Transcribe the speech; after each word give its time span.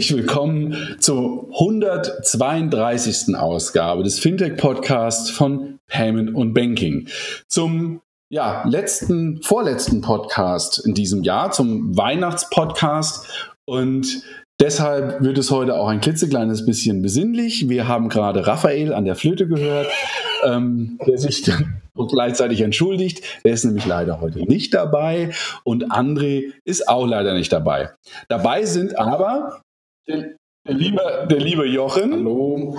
Herzlich 0.00 0.16
willkommen 0.16 0.96
zur 0.98 1.50
132. 1.52 3.36
Ausgabe 3.36 4.02
des 4.02 4.18
Fintech-Podcasts 4.18 5.28
von 5.28 5.78
Payment 5.88 6.34
und 6.34 6.54
Banking. 6.54 7.06
Zum 7.48 8.00
ja, 8.30 8.66
letzten, 8.66 9.42
vorletzten 9.42 10.00
Podcast 10.00 10.78
in 10.86 10.94
diesem 10.94 11.22
Jahr, 11.22 11.50
zum 11.50 11.94
Weihnachtspodcast. 11.98 13.28
Und 13.66 14.22
deshalb 14.58 15.22
wird 15.22 15.36
es 15.36 15.50
heute 15.50 15.74
auch 15.74 15.88
ein 15.88 16.00
klitzekleines 16.00 16.64
bisschen 16.64 17.02
besinnlich. 17.02 17.68
Wir 17.68 17.86
haben 17.86 18.08
gerade 18.08 18.46
Raphael 18.46 18.94
an 18.94 19.04
der 19.04 19.16
Flöte 19.16 19.48
gehört, 19.48 19.88
ähm, 20.46 20.98
der 21.06 21.18
sich 21.18 21.42
dann 21.42 21.82
gleichzeitig 22.08 22.62
entschuldigt. 22.62 23.22
Er 23.44 23.52
ist 23.52 23.66
nämlich 23.66 23.84
leider 23.84 24.22
heute 24.22 24.38
nicht 24.38 24.72
dabei 24.72 25.34
und 25.62 25.92
André 25.92 26.54
ist 26.64 26.88
auch 26.88 27.06
leider 27.06 27.34
nicht 27.34 27.52
dabei. 27.52 27.90
Dabei 28.28 28.64
sind 28.64 28.98
aber 28.98 29.60
der, 30.08 30.36
der, 30.66 30.74
liebe, 30.74 31.26
der 31.30 31.38
liebe 31.38 31.66
Jochen. 31.66 32.12
Hallo. 32.12 32.78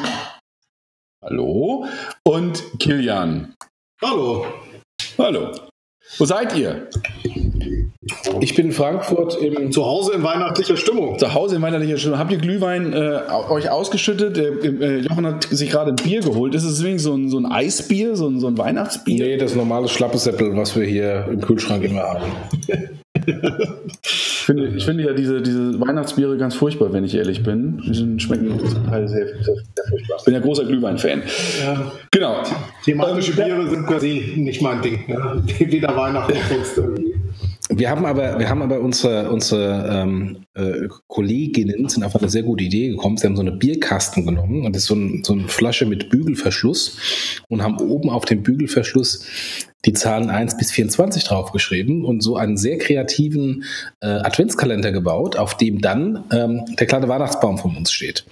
Hallo. 1.24 1.86
Und 2.24 2.80
Kilian. 2.80 3.56
Hallo. 4.02 4.46
Hallo. 5.18 5.52
Wo 6.18 6.26
seid 6.26 6.56
ihr? 6.58 6.90
Ich 8.40 8.56
bin 8.56 8.68
in 8.68 8.72
Frankfurt 8.72 9.40
im 9.40 9.72
zu 9.72 9.86
Hause 9.86 10.14
in 10.16 10.24
weihnachtlicher 10.24 10.76
Stimmung. 10.76 11.20
Zu 11.20 11.36
Hause 11.36 11.58
in 11.58 11.62
weihnachtlicher 11.62 11.98
Stimmung. 11.98 12.18
Habt 12.18 12.32
ihr 12.32 12.40
Glühwein 12.40 12.94
äh, 12.94 13.20
euch 13.50 13.70
ausgeschüttet? 13.70 14.40
Äh, 14.40 15.02
Jochen 15.02 15.28
hat 15.28 15.44
sich 15.44 15.70
gerade 15.70 15.92
ein 15.92 15.98
Bier 15.98 16.22
geholt. 16.22 16.56
Ist 16.56 16.64
es 16.64 16.78
deswegen 16.78 16.98
so 16.98 17.14
ein, 17.14 17.30
so 17.30 17.38
ein 17.38 17.46
Eisbier, 17.46 18.16
so 18.16 18.28
ein, 18.28 18.40
so 18.40 18.48
ein 18.48 18.58
Weihnachtsbier? 18.58 19.24
Nee, 19.24 19.38
das 19.38 19.56
normale 19.56 19.88
Schlappesäppel, 19.88 20.58
was 20.58 20.76
wir 20.76 20.84
hier 20.84 21.28
im 21.30 21.42
Kühlschrank 21.42 21.84
immer 21.84 22.02
haben. 22.02 22.32
ich, 23.14 24.46
finde, 24.46 24.68
ich 24.70 24.84
finde 24.84 25.04
ja 25.04 25.14
diese, 25.14 25.44
diese 25.44 25.80
Weihnachtsbiere 25.80 26.38
ganz 26.38 26.56
furchtbar, 26.56 26.94
wenn 26.94 27.04
ich 27.04 27.14
ehrlich 27.14 27.44
bin. 27.44 27.84
Die 27.86 28.20
schmecken 28.20 28.58
zum 28.68 28.88
Teil 28.88 29.08
sehr, 29.08 29.28
sehr, 29.28 29.44
sehr 29.44 29.86
furchtbar. 29.90 30.18
Ich 30.18 30.26
bin 30.26 30.34
ja 30.34 30.40
großer 30.40 30.66
Glühwein-Fan. 30.66 31.22
Ja. 31.64 31.92
Genau. 32.10 32.42
Thematische 32.84 33.34
Biere 33.34 33.70
sind 33.70 33.86
quasi 33.86 34.34
nicht 34.38 34.64
mein 34.64 34.82
Ding. 34.82 35.08
Ne? 35.08 35.44
Weder 35.60 35.96
Weihnachten 35.96 36.34
noch 36.34 36.50
sonst 36.50 36.78
irgendwie. 36.80 37.14
Wir 37.74 37.90
haben 37.90 38.06
aber, 38.06 38.38
wir 38.38 38.50
haben 38.50 38.62
aber 38.62 38.82
unsere, 38.82 39.32
unsere 39.32 39.88
ähm, 39.90 40.46
äh, 40.56 40.88
Kolleginnen 41.08 41.88
sind 41.88 42.04
auf 42.04 42.16
eine 42.16 42.30
sehr 42.30 42.44
gute 42.44 42.66
Idee 42.66 42.90
gekommen. 42.90 43.18
Sie 43.18 43.26
haben 43.26 43.36
so 43.38 43.42
eine 43.42 43.54
Bierkasten 43.54 44.26
genommen 44.26 44.66
und 44.66 44.76
das 44.76 44.84
ist 44.84 44.88
so, 44.90 44.96
ein, 44.96 45.24
so 45.24 45.34
eine 45.34 45.48
Flasche 45.48 45.86
mit 45.86 46.10
Bügelverschluss 46.10 47.42
und 47.48 47.64
haben 47.64 47.78
oben 47.80 48.10
auf 48.10 48.26
dem 48.26 48.44
Bügelverschluss 48.44 49.26
die 49.86 49.94
Zahlen 49.94 50.30
1 50.30 50.58
bis 50.58 50.72
24 50.72 51.24
draufgeschrieben 51.24 52.06
und 52.06 52.22
so 52.22 52.36
einen 52.36 52.58
sehr 52.58 52.78
kreativen 52.78 53.64
äh, 54.00 54.08
Adventskalender 54.08 54.92
gebaut, 54.92 55.38
auf 55.38 55.58
dem 55.58 55.82
dann 55.82 56.24
ähm, 56.32 56.64
der 56.80 56.88
kleine 56.88 57.08
Weihnachtsbaum 57.08 57.58
von 57.58 57.76
uns 57.76 57.92
steht. 57.92 58.24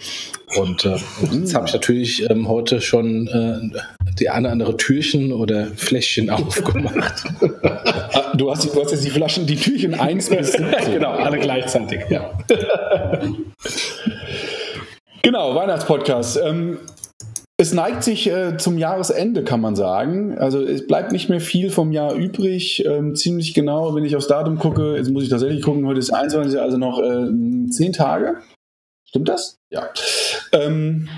Und 0.58 0.86
äh, 0.86 0.98
jetzt 1.32 1.56
habe 1.56 1.68
ich 1.68 1.74
natürlich 1.74 2.30
ähm, 2.30 2.48
heute 2.48 2.82
schon 2.82 3.28
äh, 3.28 3.80
die 4.20 4.30
eine 4.30 4.50
andere 4.50 4.78
Türchen 4.78 5.32
oder 5.32 5.68
Fläschchen 5.76 6.30
aufgemacht. 6.30 7.24
Du, 8.36 8.52
hast, 8.52 8.66
du 8.66 8.82
hast 8.82 8.92
jetzt 8.92 9.06
die 9.06 9.10
Flaschen, 9.10 9.48
die 9.48 9.56
Türchen 9.56 9.96
1 9.96 10.30
bis 10.30 10.52
17. 10.54 10.70
genau, 10.94 11.12
alle 11.12 11.40
gleichzeitig. 11.40 12.02
Ja. 12.10 12.32
genau, 15.22 15.56
Weihnachtspodcast. 15.56 16.40
Ähm, 16.44 16.78
es 17.60 17.74
neigt 17.74 18.04
sich 18.04 18.32
äh, 18.32 18.56
zum 18.56 18.78
Jahresende, 18.78 19.44
kann 19.44 19.60
man 19.60 19.76
sagen. 19.76 20.38
Also 20.38 20.62
es 20.62 20.88
bleibt 20.88 21.12
nicht 21.12 21.28
mehr 21.28 21.42
viel 21.42 21.70
vom 21.70 21.92
Jahr 21.92 22.14
übrig. 22.14 22.86
Ähm, 22.86 23.16
ziemlich 23.16 23.54
genau, 23.54 23.94
wenn 23.96 24.06
ich 24.06 24.16
aufs 24.16 24.28
Datum 24.28 24.58
gucke, 24.58 24.96
jetzt 24.96 25.10
muss 25.10 25.24
ich 25.24 25.30
tatsächlich 25.30 25.62
gucken, 25.62 25.86
heute 25.86 26.00
ist 26.00 26.12
21, 26.12 26.58
also 26.58 26.78
noch 26.78 27.00
äh, 27.00 27.70
zehn 27.70 27.92
Tage. 27.92 28.38
Stimmt 29.06 29.28
das? 29.28 29.58
Ja. 29.74 29.90
Ähm, 30.54 31.10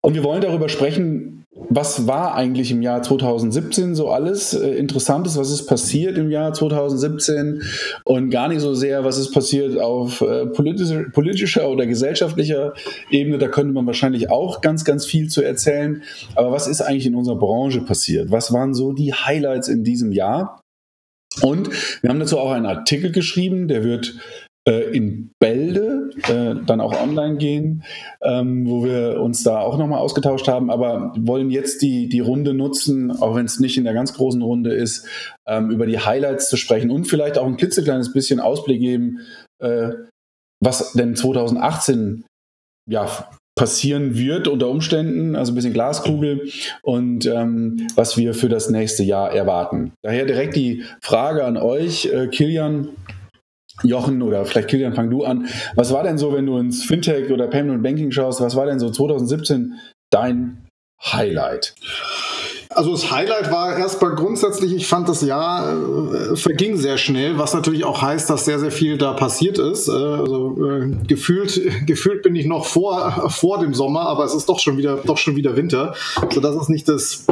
und 0.00 0.14
wir 0.14 0.22
wollen 0.22 0.40
darüber 0.40 0.68
sprechen, 0.68 1.44
was 1.70 2.06
war 2.06 2.34
eigentlich 2.34 2.70
im 2.70 2.82
Jahr 2.82 3.02
2017 3.02 3.94
so 3.94 4.10
alles 4.10 4.54
äh, 4.54 4.70
Interessantes, 4.70 5.36
was 5.36 5.50
ist 5.50 5.66
passiert 5.66 6.16
im 6.16 6.30
Jahr 6.30 6.52
2017 6.52 7.62
und 8.04 8.30
gar 8.30 8.48
nicht 8.48 8.60
so 8.60 8.74
sehr, 8.74 9.04
was 9.04 9.18
ist 9.18 9.32
passiert 9.32 9.78
auf 9.78 10.20
äh, 10.20 10.46
politischer, 10.46 11.04
politischer 11.12 11.68
oder 11.68 11.86
gesellschaftlicher 11.86 12.74
Ebene. 13.10 13.38
Da 13.38 13.48
könnte 13.48 13.72
man 13.72 13.86
wahrscheinlich 13.86 14.30
auch 14.30 14.60
ganz, 14.60 14.84
ganz 14.84 15.04
viel 15.04 15.28
zu 15.28 15.42
erzählen. 15.42 16.02
Aber 16.34 16.52
was 16.52 16.66
ist 16.66 16.80
eigentlich 16.80 17.06
in 17.06 17.14
unserer 17.14 17.38
Branche 17.38 17.80
passiert? 17.80 18.30
Was 18.30 18.52
waren 18.52 18.74
so 18.74 18.92
die 18.92 19.12
Highlights 19.12 19.68
in 19.68 19.84
diesem 19.84 20.12
Jahr? 20.12 20.60
Und 21.42 21.70
wir 22.02 22.10
haben 22.10 22.20
dazu 22.20 22.38
auch 22.38 22.50
einen 22.50 22.66
Artikel 22.66 23.12
geschrieben, 23.12 23.68
der 23.68 23.84
wird 23.84 24.14
in 24.72 25.30
Bälde 25.38 26.10
äh, 26.28 26.54
dann 26.66 26.80
auch 26.80 27.00
online 27.00 27.36
gehen, 27.36 27.84
ähm, 28.22 28.68
wo 28.68 28.84
wir 28.84 29.20
uns 29.20 29.42
da 29.42 29.60
auch 29.60 29.78
nochmal 29.78 30.00
ausgetauscht 30.00 30.48
haben, 30.48 30.70
aber 30.70 31.12
wollen 31.16 31.50
jetzt 31.50 31.82
die, 31.82 32.08
die 32.08 32.20
Runde 32.20 32.54
nutzen, 32.54 33.10
auch 33.10 33.34
wenn 33.34 33.46
es 33.46 33.60
nicht 33.60 33.78
in 33.78 33.84
der 33.84 33.94
ganz 33.94 34.14
großen 34.14 34.42
Runde 34.42 34.72
ist, 34.72 35.06
ähm, 35.46 35.70
über 35.70 35.86
die 35.86 35.98
Highlights 35.98 36.48
zu 36.48 36.56
sprechen 36.56 36.90
und 36.90 37.06
vielleicht 37.06 37.38
auch 37.38 37.46
ein 37.46 37.56
klitzekleines 37.56 38.12
bisschen 38.12 38.40
Ausblick 38.40 38.80
geben, 38.80 39.20
äh, 39.60 39.90
was 40.60 40.92
denn 40.92 41.14
2018 41.14 42.24
ja, 42.90 43.08
passieren 43.58 44.16
wird 44.16 44.46
unter 44.48 44.68
Umständen, 44.68 45.34
also 45.34 45.52
ein 45.52 45.56
bisschen 45.56 45.72
Glaskugel 45.72 46.48
und 46.82 47.26
ähm, 47.26 47.88
was 47.96 48.16
wir 48.16 48.32
für 48.32 48.48
das 48.48 48.70
nächste 48.70 49.02
Jahr 49.02 49.32
erwarten. 49.32 49.92
Daher 50.02 50.26
direkt 50.26 50.54
die 50.54 50.84
Frage 51.02 51.44
an 51.44 51.56
euch, 51.56 52.06
äh, 52.06 52.28
Kilian. 52.28 52.90
Jochen 53.82 54.22
oder 54.22 54.44
vielleicht 54.44 54.68
Kilian, 54.68 54.94
fang 54.94 55.10
du 55.10 55.24
an. 55.24 55.48
Was 55.74 55.92
war 55.92 56.02
denn 56.02 56.18
so, 56.18 56.32
wenn 56.32 56.46
du 56.46 56.58
ins 56.58 56.84
Fintech 56.84 57.30
oder 57.30 57.46
Payment 57.46 57.76
und 57.76 57.82
Banking 57.82 58.10
schaust, 58.10 58.40
was 58.40 58.56
war 58.56 58.66
denn 58.66 58.78
so 58.78 58.90
2017 58.90 59.74
dein 60.10 60.66
Highlight? 61.02 61.74
Also 62.70 62.92
das 62.92 63.10
Highlight 63.10 63.50
war 63.50 63.78
erstmal 63.78 64.14
grundsätzlich, 64.14 64.74
ich 64.74 64.86
fand 64.86 65.08
das 65.08 65.22
Jahr 65.22 65.72
äh, 65.72 66.36
verging 66.36 66.76
sehr 66.76 66.98
schnell, 66.98 67.38
was 67.38 67.54
natürlich 67.54 67.84
auch 67.84 68.02
heißt, 68.02 68.28
dass 68.28 68.44
sehr, 68.44 68.58
sehr 68.58 68.70
viel 68.70 68.98
da 68.98 69.14
passiert 69.14 69.58
ist. 69.58 69.88
Äh, 69.88 69.92
also 69.92 70.56
äh, 70.64 70.90
gefühlt, 71.06 71.60
gefühlt 71.86 72.22
bin 72.22 72.36
ich 72.36 72.46
noch 72.46 72.66
vor, 72.66 73.30
vor 73.30 73.58
dem 73.58 73.72
Sommer, 73.72 74.02
aber 74.02 74.24
es 74.24 74.34
ist 74.34 74.48
doch 74.48 74.60
schon 74.60 74.76
wieder, 74.76 74.98
doch 74.98 75.16
schon 75.16 75.34
wieder 75.34 75.56
Winter. 75.56 75.94
Also 76.20 76.40
das 76.40 76.56
ist 76.56 76.68
nicht 76.68 76.88
das 76.88 77.24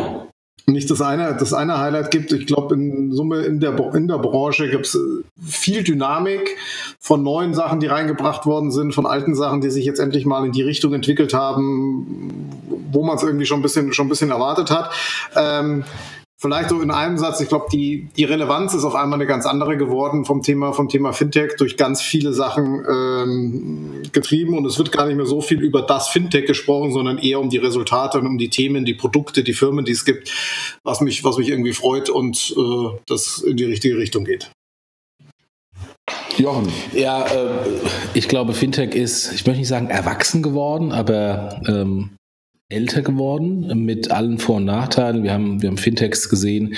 nicht 0.66 0.90
das 0.90 1.00
eine, 1.00 1.36
das 1.38 1.52
eine 1.52 1.78
Highlight 1.78 2.10
gibt. 2.10 2.32
Ich 2.32 2.46
glaube, 2.46 2.74
in 2.74 3.12
Summe 3.12 3.42
in 3.42 3.60
der, 3.60 3.78
in 3.94 4.08
der 4.08 4.18
Branche 4.18 4.68
gibt 4.68 4.86
es 4.86 4.96
äh, 4.96 4.98
viel 5.40 5.84
Dynamik 5.84 6.56
von 6.98 7.22
neuen 7.22 7.54
Sachen, 7.54 7.78
die 7.78 7.86
reingebracht 7.86 8.46
worden 8.46 8.72
sind, 8.72 8.92
von 8.92 9.06
alten 9.06 9.36
Sachen, 9.36 9.60
die 9.60 9.70
sich 9.70 9.84
jetzt 9.84 10.00
endlich 10.00 10.26
mal 10.26 10.44
in 10.44 10.52
die 10.52 10.62
Richtung 10.62 10.92
entwickelt 10.92 11.34
haben, 11.34 12.50
wo 12.90 13.04
man 13.04 13.16
es 13.16 13.22
irgendwie 13.22 13.46
schon 13.46 13.60
ein 13.60 13.62
bisschen, 13.62 13.92
schon 13.92 14.06
ein 14.06 14.08
bisschen 14.08 14.30
erwartet 14.30 14.70
hat. 14.72 14.90
Ähm, 15.36 15.84
Vielleicht 16.38 16.68
so 16.68 16.82
in 16.82 16.90
einem 16.90 17.16
Satz, 17.16 17.40
ich 17.40 17.48
glaube, 17.48 17.66
die, 17.72 18.08
die 18.14 18.24
Relevanz 18.24 18.74
ist 18.74 18.84
auf 18.84 18.94
einmal 18.94 19.18
eine 19.18 19.26
ganz 19.26 19.46
andere 19.46 19.78
geworden 19.78 20.26
vom 20.26 20.42
Thema, 20.42 20.74
vom 20.74 20.90
Thema 20.90 21.14
Fintech 21.14 21.56
durch 21.56 21.78
ganz 21.78 22.02
viele 22.02 22.34
Sachen 22.34 22.84
ähm, 22.86 24.02
getrieben 24.12 24.58
und 24.58 24.66
es 24.66 24.76
wird 24.76 24.92
gar 24.92 25.06
nicht 25.06 25.16
mehr 25.16 25.24
so 25.24 25.40
viel 25.40 25.62
über 25.62 25.80
das 25.80 26.08
Fintech 26.08 26.44
gesprochen, 26.44 26.92
sondern 26.92 27.16
eher 27.16 27.40
um 27.40 27.48
die 27.48 27.56
Resultate 27.56 28.18
und 28.18 28.26
um 28.26 28.36
die 28.36 28.50
Themen, 28.50 28.84
die 28.84 28.92
Produkte, 28.92 29.44
die 29.44 29.54
Firmen, 29.54 29.86
die 29.86 29.92
es 29.92 30.04
gibt, 30.04 30.30
was 30.84 31.00
mich, 31.00 31.24
was 31.24 31.38
mich 31.38 31.48
irgendwie 31.48 31.72
freut 31.72 32.10
und 32.10 32.54
äh, 32.54 32.98
das 33.06 33.38
in 33.38 33.56
die 33.56 33.64
richtige 33.64 33.96
Richtung 33.96 34.26
geht. 34.26 34.50
Jochen. 36.36 36.70
Ja, 36.92 37.24
äh, 37.28 37.64
ich 38.12 38.28
glaube, 38.28 38.52
Fintech 38.52 38.94
ist, 38.94 39.32
ich 39.32 39.46
möchte 39.46 39.60
nicht 39.60 39.68
sagen 39.68 39.88
erwachsen 39.88 40.42
geworden, 40.42 40.92
aber 40.92 41.62
ähm, 41.66 42.10
älter 42.68 43.02
geworden 43.02 43.84
mit 43.84 44.10
allen 44.10 44.38
Vor- 44.38 44.56
und 44.56 44.64
Nachteilen. 44.64 45.22
Wir 45.22 45.32
haben, 45.32 45.62
wir 45.62 45.68
haben 45.68 45.78
Fintechs 45.78 46.28
gesehen, 46.28 46.74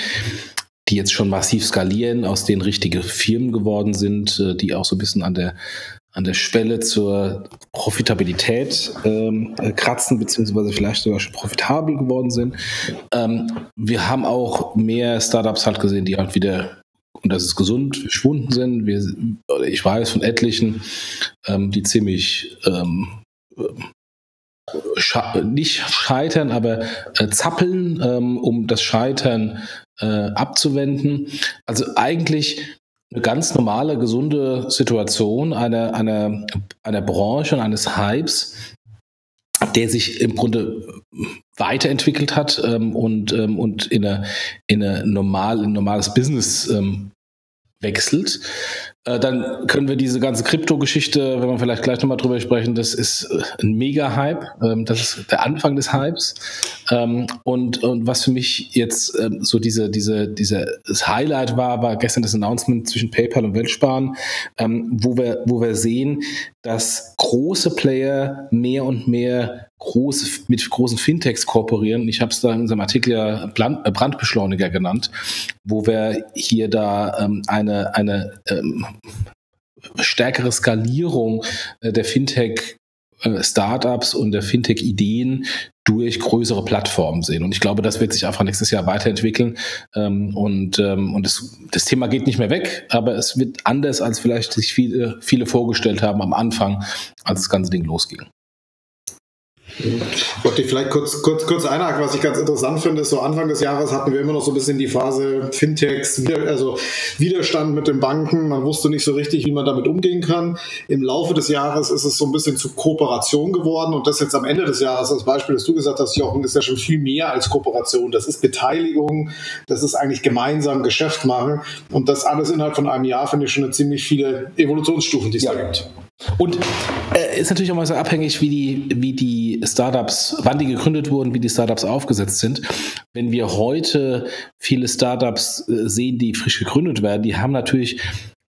die 0.87 0.95
jetzt 0.95 1.13
schon 1.13 1.29
massiv 1.29 1.65
skalieren, 1.65 2.25
aus 2.25 2.45
denen 2.45 2.61
richtige 2.61 3.01
Firmen 3.01 3.51
geworden 3.51 3.93
sind, 3.93 4.39
äh, 4.39 4.55
die 4.55 4.73
auch 4.73 4.85
so 4.85 4.95
ein 4.95 4.99
bisschen 4.99 5.23
an 5.23 5.33
der 5.33 5.55
an 6.11 6.23
der 6.23 6.33
Schwelle 6.33 6.79
zur 6.79 7.47
Profitabilität 7.71 8.91
ähm, 9.03 9.55
kratzen, 9.75 10.17
beziehungsweise 10.17 10.73
vielleicht 10.73 11.03
sogar 11.03 11.19
schon 11.19 11.33
profitabel 11.33 11.97
geworden 11.97 12.31
sind. 12.31 12.55
Ähm, 13.13 13.51
wir 13.75 14.09
haben 14.09 14.25
auch 14.25 14.75
mehr 14.75 15.21
Startups 15.21 15.67
halt 15.67 15.79
gesehen, 15.79 16.05
die 16.05 16.17
halt 16.17 16.33
wieder, 16.33 16.81
und 17.21 17.31
das 17.31 17.43
ist 17.43 17.55
gesund, 17.55 17.95
verschwunden 17.95 18.51
sind. 18.51 18.85
Wir, 18.87 19.03
ich 19.67 19.85
weiß 19.85 20.09
von 20.09 20.23
etlichen, 20.23 20.81
ähm, 21.45 21.69
die 21.69 21.83
ziemlich 21.83 22.57
ähm, 22.65 23.07
sche 24.95 25.43
nicht 25.43 25.79
scheitern, 25.89 26.51
aber 26.51 26.81
äh, 27.17 27.27
zappeln, 27.29 28.01
ähm, 28.03 28.37
um 28.37 28.67
das 28.67 28.81
Scheitern 28.81 29.63
äh, 29.99 30.05
abzuwenden. 30.05 31.27
Also 31.65 31.85
eigentlich 31.95 32.77
eine 33.11 33.21
ganz 33.21 33.55
normale, 33.55 33.97
gesunde 33.97 34.69
Situation 34.69 35.53
einer, 35.53 35.93
einer, 35.93 36.45
einer 36.83 37.01
Branche 37.01 37.55
und 37.55 37.61
eines 37.61 37.97
Hypes, 37.97 38.55
der 39.75 39.89
sich 39.89 40.21
im 40.21 40.35
Grunde 40.35 41.01
weiterentwickelt 41.57 42.35
hat 42.35 42.61
ähm, 42.63 42.95
und, 42.95 43.33
ähm, 43.33 43.59
und 43.59 43.87
in, 43.87 44.05
eine, 44.05 44.25
in, 44.67 44.83
eine 44.83 45.05
normal, 45.05 45.59
in 45.59 45.65
ein 45.65 45.73
normales 45.73 46.13
Business 46.13 46.69
ähm, 46.69 47.11
wechselt. 47.81 48.39
Äh, 49.05 49.19
dann 49.19 49.65
können 49.67 49.87
wir 49.87 49.95
diese 49.95 50.19
ganze 50.19 50.43
Krypto-Geschichte, 50.43 51.39
wenn 51.39 51.49
wir 51.49 51.57
vielleicht 51.57 51.83
gleich 51.83 51.99
nochmal 51.99 52.17
drüber 52.17 52.39
sprechen, 52.39 52.75
das 52.75 52.93
ist 52.93 53.23
äh, 53.23 53.63
ein 53.63 53.73
Mega-Hype. 53.73 54.45
Ähm, 54.61 54.83
das 54.85 54.99
ist 54.99 55.31
der 55.31 55.45
Anfang 55.45 55.77
des 55.77 55.93
Hypes. 55.93 56.35
Ähm, 56.91 57.27
und, 57.43 57.81
und 57.81 58.07
was 58.07 58.25
für 58.25 58.31
mich 58.31 58.75
jetzt 58.75 59.17
ähm, 59.17 59.41
so 59.41 59.59
diese, 59.59 59.89
diese, 59.89 60.27
diese, 60.27 60.79
das 60.85 61.07
Highlight 61.07 61.55
war, 61.55 61.81
war 61.81 61.95
gestern 61.95 62.23
das 62.23 62.35
Announcement 62.35 62.89
zwischen 62.89 63.09
PayPal 63.09 63.45
und 63.45 63.55
Weltsparen, 63.55 64.15
wo 64.57 65.17
wir, 65.17 65.43
wo 65.45 65.61
wir 65.61 65.75
sehen, 65.75 66.21
dass 66.61 67.15
große 67.17 67.75
Player 67.75 68.47
mehr 68.51 68.83
und 68.83 69.07
mehr 69.07 69.69
große, 69.79 70.41
mit 70.47 70.69
großen 70.69 70.97
Fintechs 70.97 71.45
kooperieren. 71.45 72.07
Ich 72.07 72.21
habe 72.21 72.31
es 72.31 72.41
da 72.41 72.53
in 72.53 72.61
unserem 72.61 72.81
Artikel 72.81 73.13
ja 73.13 73.45
äh, 73.45 73.91
Brandbeschleuniger 73.91 74.69
genannt, 74.69 75.09
wo 75.63 75.85
wir 75.85 76.25
hier 76.35 76.69
da 76.69 77.17
ähm, 77.19 77.41
eine, 77.47 77.95
eine 77.95 78.33
ähm, 78.47 78.85
stärkere 79.95 80.51
Skalierung 80.51 81.43
äh, 81.81 81.91
der 81.91 82.05
Fintech 82.05 82.77
äh, 83.21 83.43
Startups 83.43 84.13
und 84.13 84.31
der 84.31 84.41
Fintech-Ideen 84.41 85.45
durch 85.85 86.19
größere 86.19 86.63
Plattformen 86.63 87.21
sehen. 87.21 87.43
Und 87.43 87.53
ich 87.53 87.59
glaube, 87.59 87.81
das 87.81 87.99
wird 87.99 88.13
sich 88.13 88.25
einfach 88.25 88.43
nächstes 88.43 88.71
Jahr 88.71 88.85
weiterentwickeln. 88.85 89.57
Ähm, 89.95 90.35
und 90.35 90.79
ähm, 90.79 91.15
und 91.15 91.25
das, 91.25 91.57
das 91.71 91.85
Thema 91.85 92.07
geht 92.07 92.27
nicht 92.27 92.39
mehr 92.39 92.49
weg, 92.49 92.85
aber 92.89 93.15
es 93.15 93.37
wird 93.37 93.57
anders, 93.65 94.01
als 94.01 94.19
vielleicht 94.19 94.53
sich 94.53 94.73
viele, 94.73 95.17
viele 95.21 95.45
vorgestellt 95.45 96.01
haben 96.01 96.21
am 96.21 96.33
Anfang, 96.33 96.83
als 97.23 97.41
das 97.41 97.49
ganze 97.49 97.71
Ding 97.71 97.83
losging. 97.83 98.27
Ich 99.79 100.43
wollte 100.43 100.63
vielleicht 100.63 100.89
kurz, 100.89 101.21
kurz, 101.21 101.45
kurz 101.45 101.65
einhaken, 101.65 102.03
was 102.03 102.13
ich 102.13 102.21
ganz 102.21 102.37
interessant 102.37 102.81
finde, 102.81 103.01
ist 103.01 103.11
so 103.11 103.21
Anfang 103.21 103.47
des 103.47 103.61
Jahres 103.61 103.93
hatten 103.93 104.11
wir 104.11 104.19
immer 104.19 104.33
noch 104.33 104.41
so 104.41 104.51
ein 104.51 104.53
bisschen 104.53 104.77
die 104.77 104.87
Phase 104.87 105.49
Fintechs, 105.53 106.21
also 106.47 106.77
Widerstand 107.17 107.73
mit 107.73 107.87
den 107.87 108.01
Banken. 108.01 108.49
Man 108.49 108.63
wusste 108.63 108.89
nicht 108.89 109.05
so 109.05 109.13
richtig, 109.13 109.45
wie 109.45 109.53
man 109.53 109.65
damit 109.65 109.87
umgehen 109.87 110.21
kann. 110.21 110.57
Im 110.89 111.01
Laufe 111.01 111.33
des 111.33 111.47
Jahres 111.47 111.91
ist 111.91 112.03
es 112.03 112.17
so 112.17 112.25
ein 112.25 112.33
bisschen 112.33 112.57
zu 112.57 112.73
Kooperation 112.73 113.53
geworden 113.53 113.93
und 113.93 114.05
das 114.05 114.19
jetzt 114.19 114.35
am 114.35 114.43
Ende 114.43 114.65
des 114.65 114.81
Jahres, 114.81 115.09
das 115.09 115.23
Beispiel, 115.23 115.55
das 115.55 115.63
du 115.63 115.73
gesagt 115.73 115.99
hast, 115.99 116.17
Jochen, 116.17 116.43
ist 116.43 116.55
ja 116.55 116.61
schon 116.61 116.77
viel 116.77 116.99
mehr 116.99 117.31
als 117.31 117.49
Kooperation. 117.49 118.11
Das 118.11 118.27
ist 118.27 118.41
Beteiligung, 118.41 119.29
das 119.67 119.81
ist 119.81 119.95
eigentlich 119.95 120.23
gemeinsam 120.23 120.83
Geschäft 120.83 121.23
machen 121.23 121.61
und 121.91 122.09
das 122.09 122.25
alles 122.25 122.49
innerhalb 122.49 122.75
von 122.75 122.89
einem 122.89 123.05
Jahr 123.05 123.27
finde 123.27 123.45
ich 123.45 123.53
schon 123.53 123.63
eine 123.63 123.71
ziemlich 123.71 124.03
viele 124.03 124.51
Evolutionsstufen, 124.57 125.31
die 125.31 125.37
es 125.37 125.43
ja. 125.43 125.53
da 125.53 125.61
gibt. 125.61 125.89
Und 126.37 126.57
äh, 127.15 127.39
ist 127.39 127.49
natürlich 127.49 127.71
auch 127.71 127.75
mal 127.75 127.85
so 127.85 127.93
abhängig, 127.93 128.41
wie 128.41 128.49
die, 128.49 129.01
wie 129.01 129.13
die 129.13 129.61
Startups, 129.63 130.35
wann 130.43 130.59
die 130.59 130.65
gegründet 130.65 131.11
wurden, 131.11 131.33
wie 131.33 131.39
die 131.39 131.49
Startups 131.49 131.85
aufgesetzt 131.85 132.39
sind. 132.39 132.61
Wenn 133.13 133.31
wir 133.31 133.53
heute 133.53 134.27
viele 134.57 134.87
Startups 134.87 135.67
äh, 135.69 135.87
sehen, 135.87 136.17
die 136.17 136.33
frisch 136.33 136.59
gegründet 136.59 137.01
werden, 137.01 137.23
die 137.23 137.37
haben 137.37 137.53
natürlich 137.53 138.01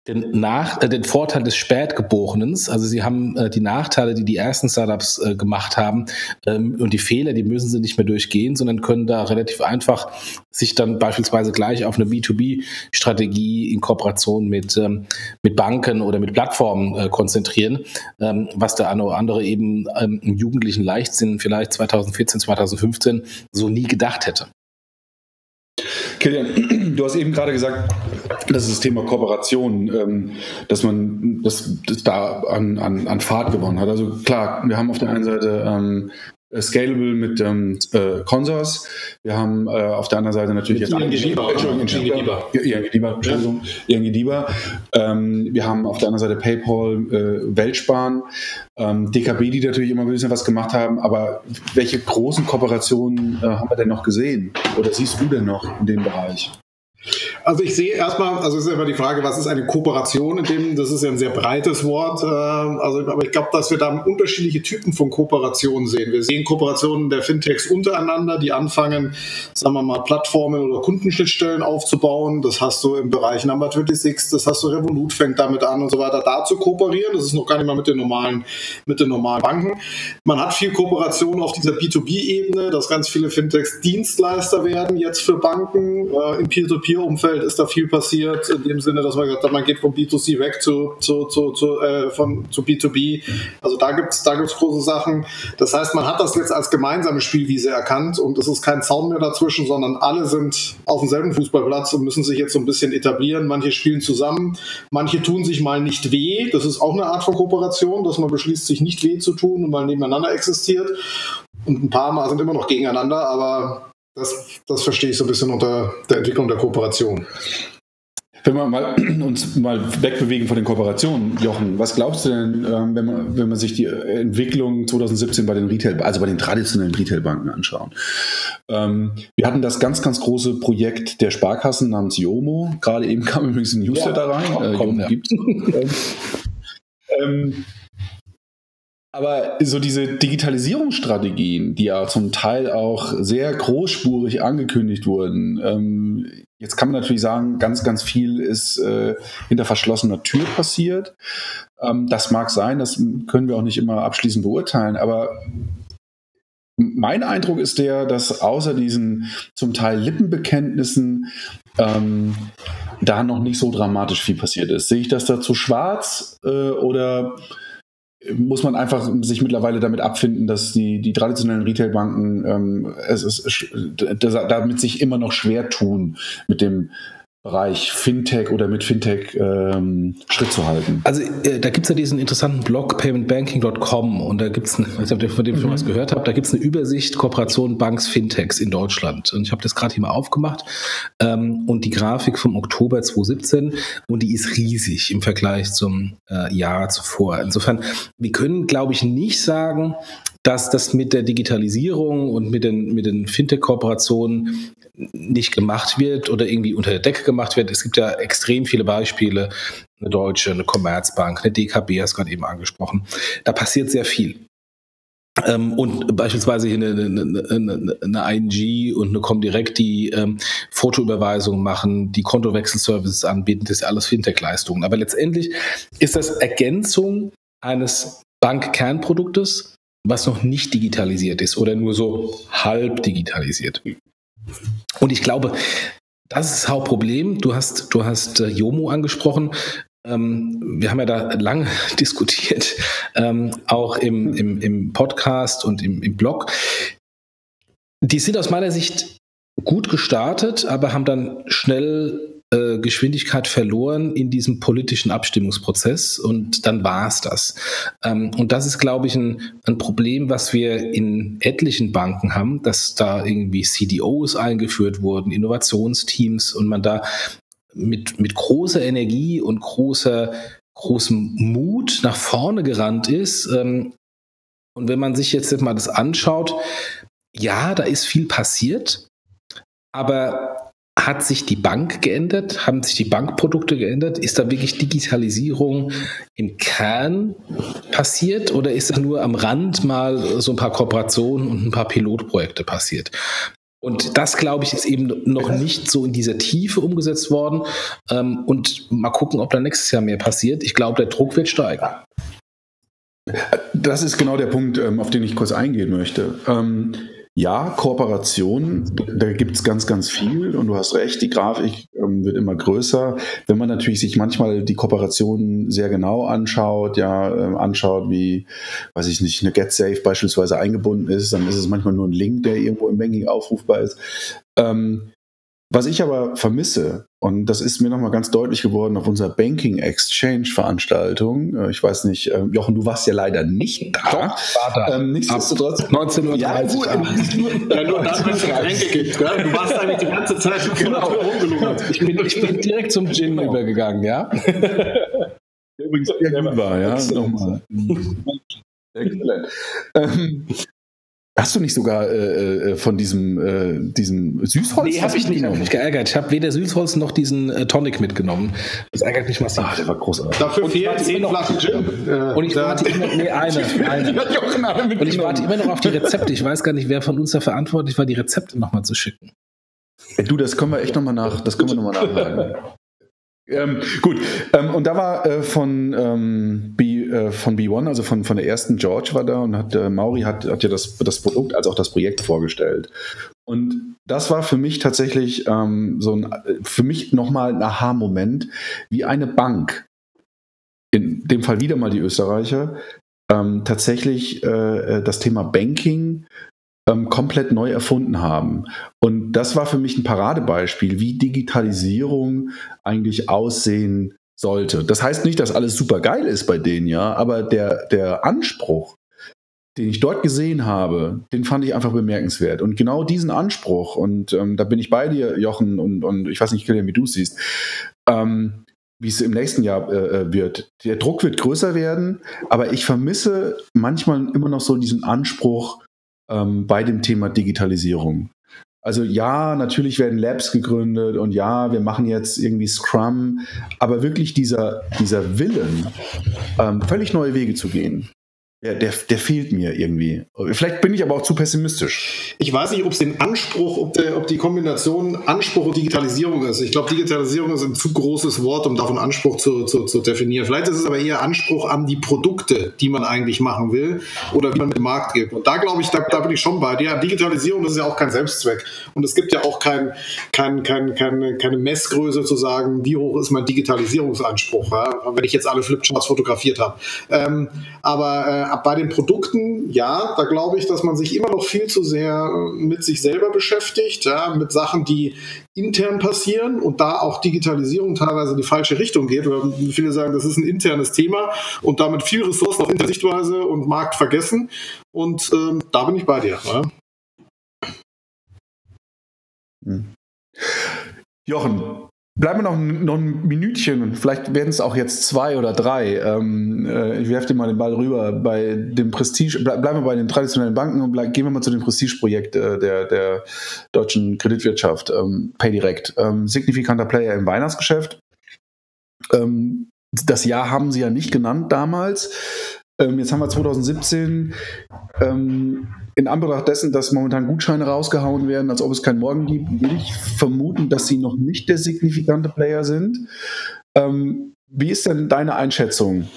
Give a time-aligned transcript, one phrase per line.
[0.07, 2.53] den, Nach äh, den Vorteil des Spätgeborenen.
[2.53, 6.05] Also sie haben äh, die Nachteile, die die ersten Startups äh, gemacht haben
[6.45, 10.11] ähm, und die Fehler, die müssen sie nicht mehr durchgehen, sondern können da relativ einfach
[10.51, 15.07] sich dann beispielsweise gleich auf eine B2B-Strategie in Kooperation mit, ähm,
[15.43, 17.79] mit Banken oder mit Plattformen äh, konzentrieren,
[18.19, 23.69] ähm, was der eine oder andere eben ähm, im jugendlichen Leichtsinn vielleicht 2014, 2015 so
[23.69, 24.47] nie gedacht hätte.
[26.19, 26.47] Kilian,
[26.97, 27.93] du hast eben gerade gesagt,
[28.49, 30.31] das ist das Thema Kooperation, ähm,
[30.67, 33.89] dass man das, das da an, an, an Fahrt gewonnen hat.
[33.89, 36.11] Also klar, wir haben auf der einen Seite ähm,
[36.49, 38.87] äh, Scalable mit ähm, äh, Consors.
[39.23, 41.51] Wir haben äh, auf der anderen Seite natürlich jetzt Angediba.
[41.51, 42.21] Entschuldigung, Entschuldigung.
[44.93, 48.23] Ähm, wir haben auf der anderen Seite PayPal, äh, Weltsparen,
[48.77, 50.99] ähm, DKB, die natürlich immer ein bisschen was gemacht haben.
[50.99, 51.41] Aber
[51.73, 54.51] welche großen Kooperationen äh, haben wir denn noch gesehen?
[54.77, 56.51] Oder siehst du denn noch in dem Bereich?
[57.43, 60.75] Also ich sehe erstmal, also ist immer die Frage, was ist eine Kooperation in dem,
[60.75, 63.89] das ist ja ein sehr breites Wort, äh, also, aber ich glaube, dass wir da
[63.89, 66.11] unterschiedliche Typen von Kooperationen sehen.
[66.11, 69.15] Wir sehen Kooperationen der Fintechs untereinander, die anfangen,
[69.53, 72.41] sagen wir mal, Plattformen oder Kundenschnittstellen aufzubauen.
[72.41, 75.89] Das hast du im Bereich Number 26, das hast du Revolut fängt damit an und
[75.89, 77.13] so weiter, da zu kooperieren.
[77.13, 78.43] Das ist noch gar nicht mal mit den normalen,
[78.85, 79.79] mit den normalen Banken.
[80.23, 85.37] Man hat viel Kooperation auf dieser B2B-Ebene, dass ganz viele Fintechs Dienstleister werden jetzt für
[85.37, 89.43] Banken äh, im Peer-to-Peer Peer-to-Peer-Umfeld ist da viel passiert, in dem Sinne, dass man gesagt
[89.43, 93.23] hat, man geht von B2C weg zu, zu, zu, zu, äh, von, zu B2B.
[93.61, 95.25] Also da gibt es da gibt's große Sachen.
[95.57, 99.09] Das heißt, man hat das jetzt als gemeinsame Spielwiese erkannt und es ist kein Zaun
[99.09, 102.91] mehr dazwischen, sondern alle sind auf demselben Fußballplatz und müssen sich jetzt so ein bisschen
[102.91, 103.47] etablieren.
[103.47, 104.57] Manche spielen zusammen,
[104.91, 106.49] manche tun sich mal nicht weh.
[106.51, 109.63] Das ist auch eine Art von Kooperation, dass man beschließt, sich nicht weh zu tun
[109.63, 110.89] und mal nebeneinander existiert.
[111.65, 115.27] Und ein paar Mal sind immer noch gegeneinander, aber das, das verstehe ich so ein
[115.27, 117.25] bisschen unter der Entwicklung der Kooperation.
[118.43, 122.95] Wenn wir mal, uns mal wegbewegen von den Kooperationen, Jochen, was glaubst du denn, ähm,
[122.95, 126.95] wenn, man, wenn man sich die Entwicklung 2017 bei den Retail, also bei den traditionellen
[126.95, 127.93] Retailbanken anschaut?
[128.69, 132.73] Ähm, wir hatten das ganz, ganz große Projekt der Sparkassen namens Yomo.
[132.81, 134.51] Gerade eben kam übrigens ein Newsletter ja, rein.
[134.53, 135.07] Komm, äh, komm, ja.
[135.07, 135.29] gibt's.
[137.21, 137.65] ähm,
[139.17, 146.77] aber so diese Digitalisierungsstrategien, die ja zum Teil auch sehr großspurig angekündigt wurden, ähm, jetzt
[146.77, 149.15] kann man natürlich sagen, ganz, ganz viel ist äh,
[149.47, 151.15] hinter verschlossener Tür passiert.
[151.81, 155.29] Ähm, das mag sein, das können wir auch nicht immer abschließend beurteilen, aber
[156.79, 161.31] mein Eindruck ist der, dass außer diesen zum Teil Lippenbekenntnissen
[161.79, 162.35] ähm,
[163.01, 164.87] da noch nicht so dramatisch viel passiert ist.
[164.87, 167.35] Sehe ich das da zu schwarz äh, oder
[168.35, 173.65] muss man einfach sich mittlerweile damit abfinden, dass die, die traditionellen Retailbanken ähm, es, es,
[174.49, 176.17] damit sich immer noch schwer tun
[176.47, 176.89] mit dem
[177.43, 181.01] Bereich Fintech oder mit Fintech ähm, Schritt zu halten?
[181.05, 184.99] Also äh, da gibt es ja diesen interessanten Blog paymentbanking.com und da gibt es, ich
[184.99, 185.87] weiß nicht, von dem ich schon was mhm.
[185.87, 189.31] gehört habe, da gibt es eine Übersicht Kooperation Banks Fintechs in Deutschland.
[189.33, 190.65] Und ich habe das gerade hier mal aufgemacht
[191.19, 193.75] ähm, und die Grafik vom Oktober 2017
[194.07, 197.39] und die ist riesig im Vergleich zum äh, Jahr zuvor.
[197.39, 197.81] Insofern,
[198.17, 199.95] wir können, glaube ich, nicht sagen,
[200.47, 206.47] dass das mit der Digitalisierung und mit den, mit den Fintech-Kooperationen nicht gemacht wird oder
[206.47, 207.69] irgendwie unter der Decke gemacht wird.
[207.71, 209.49] Es gibt ja extrem viele Beispiele,
[209.99, 213.05] eine Deutsche, eine Commerzbank, eine DKB, hast gerade eben angesprochen.
[213.43, 214.39] Da passiert sehr viel.
[215.45, 220.39] Ähm, und beispielsweise hier eine, eine, eine, eine ING und eine Comdirect, die ähm,
[220.71, 224.83] Fotoüberweisungen machen, die Kontowechselservices anbieten, das ist alles Fintech-Leistungen.
[224.83, 225.53] Aber letztendlich
[225.99, 229.75] ist das Ergänzung eines Bankkernproduktes,
[230.07, 233.83] was noch nicht digitalisiert ist oder nur so halb digitalisiert.
[234.99, 235.53] Und ich glaube,
[236.29, 237.39] das ist das Hauptproblem.
[237.39, 239.51] Du hast, du hast äh, Jomo angesprochen.
[240.05, 241.67] Ähm, wir haben ja da lange
[241.99, 242.75] diskutiert,
[243.15, 246.51] ähm, auch im, im, im Podcast und im, im Blog.
[248.01, 249.17] Die sind aus meiner Sicht
[249.63, 256.81] gut gestartet, aber haben dann schnell äh, Geschwindigkeit verloren in diesem politischen Abstimmungsprozess und dann
[256.81, 257.55] war es das.
[258.03, 262.63] Ähm, und das ist, glaube ich, ein, ein Problem, was wir in etlichen Banken haben,
[262.63, 267.03] dass da irgendwie CDOs eingeführt wurden, Innovationsteams und man da
[267.73, 270.31] mit, mit großer Energie und großer,
[270.73, 273.47] großem Mut nach vorne gerannt ist.
[273.47, 273.93] Ähm,
[274.73, 276.53] und wenn man sich jetzt mal das anschaut,
[277.35, 279.07] ja, da ist viel passiert,
[279.91, 280.66] aber
[281.07, 282.67] hat sich die Bank geändert?
[282.67, 284.19] Haben sich die Bankprodukte geändert?
[284.19, 285.93] Ist da wirklich Digitalisierung
[286.35, 287.33] im Kern
[287.91, 291.87] passiert oder ist da nur am Rand mal so ein paar Kooperationen und ein paar
[291.87, 293.11] Pilotprojekte passiert?
[293.79, 297.61] Und das, glaube ich, ist eben noch nicht so in dieser Tiefe umgesetzt worden.
[298.11, 300.61] Ähm, und mal gucken, ob da nächstes Jahr mehr passiert.
[300.61, 301.85] Ich glaube, der Druck wird steigen.
[303.73, 306.35] Das ist genau der Punkt, ähm, auf den ich kurz eingehen möchte.
[307.37, 312.35] Ja, Kooperation, da gibt's ganz, ganz viel und du hast recht, die Grafik ähm, wird
[312.35, 313.15] immer größer.
[313.45, 318.47] Wenn man natürlich sich manchmal die Kooperation sehr genau anschaut, ja, äh, anschaut, wie,
[318.95, 322.41] weiß ich nicht, eine GetSafe beispielsweise eingebunden ist, dann ist es manchmal nur ein Link,
[322.41, 323.99] der irgendwo im Banking aufrufbar ist.
[324.57, 325.11] Ähm,
[325.71, 329.79] was ich aber vermisse, und das ist mir nochmal ganz deutlich geworden auf unserer Banking
[329.79, 331.55] Exchange Veranstaltung.
[331.55, 334.11] Äh, ich weiß nicht, äh, Jochen, du warst ja leider nicht da.
[334.11, 334.95] Doch, war da.
[334.95, 335.81] Ähm, nichtsdestotrotz.
[335.85, 336.35] 19.30 Uhr.
[336.35, 336.95] Ja, gut, ja,
[337.83, 339.17] nur dann, wenn es Getränke gibt.
[339.17, 339.43] Gell?
[339.43, 341.07] Du warst eigentlich die ganze Zeit genau.
[341.07, 341.89] rumgelungert.
[341.89, 343.49] Ich bin, ich bin direkt zum Gin genau.
[343.49, 344.29] übergegangen, ja.
[345.79, 346.97] Übrigens sehr gut war, ja.
[347.13, 347.61] Nochmal.
[348.93, 349.47] Exzellent.
[349.95, 350.47] Ähm,
[351.39, 354.95] Hast du nicht sogar äh, äh, von diesem, äh, diesem Süßholz?
[354.95, 355.43] Nee, habe ich nicht.
[355.43, 356.09] Hab mich geärgert.
[356.09, 358.55] Ich habe weder Süßholz noch diesen äh, Tonic mitgenommen.
[358.91, 359.63] Das ärgert mich massiv.
[359.63, 360.39] Ah, der war großartig.
[360.39, 361.75] Dafür fehlen zehn Flaschen Gin.
[362.35, 364.99] Und ich warte immer, nee, eine, eine.
[364.99, 366.33] Und ich warte immer noch auf die Rezepte.
[366.33, 369.31] Ich weiß gar nicht, wer von uns da verantwortlich war, die Rezepte nochmal zu schicken.
[370.25, 372.55] Du, das können wir echt nochmal nach, das können wir nochmal nachfragen.
[373.49, 374.19] Ähm, gut,
[374.53, 378.45] ähm, und da war äh, von, ähm, B, äh, von B1, also von, von der
[378.45, 381.65] ersten George war da und hat äh, Mauri hat, hat ja das, das Produkt als
[381.65, 382.89] auch das Projekt vorgestellt.
[383.45, 386.29] Und das war für mich tatsächlich ähm, so ein,
[386.63, 388.49] für mich nochmal ein Aha-Moment,
[388.89, 389.85] wie eine Bank,
[390.93, 392.75] in dem Fall wieder mal die Österreicher,
[393.31, 396.25] ähm, tatsächlich äh, äh das Thema Banking
[396.87, 398.65] ähm, komplett neu erfunden haben.
[399.03, 402.49] Und das war für mich ein Paradebeispiel, wie Digitalisierung
[402.83, 404.83] eigentlich aussehen sollte.
[404.83, 408.95] Das heißt nicht, dass alles super geil ist bei denen, ja, aber der, der Anspruch,
[409.77, 412.61] den ich dort gesehen habe, den fand ich einfach bemerkenswert.
[412.61, 416.39] Und genau diesen Anspruch, und ähm, da bin ich bei dir, Jochen, und, und ich
[416.39, 417.39] weiß nicht, Kilian, wie du siehst,
[418.09, 418.65] ähm,
[418.99, 420.69] wie es im nächsten Jahr äh, äh, wird.
[420.83, 425.83] Der Druck wird größer werden, aber ich vermisse manchmal immer noch so diesen Anspruch,
[426.29, 428.29] ähm, bei dem Thema Digitalisierung.
[428.81, 433.41] Also ja, natürlich werden Labs gegründet und ja, wir machen jetzt irgendwie Scrum,
[433.79, 435.87] aber wirklich dieser, dieser Willen,
[436.57, 438.07] ähm, völlig neue Wege zu gehen,
[438.63, 440.23] der, der, der fehlt mir irgendwie.
[440.53, 442.35] Vielleicht bin ich aber auch zu pessimistisch.
[442.39, 446.43] Ich weiß nicht, ob es den Anspruch, ob, der, ob die Kombination Anspruch und Digitalisierung
[446.43, 446.61] ist.
[446.61, 450.47] Ich glaube, Digitalisierung ist ein zu großes Wort, um davon Anspruch zu, zu, zu definieren.
[450.47, 454.01] Vielleicht ist es aber eher Anspruch an die Produkte, die man eigentlich machen will
[454.33, 455.33] oder wie man mit dem Markt geht.
[455.33, 456.95] Und da glaube ich, da, da bin ich schon bei dir.
[456.95, 458.65] Digitalisierung, das ist ja auch kein Selbstzweck.
[458.95, 459.91] Und es gibt ja auch kein,
[460.31, 464.95] kein, kein, kein, keine Messgröße zu sagen, wie hoch ist mein Digitalisierungsanspruch, ja?
[465.13, 466.79] wenn ich jetzt alle Flipcharts fotografiert habe.
[467.11, 467.49] Ähm,
[467.83, 471.67] aber äh, bei den Produkten, ja, da glaube ich, dass man sich immer noch viel
[471.67, 475.15] zu sehr mit sich selber beschäftigt, ja, mit Sachen, die
[475.55, 479.27] intern passieren und da auch Digitalisierung teilweise in die falsche Richtung geht.
[479.27, 483.67] Oder viele sagen, das ist ein internes Thema und damit viel Ressourcen auf Sichtweise und
[483.67, 484.49] Markt vergessen.
[484.91, 486.39] Und ähm, da bin ich bei dir.
[486.43, 486.61] Ja.
[489.65, 489.93] Hm.
[491.27, 491.86] Jochen,
[492.19, 495.99] Bleiben wir noch, noch ein Minütchen, vielleicht werden es auch jetzt zwei oder drei.
[495.99, 498.11] Ähm, äh, ich werfe dir mal den Ball rüber.
[498.11, 501.51] Bei dem Prestige, bleib, bleiben wir bei den traditionellen Banken und gehen wir mal zu
[501.51, 503.23] dem Prestigeprojekt äh, der, der
[503.71, 505.93] deutschen Kreditwirtschaft, ähm, PayDirect.
[505.97, 507.99] Ähm, signifikanter Player im Weihnachtsgeschäft.
[509.13, 509.69] Ähm,
[510.05, 512.51] das Jahr haben sie ja nicht genannt damals.
[512.81, 514.33] Ähm, jetzt haben wir 2017.
[515.97, 519.75] In Anbetracht dessen, dass momentan Gutscheine rausgehauen werden, als ob es keinen Morgen gibt, will
[519.77, 523.07] ich vermuten, dass sie noch nicht der signifikante Player sind.
[523.75, 526.07] Ähm, wie ist denn deine Einschätzung?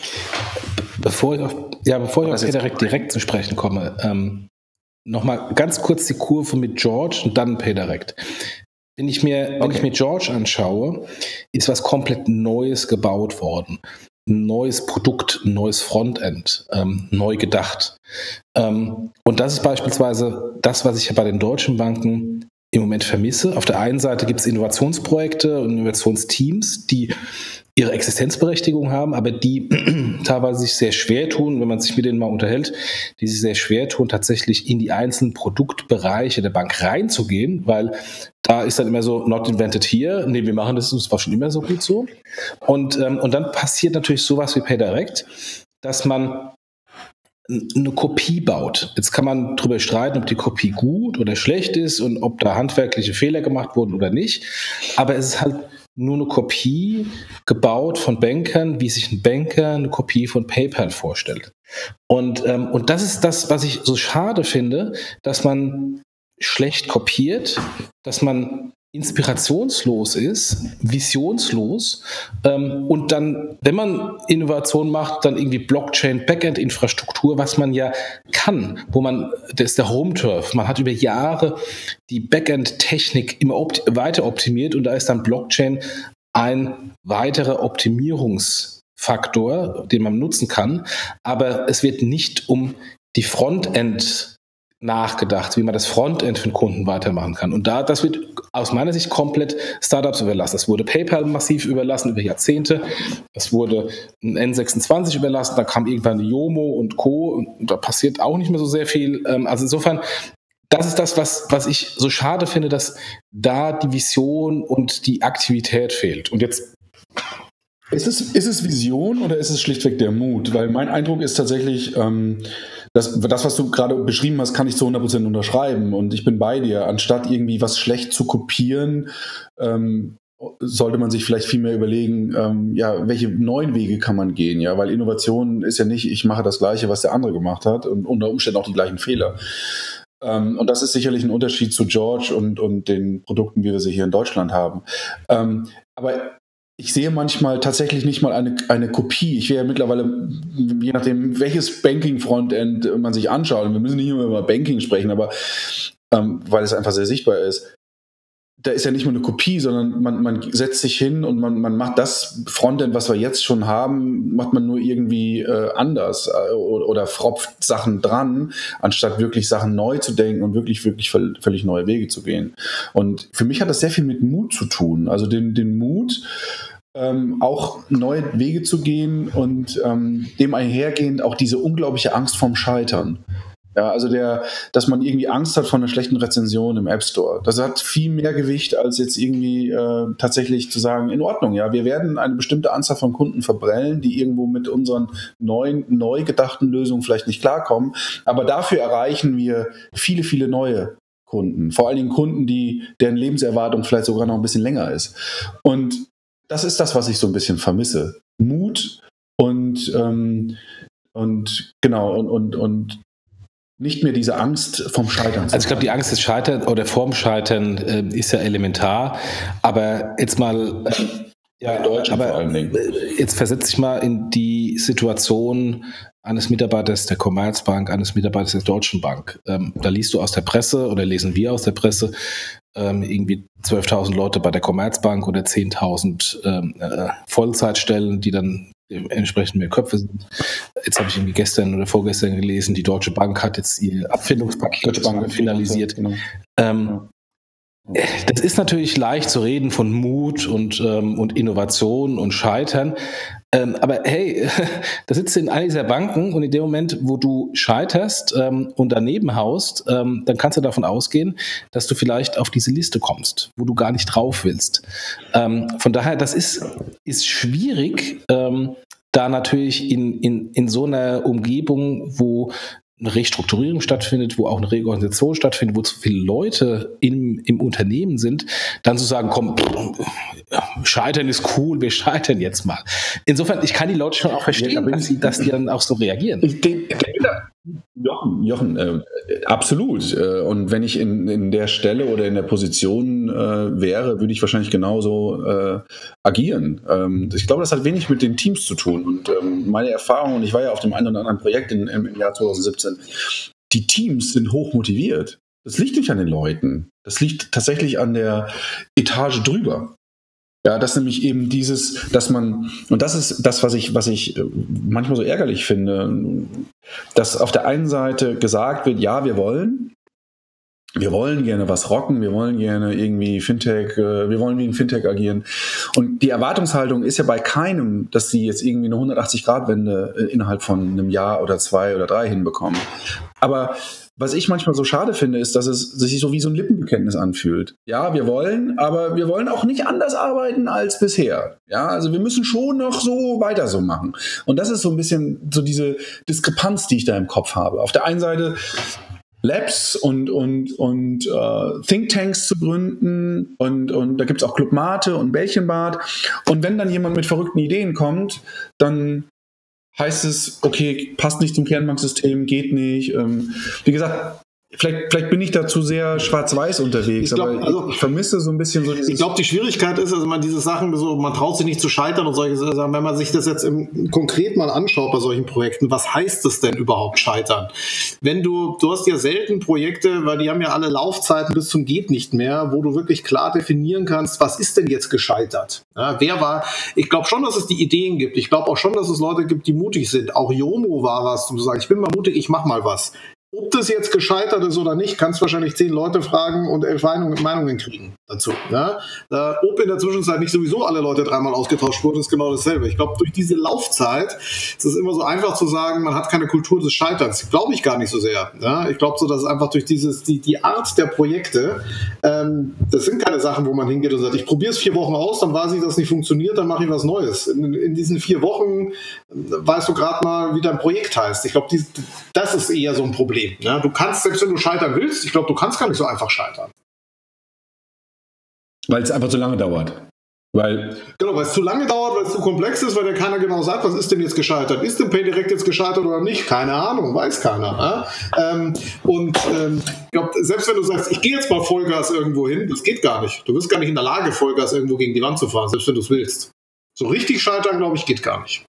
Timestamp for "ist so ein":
344.68-344.96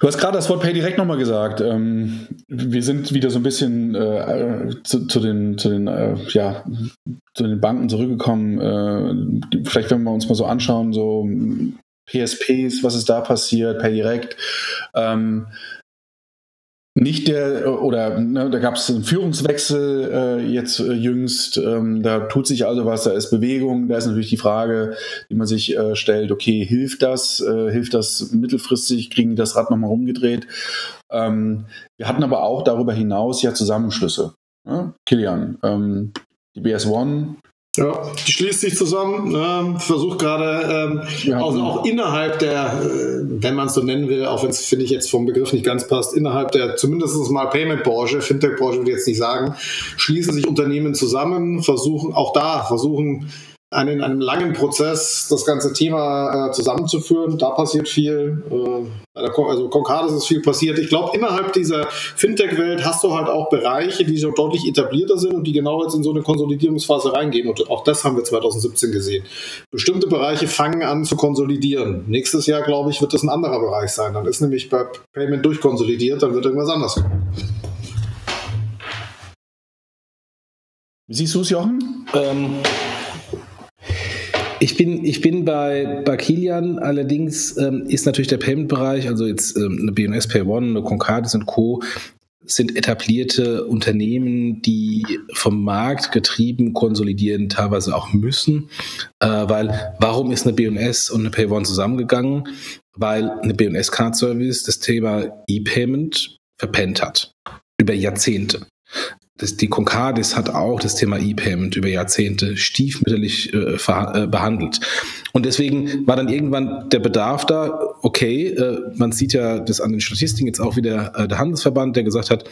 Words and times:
Du 0.00 0.06
hast 0.06 0.16
gerade 0.16 0.38
das 0.38 0.48
Wort 0.48 0.62
Pay 0.62 0.72
direkt 0.72 0.96
nochmal 0.96 1.18
gesagt. 1.18 1.60
Ähm, 1.60 2.26
wir 2.48 2.82
sind 2.82 3.12
wieder 3.12 3.28
so 3.28 3.38
ein 3.38 3.42
bisschen 3.42 3.94
äh, 3.94 4.70
zu, 4.82 5.06
zu, 5.06 5.20
den, 5.20 5.58
zu, 5.58 5.68
den, 5.68 5.88
äh, 5.88 6.16
ja, 6.30 6.64
zu 7.34 7.46
den 7.46 7.60
Banken 7.60 7.90
zurückgekommen. 7.90 9.42
Äh, 9.52 9.62
vielleicht, 9.66 9.90
wenn 9.90 10.02
wir 10.02 10.10
uns 10.10 10.26
mal 10.26 10.34
so 10.34 10.46
anschauen, 10.46 10.94
so 10.94 11.28
PSPs, 12.06 12.82
was 12.82 12.94
ist 12.94 13.10
da 13.10 13.20
passiert, 13.20 13.78
Pay 13.82 13.92
direkt. 13.92 14.38
Ähm, 14.94 15.48
nicht 17.00 17.28
der, 17.28 17.82
oder 17.82 18.20
ne, 18.20 18.50
da 18.50 18.58
gab 18.58 18.76
es 18.76 18.90
einen 18.90 19.04
Führungswechsel 19.04 20.10
äh, 20.12 20.46
jetzt 20.46 20.80
äh, 20.80 20.92
jüngst, 20.92 21.56
ähm, 21.56 22.02
da 22.02 22.20
tut 22.20 22.46
sich 22.46 22.66
also 22.66 22.84
was, 22.84 23.04
da 23.04 23.12
ist 23.12 23.30
Bewegung, 23.30 23.88
da 23.88 23.96
ist 23.96 24.06
natürlich 24.06 24.28
die 24.28 24.36
Frage, 24.36 24.96
die 25.30 25.34
man 25.34 25.46
sich 25.46 25.76
äh, 25.76 25.96
stellt, 25.96 26.30
okay, 26.30 26.62
hilft 26.62 27.02
das, 27.02 27.40
äh, 27.40 27.72
hilft 27.72 27.94
das 27.94 28.32
mittelfristig, 28.32 29.10
kriegen 29.10 29.30
die 29.30 29.36
das 29.36 29.56
Rad 29.56 29.70
nochmal 29.70 29.88
rumgedreht? 29.88 30.46
Ähm, 31.10 31.64
wir 31.96 32.06
hatten 32.06 32.22
aber 32.22 32.42
auch 32.42 32.62
darüber 32.62 32.92
hinaus 32.92 33.40
ja 33.40 33.54
Zusammenschlüsse. 33.54 34.34
Ne? 34.68 34.92
Kilian, 35.06 35.56
ähm, 35.62 36.12
die 36.54 36.60
BS1 36.60 37.36
ja, 37.80 38.12
die 38.26 38.32
schließt 38.32 38.60
sich 38.60 38.76
zusammen, 38.76 39.34
ähm, 39.34 39.80
versucht 39.80 40.18
gerade, 40.18 40.68
ähm, 40.70 41.02
ja. 41.24 41.42
also 41.42 41.60
auch 41.62 41.84
innerhalb 41.86 42.38
der, 42.38 42.82
äh, 42.84 43.22
wenn 43.22 43.54
man 43.54 43.68
es 43.68 43.74
so 43.74 43.80
nennen 43.80 44.08
will, 44.08 44.26
auch 44.26 44.42
wenn 44.42 44.50
es, 44.50 44.66
finde 44.66 44.84
ich, 44.84 44.90
jetzt 44.90 45.10
vom 45.10 45.24
Begriff 45.24 45.52
nicht 45.54 45.64
ganz 45.64 45.88
passt, 45.88 46.14
innerhalb 46.14 46.52
der 46.52 46.76
zumindest 46.76 47.16
mal 47.30 47.46
Payment-Branche, 47.46 48.20
Fintech-Branche 48.20 48.78
würde 48.78 48.90
ich 48.90 48.96
jetzt 48.98 49.08
nicht 49.08 49.18
sagen, 49.18 49.54
schließen 49.96 50.34
sich 50.34 50.46
Unternehmen 50.46 50.94
zusammen, 50.94 51.62
versuchen 51.62 52.12
auch 52.12 52.34
da, 52.34 52.64
versuchen 52.64 53.30
einen, 53.72 53.98
in 53.98 54.02
einem 54.02 54.20
langen 54.20 54.52
Prozess 54.52 55.28
das 55.30 55.44
ganze 55.44 55.72
Thema 55.72 56.48
äh, 56.48 56.52
zusammenzuführen. 56.52 57.38
Da 57.38 57.50
passiert 57.50 57.88
viel. 57.88 58.42
Äh, 58.50 58.86
also 59.14 59.68
Concardis 59.68 60.12
ist 60.12 60.26
viel 60.26 60.42
passiert. 60.42 60.78
Ich 60.78 60.88
glaube, 60.88 61.16
innerhalb 61.16 61.52
dieser 61.52 61.86
Fintech-Welt 61.90 62.84
hast 62.84 63.04
du 63.04 63.14
halt 63.14 63.28
auch 63.28 63.48
Bereiche, 63.48 64.04
die 64.04 64.18
so 64.18 64.32
deutlich 64.32 64.66
etablierter 64.66 65.18
sind 65.18 65.34
und 65.34 65.44
die 65.44 65.52
genau 65.52 65.82
jetzt 65.84 65.94
in 65.94 66.02
so 66.02 66.10
eine 66.10 66.22
Konsolidierungsphase 66.22 67.12
reingehen. 67.12 67.48
Und 67.48 67.70
auch 67.70 67.84
das 67.84 68.02
haben 68.02 68.16
wir 68.16 68.24
2017 68.24 68.90
gesehen. 68.90 69.24
Bestimmte 69.70 70.08
Bereiche 70.08 70.48
fangen 70.48 70.82
an 70.82 71.04
zu 71.04 71.14
konsolidieren. 71.14 72.04
Nächstes 72.08 72.46
Jahr, 72.46 72.62
glaube 72.62 72.90
ich, 72.90 73.00
wird 73.00 73.14
das 73.14 73.22
ein 73.22 73.28
anderer 73.28 73.60
Bereich 73.60 73.90
sein. 73.90 74.14
Dann 74.14 74.26
ist 74.26 74.40
nämlich 74.40 74.68
bei 74.68 74.86
Payment 75.12 75.44
durchkonsolidiert, 75.44 76.22
dann 76.22 76.34
wird 76.34 76.44
irgendwas 76.44 76.70
anders 76.70 76.94
kommen. 76.94 77.28
Siehst 81.08 81.34
du 81.34 81.40
es, 81.40 81.50
Jochen? 81.50 82.06
Ähm 82.14 82.54
Ich 84.62 84.76
bin, 84.76 85.06
ich 85.06 85.22
bin 85.22 85.46
bei, 85.46 86.02
bei 86.04 86.18
Kilian, 86.18 86.78
allerdings 86.78 87.56
ähm, 87.56 87.86
ist 87.86 88.04
natürlich 88.04 88.28
der 88.28 88.36
Payment-Bereich, 88.36 89.08
also 89.08 89.26
jetzt 89.26 89.56
ähm, 89.56 89.78
eine 89.80 89.92
BNS 89.92 90.28
Pay 90.28 90.42
One, 90.42 90.68
eine 90.68 90.82
Concardis 90.82 91.34
und 91.34 91.46
Co., 91.46 91.82
sind 92.44 92.76
etablierte 92.76 93.64
Unternehmen, 93.64 94.60
die 94.60 95.04
vom 95.32 95.62
Markt 95.62 96.12
getrieben 96.12 96.74
konsolidieren, 96.74 97.48
teilweise 97.48 97.94
auch 97.94 98.12
müssen. 98.12 98.68
Äh, 99.20 99.26
weil 99.26 99.94
warum 99.98 100.30
ist 100.30 100.46
eine 100.46 100.54
BNS 100.54 101.10
und 101.10 101.20
eine 101.20 101.30
Pay 101.30 101.46
One 101.46 101.64
zusammengegangen? 101.64 102.48
Weil 102.94 103.30
eine 103.30 103.54
BNS 103.54 103.92
Card 103.92 104.16
Service 104.16 104.62
das 104.64 104.78
Thema 104.78 105.42
E-Payment 105.46 106.38
verpennt 106.58 107.02
hat. 107.02 107.32
Über 107.78 107.94
Jahrzehnte 107.94 108.66
das, 109.40 109.56
die 109.56 109.68
Concardis 109.68 110.36
hat 110.36 110.50
auch 110.50 110.80
das 110.80 110.94
Thema 110.94 111.18
E-Payment 111.18 111.74
über 111.74 111.88
Jahrzehnte 111.88 112.56
stiefmütterlich 112.56 113.52
äh, 113.54 113.76
äh, 113.76 114.26
behandelt. 114.26 114.80
Und 115.32 115.46
deswegen 115.46 116.06
war 116.06 116.16
dann 116.16 116.28
irgendwann 116.28 116.88
der 116.90 116.98
Bedarf 116.98 117.46
da, 117.46 117.94
okay, 118.02 118.48
äh, 118.48 118.80
man 118.96 119.12
sieht 119.12 119.32
ja 119.32 119.58
das 119.58 119.80
an 119.80 119.92
den 119.92 120.00
Statistiken 120.00 120.46
jetzt 120.46 120.60
auch 120.60 120.76
wieder 120.76 121.12
äh, 121.16 121.26
der 121.26 121.38
Handelsverband, 121.38 121.96
der 121.96 122.04
gesagt 122.04 122.30
hat, 122.30 122.44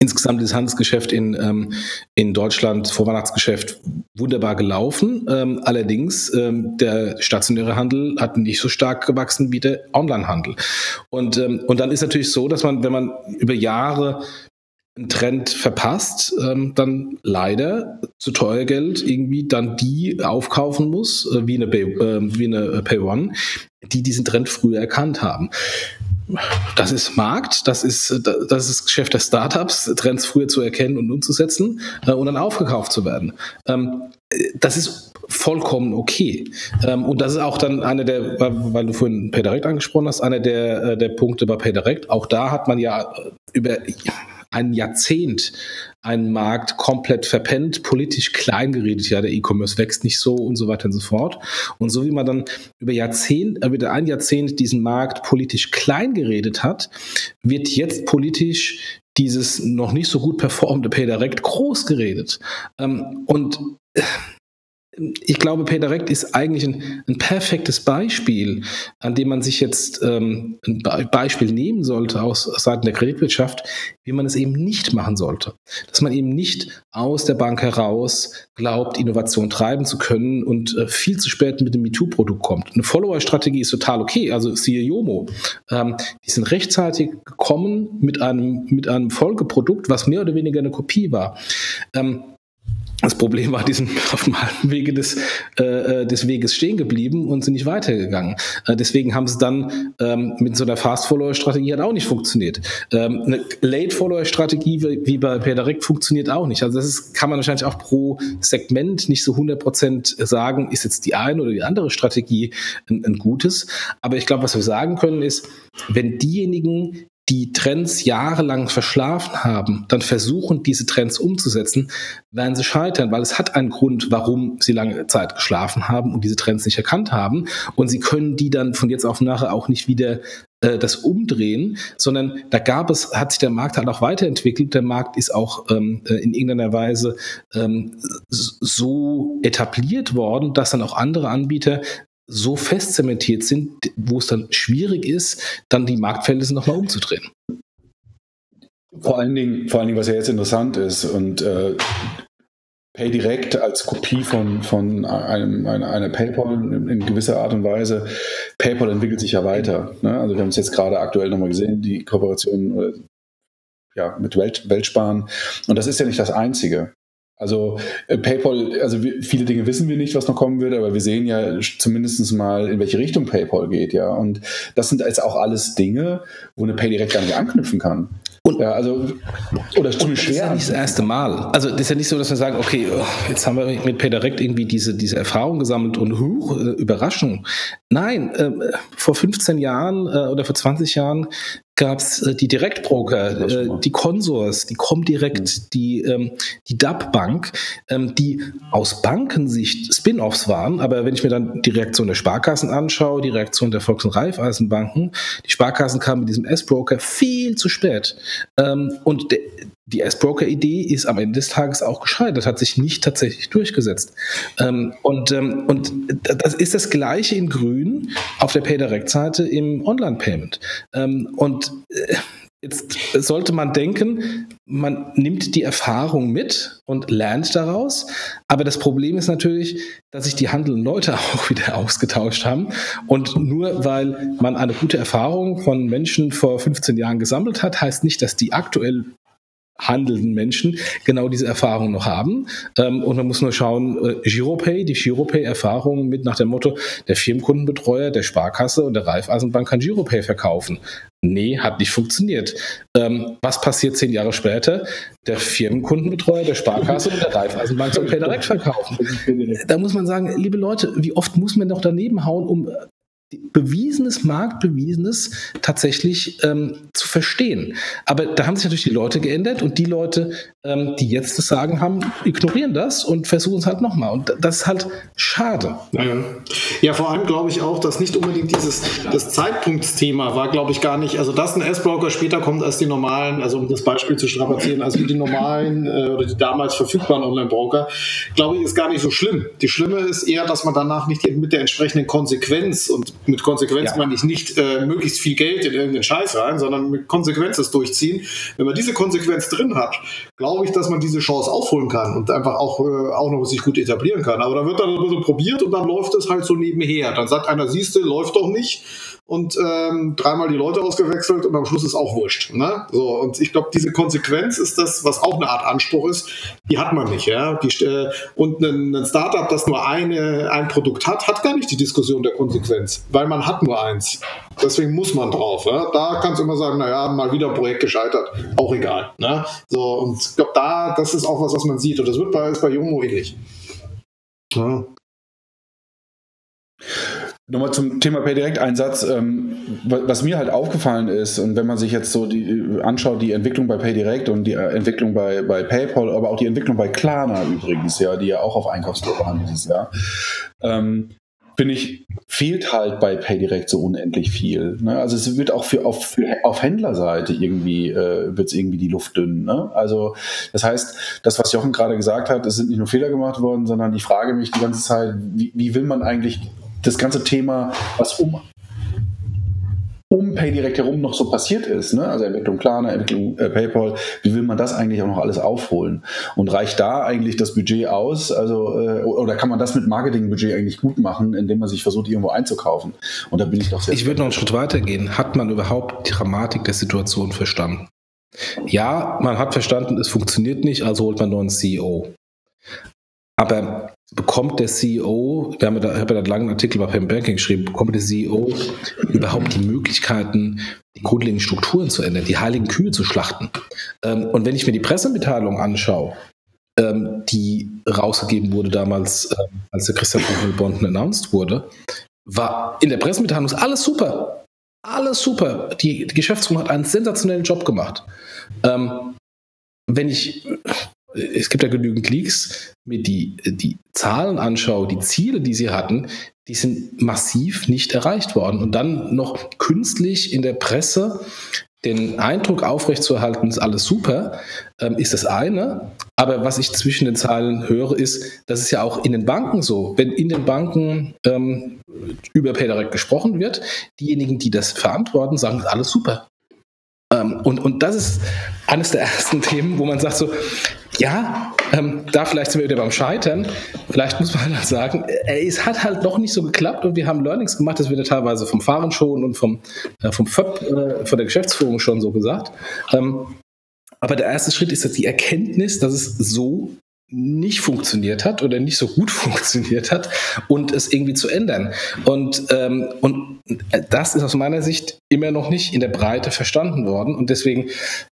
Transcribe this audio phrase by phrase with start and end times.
[0.00, 1.72] insgesamt ist Handelsgeschäft in, ähm,
[2.14, 3.80] in Deutschland, Vorweihnachtsgeschäft,
[4.16, 5.26] wunderbar gelaufen.
[5.28, 10.56] Ähm, allerdings, ähm, der stationäre Handel hat nicht so stark gewachsen wie der Onlinehandel.
[11.10, 14.22] Und, ähm, und dann ist natürlich so, dass man, wenn man über Jahre
[14.96, 21.46] einen Trend verpasst, ähm, dann leider zu teuer Geld irgendwie dann die aufkaufen muss, äh,
[21.46, 23.32] wie eine, Pay, äh, wie eine Pay One,
[23.82, 25.50] die diesen Trend früher erkannt haben.
[26.76, 31.10] Das ist Markt, das ist das ist Geschäft der Startups, Trends früher zu erkennen und
[31.10, 33.34] umzusetzen äh, und dann aufgekauft zu werden.
[33.66, 34.04] Ähm,
[34.54, 36.44] das ist vollkommen okay.
[36.86, 40.40] Ähm, und das ist auch dann einer der, weil du vorhin PayDirect angesprochen hast, einer
[40.40, 42.10] der, äh, der Punkte bei PayDirect.
[42.10, 43.12] Auch da hat man ja
[43.52, 43.78] über
[44.54, 45.52] ein Jahrzehnt
[46.02, 50.68] einen Markt komplett verpennt, politisch klein geredet, ja, der E-Commerce wächst nicht so und so
[50.68, 51.38] weiter und so fort.
[51.78, 52.44] Und so wie man dann
[52.78, 56.90] über Jahrzehnt, äh, über ein Jahrzehnt diesen Markt politisch klein geredet hat,
[57.42, 62.38] wird jetzt politisch dieses noch nicht so gut performende PayDirect groß geredet.
[62.78, 63.58] Ähm, und
[63.94, 64.02] äh,
[65.20, 68.62] ich glaube, PayDirect ist eigentlich ein, ein, perfektes Beispiel,
[69.00, 73.62] an dem man sich jetzt ähm, ein Beispiel nehmen sollte aus Seiten der Kreditwirtschaft,
[74.04, 75.54] wie man es eben nicht machen sollte.
[75.88, 80.86] Dass man eben nicht aus der Bank heraus glaubt, Innovation treiben zu können und äh,
[80.86, 82.70] viel zu spät mit dem MeToo-Produkt kommt.
[82.74, 85.26] Eine Follower-Strategie ist total okay, also siehe Yomo.
[85.70, 90.70] Ähm, die sind rechtzeitig gekommen mit einem, mit einem Folgeprodukt, was mehr oder weniger eine
[90.70, 91.38] Kopie war.
[91.94, 92.33] Ähm,
[93.04, 95.16] das Problem war, die sind auf dem halben Wege des,
[95.58, 98.36] äh, äh, des Weges stehen geblieben und sind nicht weitergegangen.
[98.66, 102.60] Äh, deswegen haben sie dann ähm, mit so einer Fast-Follower-Strategie hat auch nicht funktioniert.
[102.92, 106.62] Ähm, eine Late-Follower-Strategie wie, wie bei PayDirect funktioniert auch nicht.
[106.62, 111.06] Also das ist, kann man wahrscheinlich auch pro Segment nicht so 100% sagen, ist jetzt
[111.06, 112.52] die eine oder die andere Strategie
[112.88, 113.66] ein, ein gutes.
[114.00, 115.48] Aber ich glaube, was wir sagen können ist,
[115.88, 121.90] wenn diejenigen, die Trends jahrelang verschlafen haben, dann versuchen, diese Trends umzusetzen,
[122.30, 126.22] werden sie scheitern, weil es hat einen Grund, warum sie lange Zeit geschlafen haben und
[126.22, 127.46] diese Trends nicht erkannt haben.
[127.76, 130.20] Und sie können die dann von jetzt auf nachher auch nicht wieder
[130.60, 134.74] äh, das umdrehen, sondern da gab es, hat sich der Markt halt auch weiterentwickelt.
[134.74, 137.16] Der Markt ist auch ähm, äh, in irgendeiner Weise
[137.54, 137.92] ähm,
[138.28, 141.80] so etabliert worden, dass dann auch andere Anbieter
[142.26, 147.30] so fest zementiert sind, wo es dann schwierig ist, dann die Marktverhältnisse nochmal umzudrehen.
[149.00, 151.76] Vor allen Dingen, vor allen Dingen, was ja jetzt interessant ist und äh,
[152.96, 158.06] PayDirect als Kopie von, von einem, einer, einer PayPal in, in, gewisser Art und Weise.
[158.56, 159.96] PayPal entwickelt sich ja weiter.
[160.02, 160.18] Ne?
[160.18, 162.92] Also wir haben es jetzt gerade aktuell nochmal gesehen, die Kooperation äh,
[163.96, 165.28] ja, mit Welt, Weltsparen.
[165.66, 166.94] Und das ist ja nicht das Einzige.
[167.36, 170.94] Also äh, PayPal, also wir, viele Dinge wissen wir nicht, was noch kommen wird, aber
[170.94, 174.08] wir sehen ja zumindest mal, in welche Richtung PayPal geht, ja.
[174.08, 174.40] Und
[174.76, 176.20] das sind jetzt auch alles Dinge,
[176.54, 178.08] wo eine PayDirect gar nicht anknüpfen kann.
[178.44, 179.10] Und, ja, also,
[179.76, 180.10] oder schwer.
[180.10, 181.32] Das ist ja nicht das erste Mal.
[181.52, 183.98] Also, das ist ja nicht so, dass wir sagen, okay, oh, jetzt haben wir mit
[183.98, 187.46] PayDirect irgendwie diese, diese Erfahrung gesammelt und huch, äh, Überraschung.
[187.90, 188.50] Nein, äh,
[188.96, 191.26] vor 15 Jahren äh, oder vor 20 Jahren
[191.76, 195.70] gab es äh, die Direktbroker, äh, die Consors, die Comdirect, mhm.
[195.72, 196.30] die, ähm,
[196.68, 197.52] die DAP Bank,
[197.88, 200.80] ähm, die aus Bankensicht Spin-offs waren.
[200.80, 204.14] Aber wenn ich mir dann die Reaktion der Sparkassen anschaue, die Reaktion der Volks- und
[204.14, 205.12] Raiffeisenbanken,
[205.44, 208.16] die Sparkassen kamen mit diesem S-Broker viel zu spät.
[208.56, 209.40] Ähm, und de,
[209.86, 214.14] die S-Broker-Idee ist am Ende des Tages auch gescheitert, hat sich nicht tatsächlich durchgesetzt.
[214.58, 215.92] Ähm, und, ähm, und
[216.22, 220.60] das ist das Gleiche in Grün auf der PayDirect-Seite im Online-Payment.
[220.94, 222.14] Ähm, und äh,
[222.64, 228.06] Jetzt sollte man denken, man nimmt die Erfahrung mit und lernt daraus.
[228.48, 232.68] Aber das Problem ist natürlich, dass sich die handelnden Leute auch wieder ausgetauscht haben.
[233.06, 238.02] Und nur weil man eine gute Erfahrung von Menschen vor 15 Jahren gesammelt hat, heißt
[238.02, 239.04] nicht, dass die aktuell
[239.78, 242.46] handelnden Menschen genau diese Erfahrung noch haben.
[242.78, 247.16] Ähm, und man muss nur schauen, äh, Giropay, die Giropay-Erfahrung mit nach dem Motto, der
[247.16, 250.78] Firmenkundenbetreuer der Sparkasse und der Raiffeisenbank kann Giropay verkaufen.
[251.22, 252.54] Nee, hat nicht funktioniert.
[252.96, 254.86] Ähm, was passiert zehn Jahre später?
[255.26, 258.98] Der Firmenkundenbetreuer der Sparkasse und der Raiffeisenbank soll Pay direkt verkaufen.
[259.66, 262.68] Da muss man sagen, liebe Leute, wie oft muss man noch daneben hauen, um
[263.52, 265.30] bewiesenes, marktbewiesenes
[265.62, 267.76] tatsächlich ähm, zu verstehen.
[268.06, 271.46] Aber da haben sich natürlich die Leute geändert und die Leute, ähm, die jetzt das
[271.46, 274.12] Sagen haben, ignorieren das und versuchen es halt nochmal.
[274.12, 275.76] Und das ist halt schade.
[276.80, 280.80] Ja, vor allem glaube ich auch, dass nicht unbedingt dieses das Zeitpunktsthema war, glaube ich,
[280.80, 281.18] gar nicht.
[281.18, 284.82] Also, dass ein S-Broker später kommt als die normalen, also um das Beispiel zu strapazieren,
[284.82, 287.88] als die normalen äh, oder die damals verfügbaren Online-Broker,
[288.34, 289.46] glaube ich, ist gar nicht so schlimm.
[289.60, 293.90] Die Schlimme ist eher, dass man danach nicht mit der entsprechenden Konsequenz und mit Konsequenz
[293.90, 293.96] ja.
[293.96, 297.70] meine ich nicht äh, möglichst viel Geld in irgendeinen Scheiß rein, sondern mit Konsequenz das
[297.70, 298.26] durchziehen.
[298.56, 299.96] Wenn man diese Konsequenz drin hat,
[300.36, 303.62] glaube ich, dass man diese Chance aufholen kann und einfach auch, äh, auch noch sich
[303.62, 304.40] gut etablieren kann.
[304.42, 307.12] Aber da wird dann ein bisschen probiert und dann läuft es halt so nebenher.
[307.12, 308.84] Dann sagt einer, siehste, läuft doch nicht
[309.26, 312.52] und ähm, dreimal die Leute ausgewechselt und am Schluss ist auch wurscht.
[312.52, 312.86] Ne?
[312.92, 316.30] So, und ich glaube, diese Konsequenz ist das, was auch eine Art Anspruch ist,
[316.70, 317.26] die hat man nicht.
[317.26, 317.54] Ja?
[317.54, 321.70] Die, äh, und ein, ein Startup, das nur eine, ein Produkt hat, hat gar nicht
[321.70, 324.20] die Diskussion der Konsequenz, weil man hat nur eins.
[324.62, 325.64] Deswegen muss man drauf.
[325.64, 325.90] Ja?
[325.90, 329.12] Da kannst du immer sagen, naja, mal wieder ein Projekt gescheitert, auch egal.
[329.16, 329.44] Ne?
[329.68, 331.98] So, und ich glaube, da, das ist auch was, was man sieht.
[331.98, 333.36] Und das wird bei, ist bei Jomo ähnlich.
[334.52, 334.84] Ja.
[337.46, 339.02] Nochmal zum Thema PayDirect-Einsatz.
[339.02, 343.32] Ähm, was mir halt aufgefallen ist, und wenn man sich jetzt so die, anschaut, die
[343.32, 346.88] Entwicklung bei PayDirect und die äh, Entwicklung bei, bei PayPal, aber auch die Entwicklung bei
[346.88, 349.90] Klarna übrigens, ja, die ja auch auf Einkaufstour waren dieses Jahr,
[350.62, 351.10] ähm,
[351.54, 354.78] finde ich, fehlt halt bei PayDirect so unendlich viel.
[354.80, 354.98] Ne?
[354.98, 358.88] Also es wird auch für auf, für, auf Händlerseite irgendwie, äh, wird es irgendwie die
[358.88, 359.44] Luft dünn.
[359.44, 359.70] Ne?
[359.74, 360.16] Also
[360.52, 363.66] das heißt, das, was Jochen gerade gesagt hat, es sind nicht nur Fehler gemacht worden,
[363.66, 366.40] sondern ich frage mich die ganze Zeit, wie, wie will man eigentlich
[366.84, 368.40] das ganze Thema, was um,
[370.14, 372.06] um PayDirect herum noch so passiert ist, ne?
[372.06, 376.04] also Entwicklung Klarna, Entwicklung äh, PayPal, wie will man das eigentlich auch noch alles aufholen?
[376.36, 378.30] Und reicht da eigentlich das Budget aus?
[378.30, 382.08] Also, äh, oder kann man das mit Marketingbudget eigentlich gut machen, indem man sich versucht,
[382.08, 382.94] irgendwo einzukaufen?
[383.30, 383.94] Und da bin ich doch sehr.
[383.94, 385.18] Ich würde noch einen Schritt weiter gehen.
[385.18, 387.88] Hat man überhaupt die Dramatik der Situation verstanden?
[388.66, 392.08] Ja, man hat verstanden, es funktioniert nicht, also holt man einen CEO.
[393.36, 397.08] Aber bekommt der CEO, wir haben da, ich habe ja einen langen Artikel bei Payment
[397.08, 398.52] Banking geschrieben, bekommt der CEO
[399.08, 400.60] überhaupt die Möglichkeiten,
[400.96, 403.50] die grundlegenden Strukturen zu ändern, die heiligen Kühe zu schlachten?
[404.04, 406.16] Ähm, und wenn ich mir die Pressemitteilung anschaue,
[406.78, 410.24] ähm, die rausgegeben wurde damals, ähm, als der Christian
[410.56, 411.68] Bonden announced wurde,
[412.24, 414.44] war in der Pressemitteilung alles super.
[414.86, 415.70] Alles super.
[415.80, 418.02] Die, die Geschäftsführung hat einen sensationellen Job gemacht.
[418.62, 420.46] Wenn ich
[421.14, 426.08] es gibt ja genügend Leaks, mir die, die Zahlen anschaue, die Ziele, die sie hatten,
[426.48, 428.60] die sind massiv nicht erreicht worden.
[428.60, 431.20] Und dann noch künstlich in der Presse
[431.84, 434.40] den Eindruck aufrechtzuerhalten, ist alles super,
[434.80, 435.92] ähm, ist das eine.
[436.16, 439.62] Aber was ich zwischen den Zeilen höre, ist, das ist ja auch in den Banken
[439.62, 439.94] so.
[439.96, 441.80] Wenn in den Banken ähm,
[442.32, 443.60] über PayDirect gesprochen wird,
[444.00, 446.28] diejenigen, die das verantworten, sagen, alles super.
[447.12, 448.20] Ähm, und, und das ist
[448.66, 450.32] eines der ersten Themen, wo man sagt so,
[450.98, 453.46] ja, ähm, da vielleicht sind wir wieder beim Scheitern.
[453.90, 457.06] Vielleicht muss man halt sagen, äh, es hat halt noch nicht so geklappt und wir
[457.06, 459.60] haben Learnings gemacht, das wird ja teilweise vom Fahren schon und vom,
[460.02, 462.52] äh, vom FÖP, äh, von der Geschäftsführung schon so gesagt.
[462.92, 463.26] Ähm,
[464.00, 466.76] aber der erste Schritt ist die Erkenntnis, dass es so
[467.10, 470.08] nicht funktioniert hat oder nicht so gut funktioniert hat
[470.48, 471.72] und es irgendwie zu ändern.
[472.04, 473.40] Und, ähm, und
[473.90, 477.14] das ist aus meiner Sicht immer noch nicht in der Breite verstanden worden.
[477.14, 477.68] Und deswegen,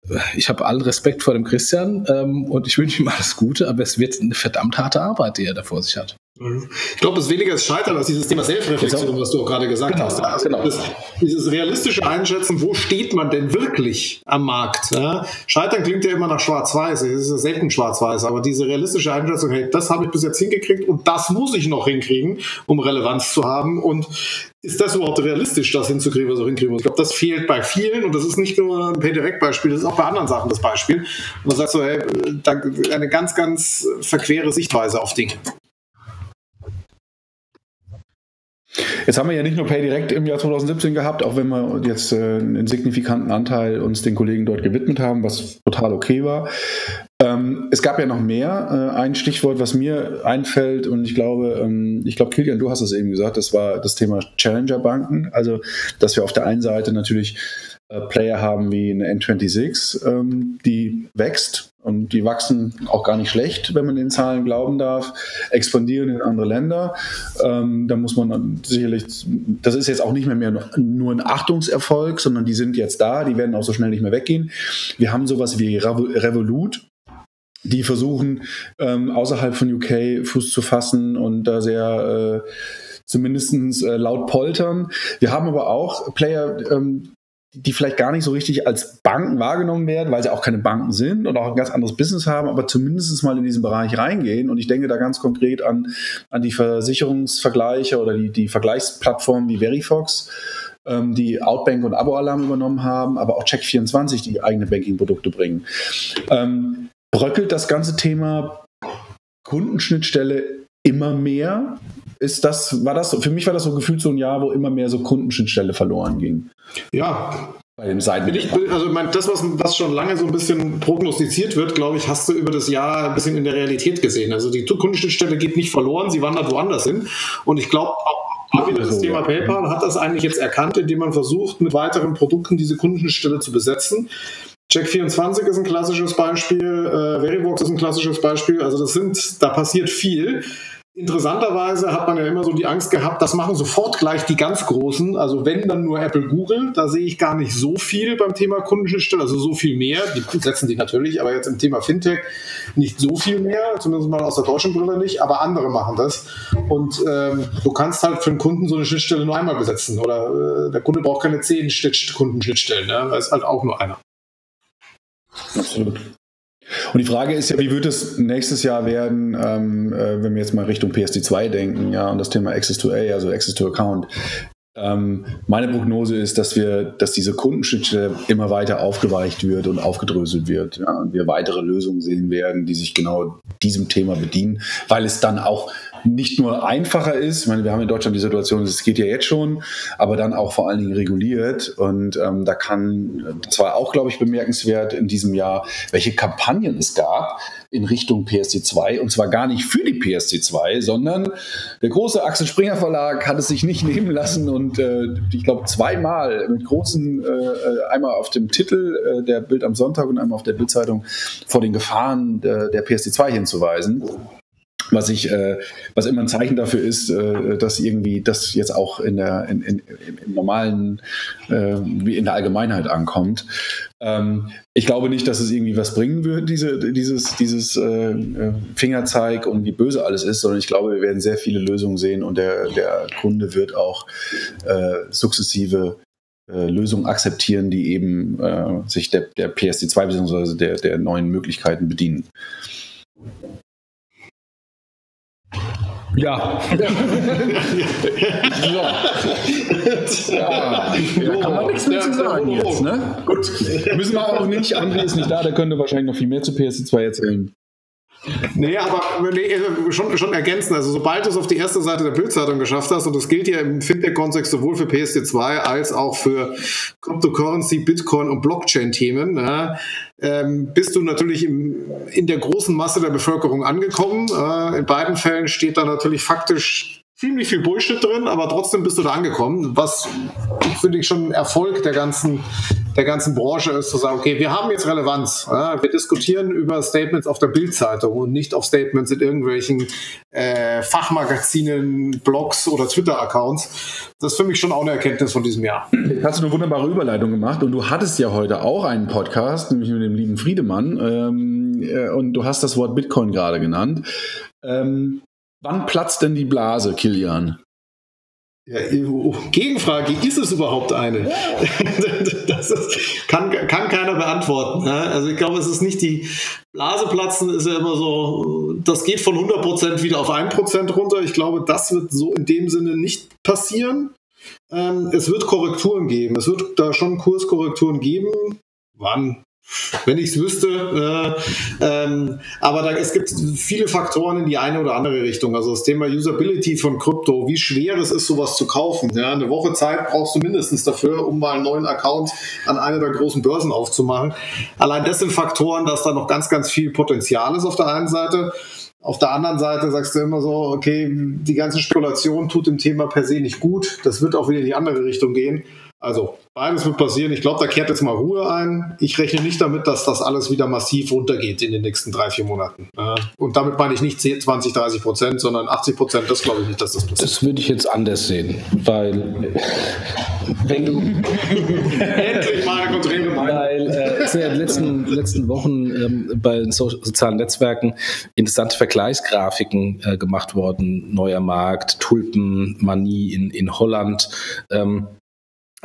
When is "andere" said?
66.20-66.46, 155.42-155.70, 334.94-335.22, 354.74-355.02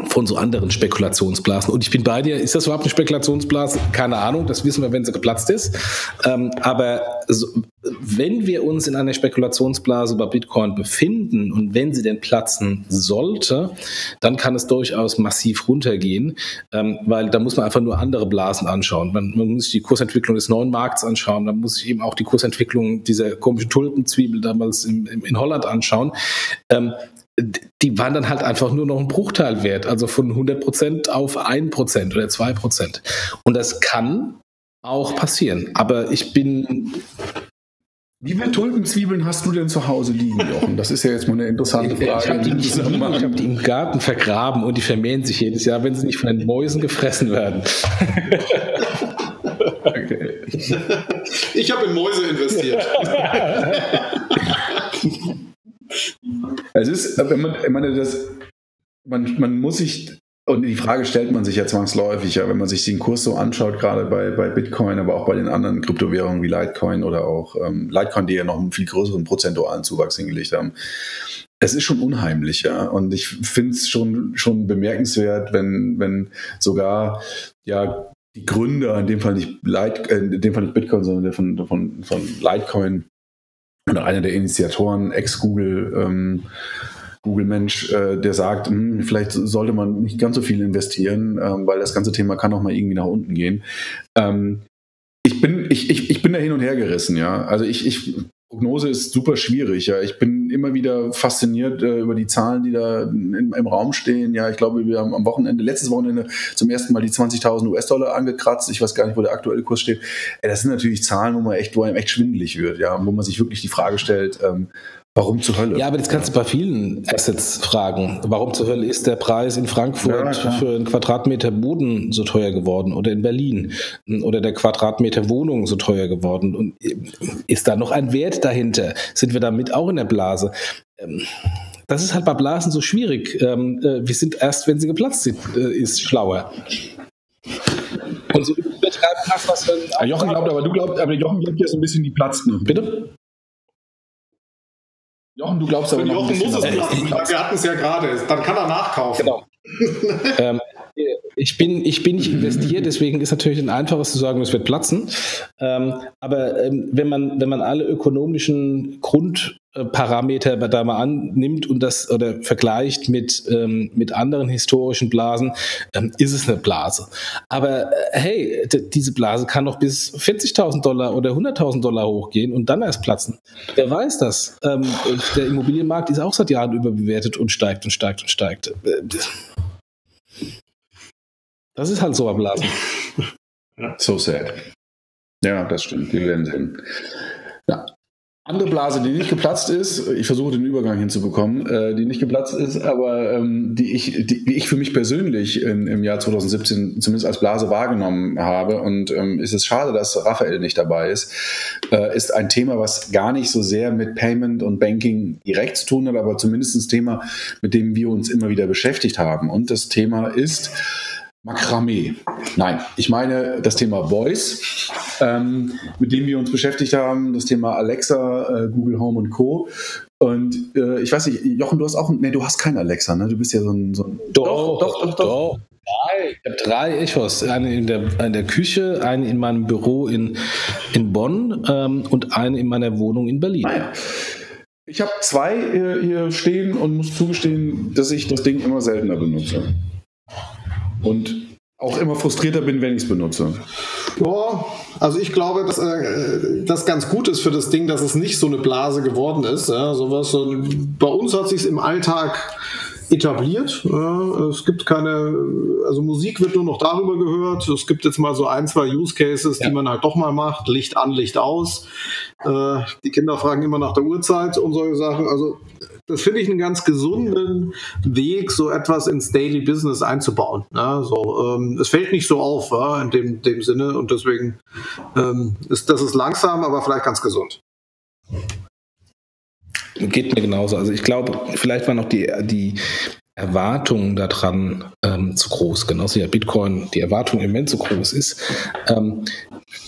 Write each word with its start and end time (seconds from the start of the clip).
von 0.04 0.28
so 0.28 0.36
anderen 0.36 0.72
Spekulationsblasen. 0.72 1.74
Und 1.74 1.84
ich 1.84 1.90
bin 1.90 2.04
bei 2.04 2.22
dir, 2.22 2.36
ist 2.36 2.54
das 2.54 2.66
überhaupt 2.66 2.84
eine 2.84 2.90
Spekulationsblase? 2.90 3.80
Keine 3.94 4.18
Ahnung, 4.18 4.46
das 4.46 4.66
wissen 4.66 4.82
wir, 4.82 4.92
wenn 4.92 5.06
sie 5.06 5.14
geplatzt 5.14 5.50
ist. 5.50 5.78
Ähm, 6.26 6.52
aber 6.62 7.02
so, 7.28 7.48
wenn 7.82 8.46
wir 8.46 8.64
uns 8.66 8.88
in 8.88 8.96
einer 8.96 9.14
Spekulationsblase 9.14 10.18
bei 10.18 10.26
Bitcoin 10.26 10.76
befinden 10.76 11.52
und 11.54 11.74
wenn 11.74 11.94
sie 11.94 12.02
denn 12.02 12.20
platzen 12.20 12.86
sollte, 12.90 13.72
dann 14.20 14.36
kann 14.36 14.56
es 14.56 14.68
durchaus 14.68 15.18
massiv 15.18 15.68
runtergehen, 15.68 16.38
ähm, 16.74 17.00
weil 17.06 17.30
da 17.30 17.40
muss 17.40 17.56
man 17.56 17.66
einfach 17.66 17.82
nur 17.82 17.98
andere 17.98 18.26
Blasen 18.26 18.68
anschauen. 18.68 19.14
Man, 19.14 19.34
man, 19.36 19.48
muss 19.48 19.66
sich 19.66 19.74
die 19.74 19.82
Kursentwicklung 19.82 20.36
des 20.36 20.50
neuen 20.50 20.72
Markts 20.72 21.06
anschauen, 21.06 21.46
dann 21.46 21.58
muss 21.58 21.76
sich 21.76 21.88
eben 21.88 22.02
auch 22.02 22.16
die 22.16 22.26
Kursentwicklung 22.26 23.04
dieser 23.06 23.36
komischen 23.38 23.70
Tulpenzwiebel 23.70 24.42
damals 24.42 24.84
in, 24.84 25.06
in 25.06 25.40
Holland 25.40 25.66
anschauen. 25.66 26.12
Ähm, 26.70 26.94
die 27.38 27.98
waren 27.98 28.14
dann 28.14 28.30
halt 28.30 28.42
einfach 28.42 28.72
nur 28.72 28.86
noch 28.86 29.00
ein 29.00 29.08
Bruchteil 29.08 29.64
wert, 29.64 29.86
also 29.86 30.08
von 30.08 30.34
100% 30.34 31.10
auf 31.10 31.38
1% 31.38 32.14
oder 32.14 32.26
2%. 32.26 33.02
Und 33.44 33.54
das 33.56 33.82
kann 33.82 34.40
auch 34.82 35.16
passieren. 35.16 35.72
Aber 35.74 36.12
ich 36.12 36.34
bin. 36.34 36.94
Wie 38.22 38.34
viele 38.34 38.52
Tulpenzwiebeln 38.52 39.26
hast 39.26 39.46
du 39.46 39.52
denn 39.52 39.70
zu 39.70 39.88
Hause 39.88 40.14
liegen, 40.14 40.40
Jochen? 40.40 40.78
Das 40.78 40.90
ist 40.90 41.04
ja 41.04 41.12
jetzt 41.12 41.28
mal 41.28 41.34
eine 41.34 41.48
interessante 41.48 41.96
Frage. 41.96 42.24
Ich 42.24 42.30
habe 42.30 42.40
die, 42.40 43.24
hab 43.24 43.36
die, 43.36 43.46
im 43.46 43.58
Garten 43.58 44.00
vergraben 44.00 44.64
und 44.64 44.78
die 44.78 44.82
vermehren 44.82 45.26
sich 45.26 45.42
jedes 45.42 45.66
Jahr, 45.66 45.84
wenn 45.84 45.94
sie 45.94 46.08
nicht 46.08 46.18
von 46.18 46.36
den 46.36 46.48
Mäusen 46.48 46.82
gefressen 46.82 47.32
werden. 47.32 47.62
okay. 49.84 50.42
Ich 51.54 51.72
habe 51.72 51.86
in 51.86 51.94
Mäuse 51.94 52.28
investiert. 52.28 52.84
Es 56.74 56.88
ist, 56.88 57.18
man, 57.18 57.56
ich 57.64 57.70
meine, 57.70 57.96
das, 57.96 58.30
man, 59.06 59.40
man 59.40 59.60
muss 59.60 59.78
sich, 59.78 60.20
und 60.48 60.62
die 60.62 60.76
Frage 60.76 61.06
stellt 61.06 61.32
man 61.32 61.44
sich 61.44 61.56
ja 61.56 61.66
zwangsläufig, 61.66 62.36
ja, 62.36 62.48
wenn 62.48 62.58
man 62.58 62.68
sich 62.68 62.86
den 62.86 63.00
Kurs 63.00 63.24
so 63.24 63.36
anschaut, 63.36 63.80
gerade 63.80 64.06
bei, 64.06 64.32
bei 64.32 64.50
Bitcoin, 64.50 65.00
aber 65.00 65.16
auch 65.16 65.26
bei 65.26 65.36
den 65.36 65.48
anderen 65.48 65.82
Kryptowährungen 65.82 66.44
wie 66.44 66.48
Litecoin 66.48 67.04
oder 67.04 67.26
auch 67.26 67.56
ähm, 67.66 67.90
Litecoin, 67.90 68.28
die 68.28 68.36
ja 68.36 68.44
noch 68.44 68.60
einen 68.60 68.72
viel 68.72 68.86
größeren 68.86 69.24
prozentualen 69.24 69.84
Zuwachs 69.84 70.18
hingelegt 70.18 70.52
haben. 70.52 70.74
Es 71.60 71.74
ist 71.74 71.84
schon 71.84 72.02
unheimlich, 72.02 72.62
ja. 72.62 72.86
Und 72.86 73.14
ich 73.14 73.28
finde 73.28 73.72
es 73.72 73.90
schon, 73.90 74.34
schon 74.36 74.68
bemerkenswert, 74.68 75.52
wenn, 75.54 75.96
wenn 75.98 76.30
sogar 76.60 77.24
ja, 77.64 78.12
die 78.36 78.46
Gründer, 78.46 79.00
in 79.00 79.08
dem 79.08 79.22
Fall 79.22 79.34
nicht 79.34 79.60
Lite, 79.64 80.12
äh, 80.12 80.18
in 80.18 80.42
dem 80.42 80.54
Fall 80.54 80.64
nicht 80.64 80.76
Bitcoin, 80.76 81.04
sondern 81.04 81.24
der 81.24 81.34
von, 81.34 81.66
von, 81.66 82.04
von 82.04 82.22
Litecoin, 82.42 83.06
oder 83.90 84.06
einer 84.06 84.22
der 84.22 84.34
Initiatoren, 84.34 85.12
Ex-Google, 85.12 85.94
ähm, 85.96 86.44
Google-Mensch, 87.22 87.92
äh, 87.92 88.18
der 88.18 88.34
sagt, 88.34 88.68
hm, 88.68 89.04
vielleicht 89.04 89.32
sollte 89.32 89.74
man 89.74 90.02
nicht 90.02 90.20
ganz 90.20 90.36
so 90.36 90.42
viel 90.42 90.62
investieren, 90.62 91.40
ähm, 91.42 91.66
weil 91.66 91.80
das 91.80 91.94
ganze 91.94 92.12
Thema 92.12 92.36
kann 92.36 92.54
auch 92.54 92.62
mal 92.62 92.74
irgendwie 92.74 92.96
nach 92.96 93.06
unten 93.06 93.34
gehen. 93.34 93.64
Ähm, 94.16 94.62
ich 95.24 95.42
bin, 95.42 95.66
ich, 95.70 95.90
ich, 95.90 96.10
ich 96.12 96.22
bin 96.22 96.34
da 96.34 96.40
hin 96.40 96.52
und 96.52 96.60
her 96.60 96.76
gerissen, 96.76 97.18
ja. 97.18 97.46
Also 97.46 97.66
ich, 97.66 97.88
ich 97.88 98.16
Prognose 98.56 98.90
ist 98.90 99.12
super 99.12 99.36
schwierig. 99.38 99.88
Ja, 99.88 100.02
ich 100.02 100.20
bin 100.20 100.35
immer 100.56 100.74
wieder 100.74 101.12
fasziniert 101.12 101.84
äh, 101.84 102.00
über 102.00 102.16
die 102.16 102.28
Zahlen, 102.28 102.64
die 102.64 102.72
da 102.72 103.04
in, 103.04 103.54
im 103.56 103.68
Raum 103.68 103.94
stehen. 103.94 104.34
Ja, 104.34 104.50
ich 104.50 104.58
glaube, 104.58 104.88
wir 104.88 105.00
haben 105.00 105.14
am 105.14 105.26
Wochenende, 105.26 105.64
letztes 105.64 105.90
Wochenende 105.92 106.28
zum 106.56 106.70
ersten 106.70 106.94
Mal 106.94 107.02
die 107.02 107.10
20.000 107.10 107.68
US-Dollar 107.68 108.16
angekratzt. 108.16 108.70
Ich 108.70 108.82
weiß 108.82 108.96
gar 108.96 109.06
nicht, 109.06 109.18
wo 109.18 109.22
der 109.22 109.34
aktuelle 109.34 109.64
Kurs 109.64 109.82
steht. 109.82 110.00
Ey, 110.42 110.50
das 110.50 110.62
sind 110.62 110.72
natürlich 110.72 111.04
Zahlen, 111.04 111.36
wo 111.36 111.42
man 111.42 111.54
echt, 111.58 111.76
wo 111.76 111.84
einem 111.84 111.98
echt 111.98 112.10
schwindelig 112.10 112.58
wird. 112.58 112.80
Ja, 112.80 113.06
wo 113.06 113.12
man 113.12 113.26
sich 113.26 113.38
wirklich 113.38 113.62
die 113.62 113.68
Frage 113.68 113.98
stellt, 113.98 114.40
ähm, 114.44 114.68
Warum 115.18 115.42
zur 115.42 115.58
Hölle? 115.58 115.80
Ja, 115.80 115.88
aber 115.88 115.98
das 115.98 116.10
kannst 116.10 116.28
du 116.28 116.34
bei 116.34 116.44
vielen 116.44 117.08
Assets 117.08 117.60
fragen. 117.60 118.20
Warum 118.28 118.54
zur 118.54 118.68
Hölle 118.68 118.86
ist 118.86 119.08
der 119.08 119.16
Preis 119.16 119.56
in 119.56 119.66
Frankfurt 119.66 120.44
ja, 120.44 120.52
für 120.52 120.76
einen 120.76 120.84
Quadratmeter 120.84 121.52
Boden 121.52 122.12
so 122.12 122.26
teuer 122.26 122.52
geworden 122.52 122.92
oder 122.92 123.14
in 123.14 123.22
Berlin 123.22 123.72
oder 124.24 124.42
der 124.42 124.54
Quadratmeter 124.54 125.30
Wohnung 125.30 125.68
so 125.68 125.78
teuer 125.78 126.10
geworden? 126.10 126.54
Und 126.54 126.76
ist 127.48 127.66
da 127.66 127.78
noch 127.78 127.92
ein 127.92 128.12
Wert 128.12 128.44
dahinter? 128.44 128.94
Sind 129.14 129.32
wir 129.32 129.40
damit 129.40 129.74
auch 129.74 129.88
in 129.88 129.96
der 129.96 130.04
Blase? 130.04 130.52
Ähm, 130.98 131.22
das 131.88 132.04
ist 132.04 132.14
halt 132.14 132.26
bei 132.26 132.34
Blasen 132.34 132.74
so 132.74 132.82
schwierig. 132.82 133.42
Ähm, 133.42 133.80
äh, 133.84 134.06
wir 134.06 134.16
sind 134.16 134.36
erst, 134.42 134.68
wenn 134.68 134.82
sie 134.82 134.88
geplatzt 134.88 135.24
sind, 135.24 135.38
äh, 135.56 135.72
ist 135.72 136.02
schlauer. 136.02 136.52
Und 138.34 138.46
so 138.46 138.54
betreiben 138.54 139.22
hast, 139.30 139.48
was 139.48 139.66
dann. 139.66 140.10
Jochen 140.10 140.28
glaubt, 140.28 140.50
aber 140.50 140.62
du 140.62 140.72
glaubst, 140.72 141.00
aber 141.00 141.14
Jochen 141.14 141.40
glaubt 141.40 141.58
ja 141.58 141.68
so 141.68 141.78
ein 141.78 141.82
bisschen, 141.82 142.04
die 142.04 142.12
platzt 142.12 142.46
noch. 142.48 142.62
Bitte? 142.66 143.16
Jochen, 145.46 145.60
du 145.60 145.66
glaubst 145.68 145.94
aber 145.94 146.06
noch 146.06 146.30
Jochen 146.30 146.40
muss 146.40 146.64
es 146.64 146.72
platzen. 146.72 147.10
Wir 147.10 147.40
hatten 147.40 147.56
es 147.56 147.64
ja 147.64 147.74
gerade. 147.74 148.10
Dann 148.28 148.42
kann 148.42 148.58
er 148.58 148.68
nachkaufen. 148.68 149.26
Genau. 149.26 149.44
ähm, 150.38 150.60
ich 151.36 151.58
bin, 151.58 151.86
ich 151.86 152.04
bin 152.04 152.16
nicht 152.16 152.32
investiert, 152.32 152.86
deswegen 152.86 153.20
ist 153.20 153.32
natürlich 153.32 153.60
ein 153.60 153.70
einfaches 153.70 154.14
zu 154.14 154.18
sagen, 154.18 154.42
es 154.42 154.54
wird 154.54 154.64
platzen. 154.64 155.10
Ähm, 155.60 155.94
aber 156.20 156.64
ähm, 156.64 156.90
wenn, 156.92 157.10
man, 157.10 157.42
wenn 157.42 157.50
man 157.50 157.62
alle 157.62 157.84
ökonomischen 157.84 159.02
Grundparameter 159.76 160.56
da 160.56 160.84
mal 160.84 161.02
annimmt 161.02 161.68
und 161.68 161.82
das 161.82 162.10
oder 162.10 162.42
vergleicht 162.42 163.10
mit, 163.10 163.44
ähm, 163.50 163.92
mit 163.94 164.14
anderen 164.14 164.48
historischen 164.48 165.10
Blasen, 165.10 165.52
ähm, 165.94 166.12
ist 166.18 166.32
es 166.32 166.48
eine 166.48 166.58
Blase. 166.58 167.08
Aber 167.50 167.92
äh, 167.92 167.96
hey, 168.14 168.68
diese 168.94 169.14
Blase 169.14 169.46
kann 169.46 169.66
doch 169.66 169.78
bis 169.78 170.14
40.000 170.16 170.82
Dollar 170.82 171.14
oder 171.14 171.32
100.000 171.32 171.82
Dollar 171.82 172.08
hochgehen 172.08 172.54
und 172.54 172.68
dann 172.68 172.82
erst 172.82 173.02
platzen. 173.02 173.40
Wer 173.76 173.90
weiß 173.90 174.20
das? 174.20 174.58
Ähm, 174.64 174.86
der 175.36 175.48
Immobilienmarkt 175.48 176.10
ist 176.10 176.20
auch 176.20 176.34
seit 176.34 176.50
Jahren 176.50 176.74
überbewertet 176.74 177.38
und 177.38 177.52
steigt 177.52 177.84
und 177.84 177.92
steigt 177.92 178.22
und 178.22 178.30
steigt. 178.30 178.68
Äh, 178.68 179.02
das 181.76 181.90
ist 181.90 182.02
halt 182.02 182.16
so 182.16 182.30
am 182.30 182.38
Blasen. 182.38 182.68
so 183.98 184.18
sad. 184.18 184.54
Ja, 185.44 185.66
das 185.66 185.84
stimmt. 185.84 186.14
Wir 186.14 186.26
werden 186.28 186.46
sehen. 186.46 186.82
Andere 188.48 188.70
Blase, 188.70 189.02
die 189.02 189.10
nicht 189.10 189.32
geplatzt 189.32 189.72
ist, 189.72 190.08
ich 190.08 190.28
versuche 190.28 190.52
den 190.52 190.64
Übergang 190.64 191.00
hinzubekommen, 191.00 191.66
äh, 191.66 191.96
die 191.96 192.06
nicht 192.06 192.20
geplatzt 192.20 192.54
ist, 192.54 192.80
aber 192.80 193.34
ähm, 193.34 193.74
die, 193.74 193.92
ich, 193.96 194.28
die, 194.28 194.46
die 194.46 194.54
ich 194.54 194.70
für 194.70 194.76
mich 194.76 194.94
persönlich 194.94 195.64
in, 195.64 195.88
im 195.88 196.04
Jahr 196.04 196.20
2017 196.20 197.02
zumindest 197.02 197.26
als 197.26 197.40
Blase 197.40 197.72
wahrgenommen 197.72 198.38
habe 198.38 198.84
und 198.84 199.10
ähm, 199.10 199.40
ist 199.40 199.56
es 199.56 199.66
schade, 199.66 199.94
dass 199.94 200.24
Raphael 200.28 200.60
nicht 200.60 200.78
dabei 200.78 201.10
ist, 201.10 201.34
äh, 201.92 202.16
ist 202.16 202.32
ein 202.36 202.48
Thema, 202.48 202.78
was 202.78 203.12
gar 203.12 203.34
nicht 203.34 203.50
so 203.50 203.64
sehr 203.64 203.92
mit 203.92 204.14
Payment 204.14 204.62
und 204.62 204.78
Banking 204.78 205.40
direkt 205.48 205.78
zu 205.78 205.88
tun 205.88 206.08
hat, 206.08 206.16
aber 206.16 206.38
zumindest 206.38 206.76
ein 206.76 206.88
Thema, 206.88 207.24
mit 207.64 207.74
dem 207.74 207.96
wir 207.96 208.10
uns 208.10 208.30
immer 208.30 208.50
wieder 208.50 208.68
beschäftigt 208.68 209.18
haben. 209.18 209.50
Und 209.50 209.72
das 209.72 209.90
Thema 209.90 210.28
ist, 210.28 210.70
Makramee. 211.46 212.16
Nein, 212.56 212.80
ich 212.98 213.08
meine 213.08 213.62
das 213.62 213.76
Thema 213.76 214.08
Voice, 214.08 214.90
ähm, 215.22 215.74
mit 216.00 216.12
dem 216.12 216.26
wir 216.26 216.40
uns 216.40 216.52
beschäftigt 216.52 216.94
haben, 216.94 217.34
das 217.34 217.46
Thema 217.46 217.76
Alexa, 217.76 218.64
äh, 218.64 218.68
Google 218.70 219.00
Home 219.00 219.20
und 219.20 219.30
Co. 219.30 219.70
Und 220.18 220.76
äh, 220.76 221.02
ich 221.02 221.12
weiß 221.12 221.28
nicht, 221.28 221.46
Jochen, 221.46 221.78
du 221.78 221.86
hast 221.86 221.96
auch, 221.96 222.10
nee, 222.10 222.32
du 222.32 222.44
hast 222.44 222.58
kein 222.58 222.78
Alexa, 222.78 223.16
ne? 223.16 223.28
Du 223.28 223.38
bist 223.38 223.54
ja 223.54 223.62
so 223.62 223.72
ein, 223.72 223.94
so 223.94 224.06
ein 224.06 224.20
doch, 224.34 224.80
doch, 224.80 224.80
doch, 224.80 225.14
doch. 225.14 225.16
doch. 225.18 225.60
Drei. 225.86 226.32
Ich 226.32 226.52
habe 226.52 226.64
drei 226.64 226.98
Echos. 226.98 227.44
Eine 227.44 227.76
in 227.76 227.86
der, 227.86 228.20
in 228.20 228.34
der 228.34 228.46
Küche, 228.46 229.02
eine 229.04 229.30
in 229.30 229.38
meinem 229.38 229.68
Büro 229.68 230.08
in, 230.08 230.36
in 230.94 231.14
Bonn 231.14 231.64
ähm, 231.70 232.06
und 232.10 232.36
eine 232.36 232.58
in 232.58 232.66
meiner 232.66 232.98
Wohnung 232.98 233.28
in 233.28 233.40
Berlin. 233.40 233.68
Ah, 233.68 233.78
ja. 233.78 233.94
Ich 234.88 235.00
habe 235.00 235.12
zwei 235.22 235.54
äh, 235.56 236.02
hier 236.02 236.32
stehen 236.32 236.74
und 236.74 236.98
muss 236.98 237.16
zugestehen, 237.16 237.94
dass 237.94 238.10
ich 238.10 238.28
das 238.28 238.42
Ding 238.42 238.62
immer 238.62 238.82
seltener 238.82 239.16
benutze 239.16 239.76
und 241.06 241.35
auch 241.78 241.98
immer 241.98 242.16
frustrierter 242.16 242.62
bin, 242.62 242.82
wenn 242.82 242.96
ich 242.96 243.04
es 243.04 243.10
benutze. 243.10 243.54
Ja, 244.24 244.66
also 245.00 245.20
ich 245.20 245.34
glaube, 245.34 245.66
dass 245.66 245.78
äh, 245.78 246.64
das 246.66 246.86
ganz 246.86 247.10
gut 247.10 247.28
ist 247.28 247.42
für 247.42 247.52
das 247.52 247.70
Ding, 247.70 247.88
dass 247.88 248.02
es 248.02 248.16
nicht 248.16 248.40
so 248.40 248.48
eine 248.48 248.58
Blase 248.58 249.02
geworden 249.02 249.44
ist. 249.44 249.68
Ja, 249.70 249.94
sowas, 249.94 250.32
so, 250.32 250.56
bei 251.00 251.08
uns 251.08 251.34
hat 251.34 251.50
sich 251.50 251.66
im 251.66 251.80
Alltag 251.80 252.58
etabliert. 253.10 253.86
es 254.50 254.66
gibt 254.66 254.86
keine, 254.86 255.36
also 255.88 256.02
Musik 256.02 256.42
wird 256.42 256.56
nur 256.56 256.64
noch 256.64 256.78
darüber 256.78 257.18
gehört. 257.18 257.68
Es 257.68 257.86
gibt 257.86 258.06
jetzt 258.06 258.18
mal 258.18 258.34
so 258.34 258.48
ein, 258.48 258.68
zwei 258.68 258.88
Use 258.88 259.14
Cases, 259.14 259.60
ja. 259.60 259.68
die 259.68 259.74
man 259.74 259.88
halt 259.88 260.04
doch 260.04 260.16
mal 260.16 260.32
macht. 260.32 260.68
Licht 260.68 260.98
an, 260.98 261.12
Licht 261.12 261.38
aus. 261.38 261.88
Äh, 262.44 262.80
die 263.04 263.12
Kinder 263.12 263.38
fragen 263.38 263.62
immer 263.62 263.80
nach 263.80 263.94
der 263.94 264.04
Uhrzeit 264.04 264.58
und 264.58 264.74
solche 264.74 264.96
Sachen. 264.96 265.28
Also 265.28 265.58
das 266.08 266.22
finde 266.22 266.40
ich 266.40 266.50
einen 266.50 266.60
ganz 266.60 266.84
gesunden 266.84 267.74
Weg, 268.04 268.52
so 268.52 268.70
etwas 268.70 269.08
ins 269.08 269.32
Daily 269.32 269.62
Business 269.62 270.02
einzubauen. 270.02 270.66
Ja, 270.74 271.02
so, 271.02 271.56
ähm, 271.56 271.78
es 271.80 271.90
fällt 271.90 272.12
nicht 272.12 272.28
so 272.28 272.40
auf 272.40 272.72
ja, 272.72 273.02
in 273.02 273.12
dem, 273.12 273.42
dem 273.42 273.62
Sinne 273.62 273.98
und 273.98 274.12
deswegen 274.12 274.60
ähm, 275.16 275.56
ist 275.70 275.90
das 275.90 276.02
ist 276.02 276.14
langsam, 276.14 276.64
aber 276.64 276.82
vielleicht 276.82 277.06
ganz 277.06 277.22
gesund. 277.22 277.60
Geht 279.96 280.36
mir 280.36 280.42
genauso. 280.42 280.78
Also 280.78 280.92
ich 280.92 281.04
glaube, 281.04 281.40
vielleicht 281.56 281.88
war 281.88 281.94
noch 281.94 282.10
die, 282.10 282.30
die 282.42 282.76
Erwartung 283.36 284.16
daran 284.16 284.86
ähm, 285.04 285.36
zu 285.36 285.50
groß, 285.50 285.88
genauso 285.88 286.20
wie 286.20 286.28
Bitcoin 286.28 286.90
die 286.94 287.02
Erwartung 287.02 287.42
im 287.42 287.52
Moment 287.52 287.70
zu 287.70 287.78
groß 287.78 288.14
ist. 288.14 288.42
Ähm, 288.88 289.26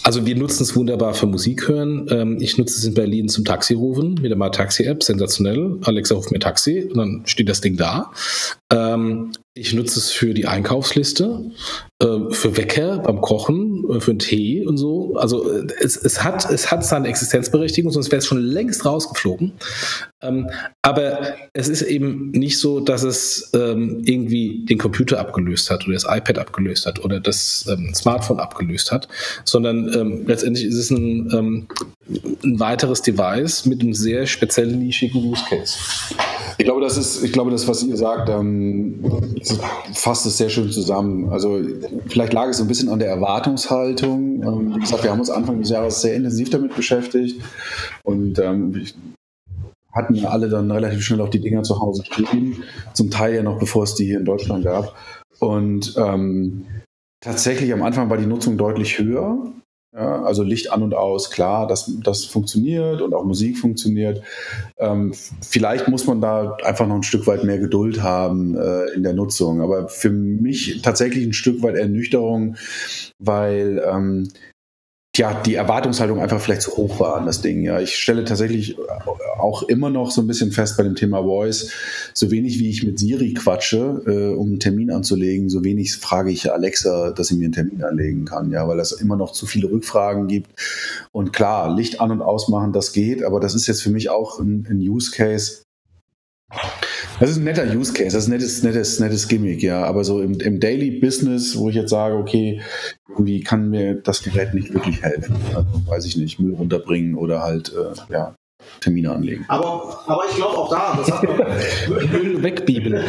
also 0.04 0.26
wir 0.26 0.36
nutzen 0.36 0.64
es 0.64 0.76
wunderbar 0.76 1.14
für 1.14 1.28
Musik 1.28 1.68
hören. 1.68 2.08
Ähm, 2.10 2.38
ich 2.42 2.58
nutze 2.58 2.78
es 2.78 2.84
in 2.84 2.94
Berlin 2.94 3.30
zum 3.30 3.46
Taxi 3.46 3.74
rufen 3.74 4.16
mit 4.22 4.32
der 4.32 4.52
Taxi-App, 4.52 5.02
sensationell. 5.02 5.80
Alexa 5.84 6.16
ruft 6.16 6.32
mir 6.32 6.40
Taxi 6.40 6.90
und 6.92 6.98
dann 6.98 7.22
steht 7.26 7.48
das 7.48 7.62
Ding 7.62 7.78
da. 7.78 8.12
Ähm, 9.58 9.62
ich 9.62 9.74
nutze 9.74 10.00
es 10.00 10.12
für 10.12 10.34
die 10.34 10.46
Einkaufsliste, 10.46 11.52
äh, 12.00 12.06
für 12.32 12.58
Wecker 12.58 13.00
beim 13.00 13.22
Kochen, 13.22 13.86
äh, 13.90 14.00
für 14.00 14.12
einen 14.12 14.20
Tee 14.20 14.66
und 14.66 14.78
so. 14.78 15.16
Also 15.16 15.52
äh, 15.52 15.68
es, 15.80 15.98
es, 15.98 16.24
hat, 16.24 16.50
es 16.50 16.72
hat 16.72 16.86
seine 16.86 17.08
Existenzberechtigung, 17.08 17.92
sonst 17.92 18.12
wäre 18.12 18.20
es 18.20 18.26
schon 18.26 18.42
längst 18.42 18.86
rausgeflogen. 18.86 19.54
Ähm, 20.22 20.50
aber 20.82 21.36
es 21.54 21.68
ist 21.68 21.82
eben 21.84 22.32
nicht 22.32 22.60
so, 22.60 22.80
dass 22.80 23.04
es 23.04 23.52
ähm, 23.54 24.02
irgendwie 24.06 24.66
den 24.66 24.78
Computer 24.78 25.20
abgelöst 25.20 25.70
hat 25.70 25.86
oder 25.86 25.94
das 25.94 26.06
iPad 26.06 26.40
abgelöst 26.40 26.86
hat 26.86 27.04
oder 27.04 27.20
das 27.20 27.66
ähm, 27.70 27.94
Smartphone 27.94 28.40
abgelöst 28.40 28.92
hat, 28.92 29.08
sondern 29.44 29.94
ähm, 29.94 30.24
letztendlich 30.28 30.66
ist 30.66 30.78
es 30.78 30.90
ein, 30.90 31.32
ähm, 31.34 31.68
ein 32.10 32.60
weiteres 32.60 33.02
Device 33.02 33.66
mit 33.66 33.82
einem 33.82 33.94
sehr 33.94 34.26
speziellen, 34.28 34.80
nischigen 34.80 35.30
Use 35.30 35.44
Case. 35.50 35.78
Ich 36.58 36.66
glaube, 36.66 36.82
das 36.82 36.98
ist, 36.98 37.24
ich 37.24 37.32
glaube, 37.32 37.52
das, 37.52 37.68
was 37.68 37.84
ihr 37.84 37.98
sagt, 37.98 38.30
ähm, 38.30 39.04
fasst 39.94 40.26
es 40.26 40.38
sehr 40.38 40.50
schön 40.50 40.72
zusammen. 40.72 41.30
Also 41.30 41.62
vielleicht 42.08 42.34
lag 42.34 42.48
es 42.48 42.58
so 42.58 42.64
ein 42.64 42.68
bisschen 42.68 42.90
an 42.90 43.00
der 43.00 43.10
Erwartungshaltung. 43.10 44.42
Ähm, 44.44 44.76
wie 44.76 44.80
gesagt, 44.80 45.04
wir 45.04 45.12
haben 45.12 45.20
uns 45.20 45.30
Anfang 45.30 45.60
des 45.60 45.70
Jahres 45.70 46.02
sehr 46.02 46.16
intensiv 46.16 46.50
damit 46.50 46.76
beschäftigt 46.76 47.42
und 48.04 48.40
ähm, 48.40 48.86
hatten 49.94 50.26
alle 50.26 50.50
dann 50.50 50.72
relativ 50.72 51.04
schnell 51.04 51.22
auch 51.22 51.30
die 51.30 51.42
Dinger 51.42 51.64
zu 51.64 51.80
Hause 51.80 52.04
stehen. 52.06 52.64
Zum 52.94 53.12
Teil 53.12 53.36
ja 53.36 53.44
noch, 53.44 53.60
bevor 53.60 53.84
es 53.84 53.96
die 53.96 54.06
hier 54.06 54.20
in 54.20 54.26
Deutschland 54.26 54.64
gab. 54.64 54.96
Und 55.40 55.96
ähm, 55.98 56.66
tatsächlich 57.22 57.72
am 57.74 57.84
Anfang 57.84 58.10
war 58.10 58.18
die 58.18 58.26
Nutzung 58.26 58.58
deutlich 58.58 58.98
höher. 58.98 59.52
Ja, 59.98 60.22
also 60.22 60.44
Licht 60.44 60.72
an 60.72 60.84
und 60.84 60.94
aus, 60.94 61.32
klar, 61.32 61.66
das, 61.66 61.92
das 62.04 62.24
funktioniert 62.24 63.02
und 63.02 63.16
auch 63.16 63.24
Musik 63.24 63.58
funktioniert. 63.58 64.22
Ähm, 64.78 65.12
vielleicht 65.42 65.88
muss 65.88 66.06
man 66.06 66.22
da 66.22 66.56
einfach 66.64 66.86
noch 66.86 66.98
ein 66.98 67.04
Stück 67.04 67.26
weit 67.26 67.44
mehr 67.44 67.58
Geduld 67.58 68.04
haben 68.04 68.56
äh, 68.56 68.94
in 68.94 69.02
der 69.02 69.14
Nutzung. 69.14 69.60
Aber 69.60 69.88
für 69.88 70.12
mich 70.12 70.84
tatsächlich 70.84 71.26
ein 71.26 71.34
Stück 71.34 71.64
weit 71.64 71.78
Ernüchterung, 71.78 72.58
weil 73.18 73.84
ähm, 73.92 74.30
ja, 75.18 75.34
die 75.34 75.56
Erwartungshaltung 75.56 76.20
einfach 76.20 76.40
vielleicht 76.40 76.62
zu 76.62 76.78
hoch 76.78 77.00
war 77.00 77.16
an 77.16 77.26
das 77.26 77.42
Ding. 77.42 77.64
Ja, 77.64 77.80
ich 77.80 77.96
stelle 77.96 78.24
tatsächlich 78.24 78.78
auch 79.40 79.64
immer 79.64 79.90
noch 79.90 80.12
so 80.12 80.22
ein 80.22 80.28
bisschen 80.28 80.52
fest 80.52 80.78
bei 80.78 80.84
dem 80.84 80.96
Thema 80.96 81.24
Voice, 81.24 81.72
so 82.14 82.32
wenig 82.32 82.60
wie 82.60 82.70
ich 82.70 82.84
mit 82.84 83.00
Siri 83.00 83.34
quatsche, 83.34 84.02
äh, 84.06 84.36
um 84.36 84.48
einen 84.48 84.60
Termin 84.60 84.92
anzulegen, 84.92 85.50
so 85.50 85.64
wenig 85.64 85.96
frage 85.96 86.32
ich 86.32 86.52
Alexa, 86.52 87.12
dass 87.12 87.28
sie 87.28 87.36
mir 87.36 87.46
einen 87.46 87.54
Termin 87.54 87.84
anlegen 87.84 88.26
kann, 88.26 88.52
ja, 88.52 88.68
weil 88.68 88.80
es 88.80 88.92
immer 88.92 89.16
noch 89.16 89.32
zu 89.32 89.46
viele 89.46 89.70
Rückfragen 89.70 90.28
gibt. 90.28 90.50
Und 91.12 91.34
klar, 91.34 91.76
Licht 91.76 92.02
an 92.02 92.12
und 92.12 92.22
ausmachen, 92.22 92.74
das 92.74 92.94
geht, 92.94 93.24
aber 93.24 93.40
das 93.40 93.56
ist 93.56 93.68
jetzt 93.68 93.82
für 93.82 93.92
mich 93.92 94.10
auch 94.10 94.40
ein, 94.40 94.68
ein 94.70 94.80
Use 94.80 95.12
Case, 95.12 95.64
das 97.20 97.32
ist 97.32 97.38
ein 97.38 97.44
netter 97.44 97.66
Use 97.76 97.94
Case, 97.94 98.16
das 98.16 98.24
ist 98.24 98.28
ein 98.28 98.32
nettes, 98.32 98.64
nettes, 98.64 99.00
nettes 99.00 99.28
Gimmick, 99.28 99.62
ja. 99.64 99.84
Aber 99.84 100.04
so 100.04 100.22
im, 100.22 100.40
im 100.40 100.60
Daily 100.60 100.92
Business, 100.92 101.58
wo 101.58 101.70
ich 101.70 101.76
jetzt 101.76 101.90
sage, 101.90 102.16
okay, 102.16 102.62
irgendwie 103.10 103.42
kann 103.42 103.70
mir 103.70 103.96
das 103.96 104.24
Gerät 104.24 104.54
nicht 104.54 104.74
wirklich 104.74 105.02
helfen. 105.04 105.36
Also, 105.54 105.68
weiß 105.88 106.06
ich 106.06 106.18
nicht, 106.18 106.40
Müll 106.40 106.54
runterbringen 106.54 107.16
oder 107.16 107.42
halt, 107.42 107.74
äh, 107.74 108.14
ja, 108.14 108.36
Termine 108.80 109.12
anlegen. 109.12 109.46
Aber, 109.48 110.04
aber 110.06 110.24
ich 110.30 110.36
glaube 110.36 110.58
auch 110.58 110.70
da, 110.70 110.98
das 110.98 111.12
hat 111.12 111.24
man 111.24 111.38
Müll 112.12 112.44
wegbibeln. 112.44 113.04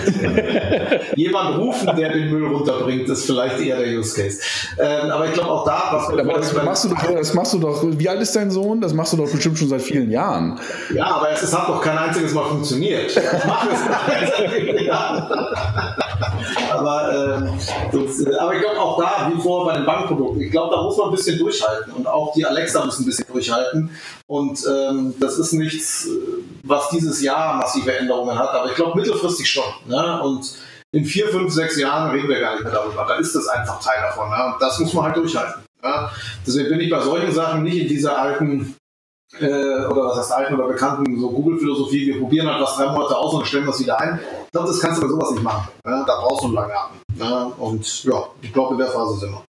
Jemand 1.15 1.59
rufen, 1.59 1.97
der 1.97 2.13
den 2.13 2.31
Müll 2.31 2.47
runterbringt, 2.47 3.09
ist 3.09 3.27
vielleicht 3.27 3.61
eher 3.61 3.79
der 3.79 3.99
Use 3.99 4.21
Case. 4.21 4.41
Ähm, 4.79 5.11
aber 5.11 5.27
ich 5.27 5.33
glaube 5.33 5.51
auch 5.51 5.65
da, 5.65 5.91
was 5.93 6.09
aber 6.09 6.23
das 6.23 6.53
machst, 6.55 6.85
du 6.85 6.89
doch, 6.89 7.03
das 7.03 7.35
machst 7.35 7.55
du 7.55 7.59
doch. 7.59 7.85
Wie 7.85 8.09
alt 8.09 8.21
ist 8.21 8.35
dein 8.35 8.51
Sohn? 8.51 8.81
Das 8.81 8.95
machst 8.95 9.13
du 9.13 9.17
doch 9.17 9.31
bestimmt 9.31 9.59
schon 9.59 9.69
seit 9.69 9.83
vielen 9.83 10.11
Jahren. 10.11 10.59
Ja, 10.95 11.07
aber 11.07 11.31
es 11.31 11.57
hat 11.57 11.69
doch 11.69 11.81
kein 11.81 11.99
einziges 11.99 12.33
Mal 12.35 12.45
funktioniert. 12.45 13.11
Ich 13.11 13.47
mache 13.47 13.69
es 13.71 14.89
aber, 16.71 17.37
ähm, 17.37 17.59
das, 17.93 18.27
aber 18.39 18.55
ich 18.55 18.61
glaube 18.61 18.81
auch 18.81 18.99
da, 18.99 19.31
wie 19.33 19.41
vorher 19.41 19.73
bei 19.73 19.79
den 19.79 19.87
Bankprodukten, 19.87 20.41
ich 20.41 20.51
glaube, 20.51 20.75
da 20.75 20.83
muss 20.83 20.97
man 20.97 21.09
ein 21.09 21.15
bisschen 21.15 21.39
durchhalten 21.39 21.93
und 21.93 22.07
auch 22.07 22.33
die 22.35 22.45
Alexa 22.45 22.85
muss 22.85 22.99
ein 22.99 23.07
bisschen 23.07 23.27
durchhalten. 23.33 23.91
Und 24.29 24.63
ähm, 24.69 25.15
das 25.19 25.39
ist 25.39 25.53
nichts, 25.53 26.07
was 26.63 26.91
dieses 26.91 27.23
Jahr 27.23 27.57
massive 27.57 27.97
Änderungen 27.97 28.39
hat, 28.39 28.51
aber 28.51 28.69
ich 28.69 28.75
glaube 28.75 28.99
mittelfristig 28.99 29.49
schon. 29.49 29.65
Ne? 29.87 30.23
Und 30.23 30.55
in 30.93 31.05
vier, 31.05 31.29
fünf, 31.29 31.53
sechs 31.53 31.79
Jahren 31.79 32.11
reden 32.11 32.29
wir 32.29 32.41
gar 32.41 32.55
nicht 32.55 32.65
mehr 32.65 32.73
darüber. 32.73 33.07
Da 33.07 33.15
ist 33.15 33.35
das 33.35 33.49
einfach 33.49 33.81
Teil 33.81 34.03
davon. 34.03 34.29
Ne? 34.29 34.53
Und 34.53 34.61
das 34.61 34.79
muss 34.81 34.93
man 34.93 35.05
halt 35.05 35.17
durchhalten. 35.17 35.63
Ne? 35.83 36.11
Deswegen 36.47 36.69
bin 36.69 36.81
ich 36.81 36.91
bei 36.91 37.01
solchen 37.01 37.33
Sachen 37.33 37.63
nicht 37.63 37.79
in 37.79 37.89
dieser 37.89 38.19
alten 38.19 38.77
äh, 39.41 39.87
oder 39.87 40.07
was 40.07 40.19
heißt 40.19 40.33
alten 40.33 40.55
oder 40.55 40.69
bekannten 40.69 41.19
so 41.19 41.31
Google-Philosophie, 41.31 42.07
wir 42.07 42.19
probieren 42.19 42.49
halt 42.49 42.63
was 42.63 42.77
drei 42.77 42.91
Monate 42.91 43.17
aus 43.17 43.35
und 43.35 43.47
stellen 43.47 43.67
was 43.67 43.81
wieder 43.81 43.99
ein. 44.01 44.21
Ich 44.47 44.53
glaube, 44.53 44.69
das 44.69 44.81
kannst 44.81 44.99
du 44.99 45.07
bei 45.07 45.09
sowas 45.09 45.31
nicht 45.31 45.43
machen. 45.43 45.69
Ne? 45.85 46.05
Da 46.07 46.21
brauchst 46.21 46.43
du 46.43 46.47
einen 46.47 46.55
langen 46.55 46.73
Atem. 46.73 46.97
Ne? 47.17 47.53
Und 47.59 48.05
ja, 48.05 48.29
ich 48.41 48.53
glaube, 48.53 48.75
in 48.75 48.79
der 48.79 48.89
Phase 48.89 49.21
sind 49.21 49.33
wir. 49.33 49.48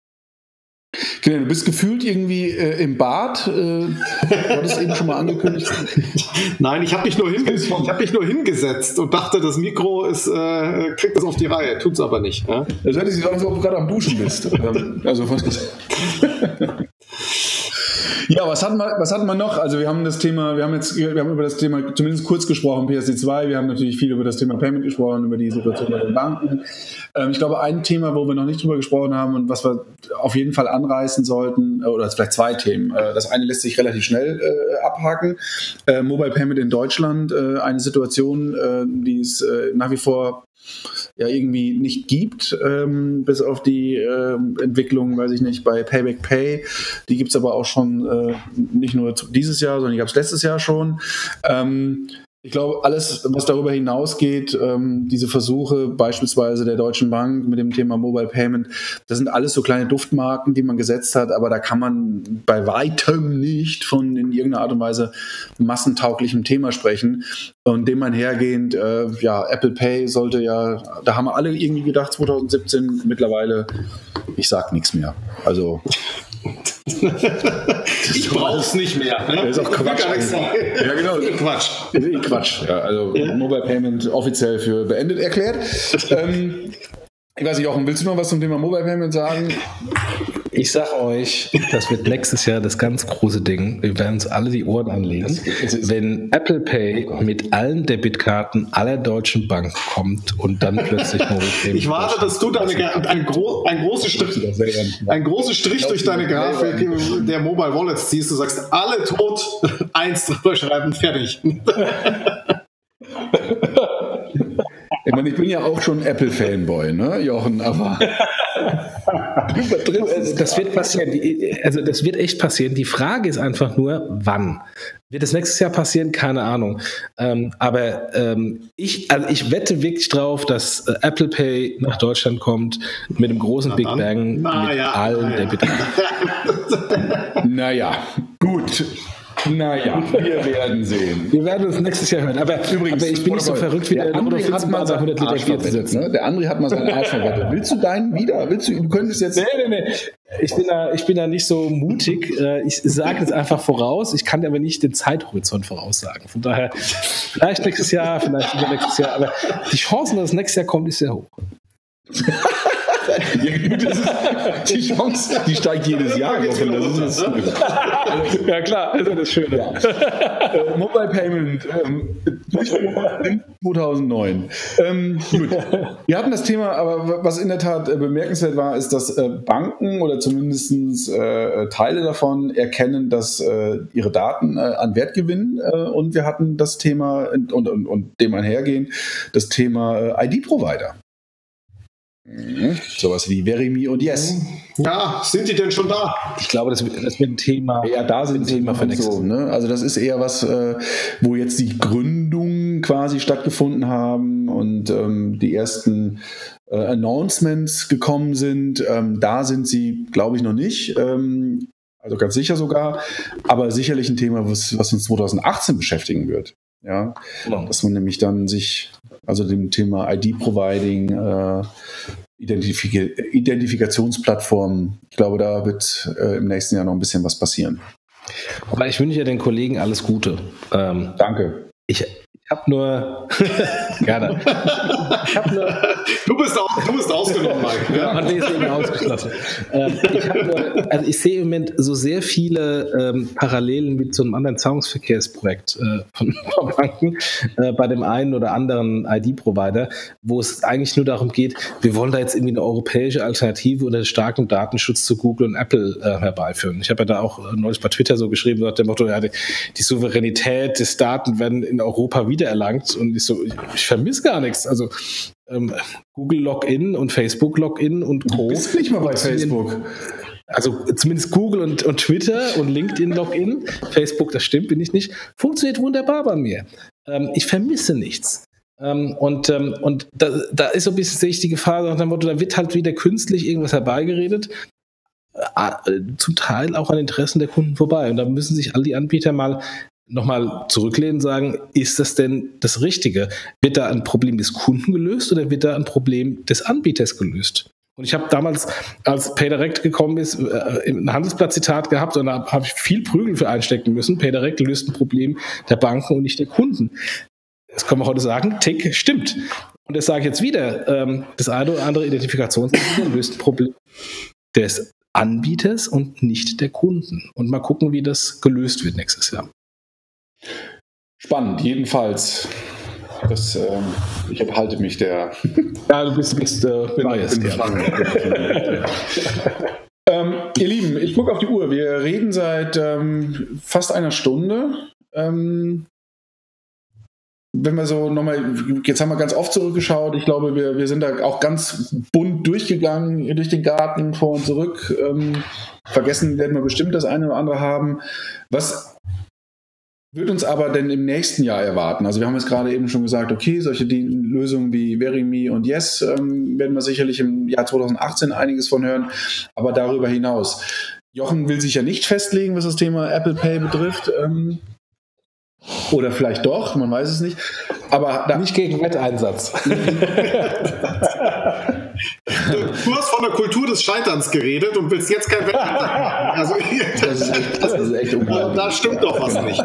Genau, 1.22 1.39
du 1.39 1.45
bist 1.45 1.65
gefühlt 1.65 2.03
irgendwie 2.03 2.51
äh, 2.51 2.82
im 2.82 2.97
Bad. 2.97 3.47
Äh, 3.47 3.51
du 3.51 3.95
hattest 4.49 4.82
eben 4.82 4.95
schon 4.95 5.07
mal 5.07 5.17
angekündigt. 5.17 5.72
Nein, 6.59 6.84
ich 6.84 6.93
habe 6.93 7.05
mich, 7.05 7.17
nur 7.17 7.32
hab 7.32 7.99
mich 7.99 8.13
nur 8.13 8.26
hingesetzt 8.26 8.99
und 8.99 9.13
dachte, 9.13 9.39
das 9.41 9.57
Mikro 9.57 10.05
ist, 10.05 10.28
äh, 10.28 10.91
kriegt 10.95 11.17
das 11.17 11.24
auf 11.24 11.36
die 11.36 11.47
Reihe. 11.47 11.78
Tut 11.80 11.93
es 11.93 11.99
aber 11.99 12.20
nicht. 12.20 12.47
Ja? 12.47 12.65
Das 12.84 12.95
hört 12.95 13.11
sich 13.11 13.26
an, 13.26 13.34
als 13.34 13.45
ob 13.45 13.55
du 13.55 13.61
gerade 13.61 13.78
am 13.78 13.88
Duschen 13.88 14.17
bist. 14.17 14.49
also, 15.05 15.30
was 15.30 15.43
Ja, 18.39 18.47
was 18.47 18.63
hatten, 18.63 18.77
wir, 18.77 18.95
was 18.99 19.11
hatten 19.11 19.25
wir 19.25 19.34
noch? 19.34 19.57
Also 19.57 19.80
wir 19.80 19.88
haben 19.88 20.03
das 20.03 20.19
Thema, 20.19 20.55
wir 20.55 20.63
haben 20.63 20.75
jetzt, 20.75 20.95
wir 20.95 21.19
haben 21.19 21.32
über 21.32 21.41
das 21.41 21.57
Thema 21.57 21.95
zumindest 21.95 22.25
kurz 22.25 22.45
gesprochen, 22.45 22.88
PSD2, 22.88 23.49
wir 23.49 23.57
haben 23.57 23.65
natürlich 23.65 23.97
viel 23.97 24.11
über 24.11 24.23
das 24.23 24.38
Thema 24.38 24.55
Payment 24.55 24.84
gesprochen, 24.84 25.25
über 25.25 25.36
die 25.36 25.49
Situation 25.49 25.89
bei 25.89 25.97
den 25.99 26.13
Banken. 26.13 26.63
Ähm, 27.15 27.32
ich 27.32 27.39
glaube, 27.39 27.59
ein 27.59 27.82
Thema, 27.82 28.13
wo 28.13 28.27
wir 28.27 28.36
noch 28.36 28.45
nicht 28.45 28.61
drüber 28.61 28.75
gesprochen 28.75 29.15
haben 29.15 29.34
und 29.34 29.49
was 29.49 29.65
wir 29.65 29.84
auf 30.19 30.36
jeden 30.36 30.53
Fall 30.53 30.67
anreißen 30.67 31.25
sollten, 31.25 31.82
äh, 31.82 31.88
oder 31.88 32.07
vielleicht 32.11 32.34
zwei 32.34 32.53
Themen. 32.53 32.95
Äh, 32.95 33.15
das 33.15 33.32
eine 33.32 33.45
lässt 33.45 33.63
sich 33.63 33.80
relativ 33.80 34.03
schnell 34.03 34.39
äh, 34.39 34.86
abhaken. 34.86 35.38
Äh, 35.88 36.03
Mobile 36.03 36.30
Payment 36.30 36.59
in 36.59 36.69
Deutschland, 36.69 37.32
äh, 37.32 37.57
eine 37.57 37.80
Situation, 37.80 38.53
äh, 38.53 38.86
die 38.86 39.21
es 39.21 39.43
nach 39.73 39.89
wie 39.89 39.97
vor 39.97 40.43
ja 41.20 41.28
irgendwie 41.28 41.78
nicht 41.78 42.07
gibt, 42.07 42.57
ähm, 42.65 43.26
bis 43.26 43.41
auf 43.41 43.61
die 43.61 43.95
äh, 43.95 44.36
Entwicklung, 44.63 45.17
weiß 45.17 45.32
ich 45.32 45.41
nicht, 45.41 45.65
bei 45.65 45.84
Payback 45.84 46.22
Pay. 46.22 46.63
Die 47.09 47.17
gibt 47.17 47.30
es 47.30 47.36
aber 47.36 47.53
auch 47.53 47.65
schon 47.65 48.07
äh, 48.07 48.36
nicht 48.55 48.95
nur 48.95 49.13
dieses 49.30 49.59
Jahr, 49.59 49.76
sondern 49.76 49.91
die 49.91 49.97
gab 49.97 50.07
es 50.07 50.15
letztes 50.15 50.41
Jahr 50.41 50.59
schon. 50.59 51.01
Ähm, 51.43 52.09
ich 52.41 52.51
glaube, 52.51 52.85
alles, 52.85 53.27
was 53.29 53.45
darüber 53.45 53.73
hinausgeht, 53.73 54.57
ähm, 54.61 55.09
diese 55.09 55.27
Versuche 55.27 55.89
beispielsweise 55.89 56.63
der 56.63 56.77
Deutschen 56.77 57.09
Bank 57.09 57.45
mit 57.45 57.59
dem 57.59 57.71
Thema 57.71 57.97
Mobile 57.97 58.27
Payment, 58.27 58.69
das 59.07 59.17
sind 59.17 59.27
alles 59.27 59.51
so 59.53 59.61
kleine 59.61 59.87
Duftmarken, 59.87 60.53
die 60.53 60.63
man 60.63 60.77
gesetzt 60.77 61.15
hat, 61.15 61.33
aber 61.33 61.49
da 61.49 61.59
kann 61.59 61.79
man 61.79 62.41
bei 62.45 62.65
weitem 62.65 63.41
nicht 63.41 63.83
von 63.83 64.15
in 64.15 64.31
irgendeiner 64.31 64.63
Art 64.63 64.71
und 64.71 64.79
Weise 64.79 65.11
massentauglichem 65.57 66.45
Thema 66.45 66.71
sprechen. 66.71 67.25
Und 67.65 67.89
dem 67.89 68.01
einhergehend, 68.03 68.73
äh, 68.73 69.09
ja, 69.19 69.45
Apple 69.49 69.71
Pay 69.71 70.07
sollte 70.07 70.41
ja, 70.41 70.81
da 71.03 71.17
haben 71.17 71.25
wir 71.25 71.35
alle 71.35 71.51
irgendwie 71.51 71.83
gedacht, 71.83 72.13
2017, 72.13 73.01
mittlerweile, 73.03 73.67
ich 74.37 74.47
sag 74.47 74.71
nichts 74.71 74.93
mehr. 74.93 75.13
Also 75.43 75.81
ich 76.91 78.29
brauch's 78.29 78.73
nicht 78.73 78.97
mehr. 78.97 79.25
Ne? 79.27 79.35
Das 79.47 79.57
ist 79.57 79.59
auch 79.59 79.71
Quatsch. 79.71 80.05
Ja, 80.05 80.93
genau. 80.93 81.17
Quatsch. 81.37 81.69
Eh 81.93 82.19
Quatsch. 82.19 82.63
Ja, 82.67 82.79
also 82.79 83.15
ja. 83.15 83.35
Mobile 83.35 83.61
Payment 83.61 84.07
offiziell 84.11 84.59
für 84.59 84.85
beendet 84.85 85.19
erklärt. 85.19 85.57
ähm, 86.11 86.71
ich 87.37 87.45
weiß 87.45 87.57
nicht, 87.57 87.65
Jochen, 87.65 87.87
willst 87.87 88.01
du 88.03 88.07
noch 88.07 88.17
was 88.17 88.29
zum 88.29 88.41
Thema 88.41 88.57
Mobile 88.57 88.83
Payment 88.83 89.13
sagen? 89.13 89.47
Ich 90.51 90.71
sag 90.71 90.93
euch, 90.93 91.51
das 91.71 91.91
wird 91.91 92.07
nächstes 92.07 92.45
Jahr 92.45 92.59
das 92.59 92.77
ganz 92.77 93.05
große 93.05 93.41
Ding. 93.41 93.81
Wir 93.81 93.97
werden 93.97 94.13
uns 94.13 94.27
alle 94.27 94.49
die 94.49 94.65
Ohren 94.65 94.89
anlegen, 94.89 95.39
wenn 95.83 96.31
Apple 96.31 96.59
Pay 96.59 97.07
mit 97.21 97.53
allen 97.53 97.85
Debitkarten 97.85 98.67
aller 98.71 98.97
deutschen 98.97 99.47
Banken 99.47 99.73
kommt 99.93 100.39
und 100.39 100.63
dann 100.63 100.77
plötzlich 100.77 101.21
Ich 101.73 101.87
warte, 101.87 102.19
dass 102.19 102.39
du 102.39 102.51
deine, 102.51 103.07
ein, 103.07 103.25
gro 103.25 103.63
ein 103.65 103.79
großes 103.79 104.11
Strich, 104.11 105.07
ein 105.07 105.23
großes 105.23 105.57
Strich 105.57 105.85
durch 105.87 106.03
deine 106.03 106.27
Grafik 106.27 106.87
der 107.27 107.39
Mobile 107.39 107.73
Wallets 107.73 108.09
ziehst. 108.09 108.31
Du 108.31 108.35
sagst, 108.35 108.71
alle 108.71 109.03
tot, 109.03 109.41
eins 109.93 110.25
drüber 110.25 110.55
schreiben, 110.55 110.93
fertig. 110.93 111.41
Ich 115.05 115.15
meine, 115.15 115.29
ich 115.29 115.35
bin 115.35 115.49
ja 115.49 115.63
auch 115.63 115.81
schon 115.81 116.05
Apple-Fanboy, 116.05 116.93
ne, 116.93 117.19
Jochen, 117.19 117.61
aber. 117.61 117.97
Das 120.38 120.57
wird 120.57 120.74
passieren. 120.74 121.12
Also, 121.64 121.82
das 121.82 122.03
wird 122.03 122.16
echt 122.16 122.39
passieren. 122.39 122.76
Die 122.76 122.86
Frage 122.86 123.30
ist 123.30 123.38
einfach 123.38 123.78
nur, 123.78 124.07
wann. 124.10 124.62
Wird 125.12 125.24
es 125.24 125.34
nächstes 125.34 125.60
Jahr 125.60 125.72
passieren? 125.72 126.12
Keine 126.12 126.43
Ahnung. 126.43 126.82
Ähm, 127.18 127.51
aber 127.57 128.14
ähm, 128.14 128.70
ich, 128.76 129.10
also 129.10 129.28
ich 129.28 129.49
wette 129.49 129.82
wirklich 129.82 130.07
drauf, 130.10 130.45
dass 130.45 130.88
äh, 130.88 130.93
Apple 131.01 131.30
Pay 131.30 131.78
nach 131.80 131.97
Deutschland 131.97 132.39
kommt 132.39 132.80
mit 133.10 133.32
einem 133.32 133.39
großen 133.39 133.76
Big 133.76 133.88
Bang 133.88 134.41
Na, 134.41 134.68
mit 134.68 134.78
ja, 134.78 134.91
allen 134.91 135.30
na, 135.32 135.45
der 135.45 135.60
naja, 137.47 137.97
gut. 138.39 138.86
Naja, 139.49 140.03
wir 140.11 140.45
werden 140.45 140.83
sehen. 140.83 141.31
Wir 141.31 141.45
werden 141.45 141.67
uns 141.67 141.79
nächstes 141.79 142.11
Jahr 142.11 142.23
hören. 142.23 142.37
Aber 142.37 142.55
übrigens, 142.71 143.01
aber 143.03 143.11
ich 143.11 143.23
bin 143.23 143.33
nicht 143.33 143.43
so 143.45 143.55
verrückt 143.55 143.89
wie 143.89 143.95
der, 143.95 144.05
der 144.11 144.15
André 144.15 144.51
hat 144.51 144.67
mal 144.69 144.85
seinen 144.85 144.97
100 145.09 145.19
Liter 145.19 145.33
Bier 145.45 145.59
zu 145.59 145.71
setzen. 145.71 145.99
ne? 146.01 146.11
Der 146.11 146.27
André 146.27 146.47
hat 146.47 146.59
mal 146.59 146.69
seinen 146.69 146.89
Arsch 146.89 147.07
verwettet. 147.07 147.47
Willst 147.49 147.71
du 147.71 147.75
deinen 147.77 148.13
wieder? 148.13 148.49
Willst 148.49 148.67
du, 148.67 148.73
du 148.81 148.89
könntest 148.89 149.21
jetzt. 149.21 149.37
Nee, 149.37 149.43
nee, 149.67 149.81
nee. 149.81 149.93
Ich 150.41 150.53
bin 150.55 150.67
da, 150.67 150.91
ich 150.93 151.05
bin 151.05 151.15
da 151.15 151.27
nicht 151.27 151.47
so 151.47 151.69
mutig. 151.69 152.37
Äh, 152.39 152.61
Ich 152.67 152.81
sage 152.83 153.23
es 153.23 153.31
einfach 153.31 153.59
voraus. 153.61 154.13
Ich 154.13 154.25
kann 154.25 154.45
aber 154.45 154.59
nicht 154.59 154.83
den 154.83 154.93
Zeithorizont 154.93 155.65
voraussagen. 155.65 156.27
Von 156.27 156.41
daher, 156.41 156.69
vielleicht 156.75 157.63
nächstes 157.65 157.91
Jahr, 157.91 158.19
vielleicht 158.19 158.53
übernächstes 158.53 158.97
Jahr. 158.97 159.13
Aber 159.13 159.31
die 159.71 159.77
Chancen, 159.77 160.17
dass 160.17 160.25
es 160.29 160.33
nächstes 160.33 160.55
Jahr 160.57 160.65
kommt, 160.65 160.87
ist 160.89 160.99
sehr 160.99 161.13
hoch. 161.13 161.27
Ja, 163.41 163.78
das 163.78 164.01
die 164.70 164.82
Chance, 164.82 165.41
die 165.47 165.55
steigt 165.55 165.88
jedes 165.88 166.18
Jahr. 166.18 166.41
Das 166.45 166.60
ist 166.60 166.99
es. 166.99 167.26
Ja, 168.45 168.62
klar, 168.62 168.97
das 168.97 169.07
ist 169.07 169.20
das 169.20 169.30
Schöne. 169.30 169.57
Äh, 169.57 170.78
Mobile 170.78 171.10
Payment 171.10 171.68
ähm, 171.86 172.16
2009. 173.64 174.49
Ähm, 174.86 175.20
gut. 175.32 175.49
Wir 176.07 176.18
hatten 176.18 176.32
das 176.32 176.43
Thema, 176.43 176.72
aber 176.72 177.24
was 177.24 177.38
in 177.38 177.47
der 177.47 177.60
Tat 177.60 177.89
äh, 177.89 177.95
bemerkenswert 177.95 178.55
war, 178.55 178.76
ist, 178.76 178.89
dass 178.93 179.18
äh, 179.18 179.30
Banken 179.30 180.01
oder 180.01 180.20
zumindest 180.20 180.72
äh, 181.10 181.68
Teile 181.70 182.03
davon 182.03 182.55
erkennen, 182.55 183.10
dass 183.10 183.39
äh, 183.39 183.80
ihre 183.93 184.12
Daten 184.12 184.57
äh, 184.57 184.62
an 184.62 184.95
Wert 184.95 185.14
gewinnen. 185.14 185.60
Und 185.93 186.14
wir 186.14 186.26
hatten 186.26 186.57
das 186.57 186.78
Thema 186.78 187.26
und, 187.32 187.53
und, 187.53 187.88
und 187.88 188.22
dem 188.22 188.34
einhergehen, 188.34 188.91
das 189.34 189.49
Thema 189.49 190.16
ID-Provider. 190.22 190.95
Mhm. 192.32 192.77
Sowas 192.97 193.27
wie 193.30 193.41
Verimi 193.43 193.88
und 193.88 194.03
Yes. 194.03 194.36
Ja, 194.77 195.21
sind 195.25 195.47
die 195.49 195.55
denn 195.55 195.71
schon 195.71 195.88
da? 195.89 196.13
Ich 196.39 196.47
glaube, 196.47 196.69
das, 196.69 196.84
wird- 196.86 197.03
das 197.03 197.19
wird 197.19 197.32
ein 197.32 197.38
Thema. 197.38 197.84
Ja, 197.86 198.03
da 198.03 198.25
sind 198.25 198.41
ein 198.41 198.45
Thema 198.47 198.75
für 198.75 198.86
nächstes 198.86 199.07
so, 199.15 199.21
ne? 199.23 199.47
Also 199.51 199.67
das 199.67 199.82
ist 199.82 199.97
eher 199.97 200.19
was, 200.19 200.43
äh, 200.43 200.75
wo 201.21 201.36
jetzt 201.36 201.59
die 201.59 201.77
Gründungen 201.77 202.82
quasi 202.82 203.19
stattgefunden 203.19 203.88
haben 203.88 204.47
und 204.47 204.89
ähm, 204.89 205.39
die 205.39 205.53
ersten 205.55 206.19
äh, 206.71 206.77
Announcements 206.77 207.89
gekommen 207.89 208.36
sind. 208.36 208.84
Ähm, 208.88 209.19
da 209.19 209.43
sind 209.43 209.67
sie, 209.67 210.05
glaube 210.11 210.38
ich, 210.38 210.43
noch 210.43 210.53
nicht. 210.53 210.95
Ähm, 210.97 211.67
also 212.01 212.15
ganz 212.15 212.34
sicher 212.36 212.55
sogar. 212.55 212.99
Aber 213.47 213.71
sicherlich 213.71 214.07
ein 214.09 214.17
Thema, 214.17 214.47
was, 214.49 214.77
was 214.77 214.93
uns 214.93 215.03
2018 215.05 215.77
beschäftigen 215.77 216.27
wird. 216.30 216.53
Ja, 216.84 217.13
Genau. 217.43 217.65
dass 217.65 217.84
man 217.84 217.91
nämlich 217.91 218.19
dann 218.19 218.47
sich, 218.47 218.91
also 219.30 219.47
dem 219.47 219.71
Thema 219.71 220.11
ID-Providing, 220.11 221.11
äh, 221.11 221.63
Identifik 222.39 223.15
Identifikationsplattformen, 223.34 224.99
ich 225.09 225.17
glaube, 225.17 225.38
da 225.38 225.65
wird 225.65 226.09
äh, 226.19 226.38
im 226.38 226.47
nächsten 226.47 226.75
Jahr 226.75 226.86
noch 226.86 226.93
ein 226.93 226.99
bisschen 226.99 227.23
was 227.23 227.38
passieren. 227.38 227.80
Aber 228.71 228.88
ich 228.88 228.99
wünsche 228.99 229.19
ja 229.19 229.23
den 229.23 229.39
Kollegen 229.39 229.77
alles 229.77 230.03
Gute. 230.03 230.38
Ähm, 230.71 231.13
Danke. 231.17 231.69
ich 231.88 232.05
ich 232.49 232.57
habe 232.57 232.71
nur. 232.71 233.27
Gerne. 234.01 234.39
Ich 235.25 235.38
habe 235.38 235.53
nur. 235.53 235.98
Du 236.26 236.38
bist, 236.38 236.57
au- 236.57 236.68
du 236.86 236.93
bist 236.93 237.12
ausgenommen, 237.12 237.62
Mike. 237.62 237.97
Ja. 237.97 238.14
André 238.14 238.36
ist 238.38 238.49
eben 238.49 238.66
ausgeschlossen. 238.66 239.32
ähm, 239.72 239.93
ich, 240.14 240.26
nur, 240.26 240.91
also 240.93 241.05
ich 241.07 241.20
sehe 241.20 241.38
im 241.41 241.43
Moment 241.45 241.74
so 241.78 241.93
sehr 241.95 242.22
viele 242.22 242.91
ähm, 243.14 243.30
Parallelen 243.36 243.95
mit 243.95 244.14
so 244.16 244.24
einem 244.24 244.34
anderen 244.36 244.57
Zahlungsverkehrsprojekt 244.57 245.78
äh, 245.78 245.99
von 246.14 246.36
Banken 246.78 247.18
äh, 247.57 247.72
bei 247.74 247.88
dem 247.88 248.03
einen 248.03 248.34
oder 248.34 248.51
anderen 248.53 249.05
ID-Provider, 249.10 249.89
wo 250.22 250.39
es 250.39 250.64
eigentlich 250.64 250.95
nur 250.95 251.05
darum 251.05 251.30
geht, 251.32 251.55
wir 251.82 251.95
wollen 251.95 252.12
da 252.12 252.20
jetzt 252.20 252.36
irgendwie 252.36 252.53
eine 252.53 252.62
europäische 252.64 253.24
Alternative 253.24 253.86
unter 253.86 254.03
starkem 254.05 254.47
Datenschutz 254.47 255.05
zu 255.05 255.18
Google 255.18 255.47
und 255.47 255.55
Apple 255.55 255.97
äh, 256.01 256.20
herbeiführen. 256.20 256.80
Ich 256.82 256.89
habe 256.89 257.01
ja 257.01 257.05
da 257.05 257.20
auch 257.20 257.39
äh, 257.39 257.55
neulich 257.55 257.80
bei 257.80 257.89
Twitter 257.89 258.18
so 258.18 258.30
geschrieben, 258.30 258.62
nach 258.62 258.74
dem 258.74 258.88
Motto, 258.88 259.07
ja, 259.07 259.20
die, 259.20 259.32
Souveränität 259.89 260.80
des 260.80 260.97
Daten 260.97 261.39
werden 261.39 261.64
in 261.64 261.82
Europa 261.82 262.28
wiedererlangt 262.28 262.95
und 262.95 263.16
ich 263.16 263.26
so, 263.26 263.43
ich 263.74 263.86
vermisse 263.86 264.22
gar 264.22 264.39
nichts. 264.39 264.68
Also 264.68 264.89
ähm, 265.49 265.73
Google 266.13 266.39
Login 266.39 266.95
und 266.95 267.11
Facebook 267.11 267.57
Login 267.57 268.03
und 268.03 268.29
Co. 268.29 268.49
Du 268.49 268.49
bist 268.49 268.75
nicht 268.75 268.91
mal 268.91 268.99
bei 268.99 269.15
Facebook. 269.15 269.81
Also 270.47 270.83
zumindest 270.95 271.31
Google 271.31 271.61
und, 271.61 271.83
und 271.83 271.99
Twitter 271.99 272.57
und 272.57 272.69
LinkedIn 272.69 273.11
Login. 273.11 273.65
Facebook, 273.91 274.31
das 274.31 274.43
stimmt, 274.43 274.67
bin 274.67 274.79
ich 274.79 274.93
nicht. 274.93 275.13
Funktioniert 275.35 275.77
wunderbar 275.79 276.23
bei 276.23 276.35
mir. 276.35 276.65
Ähm, 277.07 277.29
ich 277.35 277.45
vermisse 277.45 277.93
nichts. 277.93 278.45
Ähm, 278.79 279.15
und 279.19 279.49
ähm, 279.49 279.75
und 279.81 280.07
da, 280.15 280.41
da 280.51 280.67
ist 280.69 280.85
so 280.85 280.91
ein 280.91 280.95
bisschen, 280.95 281.19
sehe 281.19 281.29
ich 281.29 281.39
die 281.39 281.49
Gefahr, 281.49 281.83
nach 281.83 281.97
dem 281.97 282.09
Motto, 282.09 282.27
da 282.27 282.39
wird 282.39 282.57
halt 282.57 282.73
wieder 282.73 282.93
künstlich 282.93 283.47
irgendwas 283.47 283.73
herbeigeredet. 283.73 284.49
Äh, 285.55 286.01
zum 286.17 286.35
Teil 286.35 286.75
auch 286.75 286.89
an 286.89 286.97
Interessen 286.97 287.39
der 287.39 287.47
Kunden 287.47 287.75
vorbei. 287.75 288.09
Und 288.09 288.17
da 288.17 288.25
müssen 288.25 288.55
sich 288.55 288.75
all 288.75 288.83
die 288.83 288.95
Anbieter 288.95 289.31
mal 289.31 289.61
nochmal 290.10 290.66
zurücklehnen 290.70 291.16
und 291.16 291.22
sagen, 291.22 291.57
ist 291.74 291.99
das 291.99 292.16
denn 292.16 292.49
das 292.60 292.82
Richtige? 292.82 293.30
Wird 293.62 293.78
da 293.78 293.88
ein 293.88 294.03
Problem 294.03 294.38
des 294.38 294.53
Kunden 294.53 294.91
gelöst 294.91 295.32
oder 295.32 295.49
wird 295.49 295.64
da 295.64 295.76
ein 295.76 295.86
Problem 295.86 296.45
des 296.45 296.62
Anbieters 296.62 297.18
gelöst? 297.18 297.70
Und 297.99 298.05
ich 298.05 298.14
habe 298.14 298.28
damals, 298.30 298.66
als 299.03 299.36
PayDirect 299.36 299.84
gekommen 299.84 300.18
ist, 300.18 300.39
äh, 300.39 300.89
ein 300.89 301.12
Handelsblatt-Zitat 301.12 301.89
gehabt 301.89 302.16
und 302.16 302.28
da 302.28 302.45
habe 302.45 302.66
ich 302.66 302.72
viel 302.72 303.03
Prügel 303.03 303.36
für 303.36 303.49
einstecken 303.49 303.93
müssen. 303.93 304.18
PayDirect 304.18 304.62
löst 304.62 304.88
ein 304.88 304.93
Problem 304.93 305.38
der 305.70 305.76
Banken 305.76 306.16
und 306.16 306.24
nicht 306.24 306.39
der 306.39 306.45
Kunden. 306.45 306.91
Das 307.74 307.86
können 307.86 307.99
wir 307.99 308.05
heute 308.05 308.22
sagen, 308.22 308.57
Tick 308.62 308.95
stimmt. 308.95 309.36
Und 309.84 309.97
das 309.97 310.05
sage 310.05 310.20
ich 310.20 310.26
jetzt 310.26 310.41
wieder. 310.41 310.88
Ähm, 310.88 311.26
das 311.36 311.49
eine 311.49 311.74
oder 311.74 311.84
andere 311.84 312.07
Identifikationssystem 312.07 313.14
löst 313.14 313.34
ein 313.34 313.38
Problem 313.38 313.76
des 314.55 314.93
Anbieters 315.12 315.89
und 315.89 316.24
nicht 316.24 316.62
der 316.62 316.70
Kunden. 316.70 317.30
Und 317.34 317.49
mal 317.49 317.60
gucken, 317.60 317.91
wie 317.91 318.01
das 318.01 318.39
gelöst 318.39 318.86
wird 318.86 318.95
nächstes 318.95 319.32
Jahr. 319.32 319.51
Spannend, 321.17 321.61
jedenfalls. 321.61 322.47
Das, 323.27 323.55
ähm, 323.55 323.83
ich 324.29 324.39
halte 324.55 324.77
mich 324.77 324.97
der 324.97 325.31
Ja, 325.89 326.05
du 326.05 326.15
bist, 326.15 326.39
bist 326.39 326.63
äh, 326.63 326.87
biased, 326.95 327.41
bin 327.41 327.51
ja. 327.51 328.85
ähm, 330.09 330.33
ihr 330.57 330.67
Lieben, 330.67 330.97
ich 330.97 331.15
gucke 331.15 331.31
auf 331.31 331.39
die 331.39 331.47
Uhr. 331.47 331.69
Wir 331.69 331.99
reden 332.01 332.31
seit 332.31 332.77
ähm, 332.77 333.59
fast 333.61 333.91
einer 333.91 334.11
Stunde. 334.11 334.73
Ähm, 335.13 335.87
wenn 337.51 337.75
wir 337.75 337.87
so 337.87 338.09
nochmal, 338.09 338.55
jetzt 338.85 339.01
haben 339.01 339.09
wir 339.09 339.15
ganz 339.17 339.33
oft 339.33 339.51
zurückgeschaut. 339.51 340.15
Ich 340.15 340.25
glaube, 340.25 340.55
wir, 340.55 340.77
wir 340.77 340.87
sind 340.87 341.01
da 341.01 341.23
auch 341.23 341.39
ganz 341.39 341.95
bunt 342.13 342.45
durchgegangen, 342.45 343.35
durch 343.35 343.49
den 343.49 343.63
Garten, 343.63 344.13
vor 344.13 344.35
und 344.35 344.45
zurück. 344.45 344.95
Ähm, 345.03 345.43
vergessen 345.85 346.37
werden 346.37 346.55
wir 346.55 346.61
bestimmt 346.61 346.93
das 346.93 347.05
eine 347.05 347.25
oder 347.25 347.35
andere 347.35 347.59
haben. 347.59 348.01
Was 348.51 348.98
wird 350.12 350.30
uns 350.30 350.43
aber 350.43 350.70
denn 350.70 350.89
im 350.89 351.05
nächsten 351.05 351.43
Jahr 351.43 351.62
erwarten? 351.62 352.05
Also 352.05 352.20
wir 352.20 352.28
haben 352.28 352.34
jetzt 352.34 352.47
gerade 352.47 352.74
eben 352.74 352.88
schon 352.88 353.03
gesagt, 353.03 353.32
okay, 353.32 353.60
solche 353.60 353.84
Lösungen 353.84 354.74
wie 354.74 354.97
Verimi 354.97 355.49
und 355.49 355.68
Yes 355.68 356.01
ähm, 356.01 356.57
werden 356.57 356.74
wir 356.74 356.82
sicherlich 356.82 357.20
im 357.20 357.47
Jahr 357.47 357.66
2018 357.66 358.32
einiges 358.32 358.68
von 358.68 358.84
hören, 358.84 359.12
aber 359.55 359.72
darüber 359.72 360.07
hinaus. 360.07 360.64
Jochen 361.12 361.47
will 361.49 361.60
sich 361.60 361.74
ja 361.76 361.82
nicht 361.82 362.05
festlegen, 362.05 362.55
was 362.55 362.66
das 362.66 362.76
Thema 362.76 363.12
Apple 363.12 363.34
Pay 363.36 363.60
betrifft. 363.60 364.12
Ähm, 364.24 364.60
oder 365.91 366.12
vielleicht 366.12 366.45
doch, 366.45 366.76
man 366.76 366.91
weiß 366.91 367.10
es 367.10 367.22
nicht. 367.22 367.38
Aber 367.91 368.26
da, 368.28 368.38
Nicht 368.38 368.53
gegen 368.53 368.82
Wetteinsatz. 368.82 369.51
Du 372.86 372.95
hast 372.95 373.10
von 373.10 373.24
der 373.24 373.32
Kultur 373.32 373.68
des 373.68 373.84
Scheiterns 373.84 374.32
geredet 374.32 374.78
und 374.78 374.89
willst 374.89 375.10
jetzt 375.10 375.30
kein 375.30 375.45
Wetter 375.47 375.66
machen. 375.66 376.39
Also, 376.39 376.55
das 377.01 377.22
ist 377.22 377.36
echt, 377.36 377.64
das 377.64 377.74
ist 377.74 377.93
echt 377.93 378.14
da, 378.14 378.18
unglaublich. 378.18 378.55
da 378.55 378.72
stimmt 378.72 379.03
doch 379.03 379.20
was 379.20 379.41
nicht. 379.41 379.64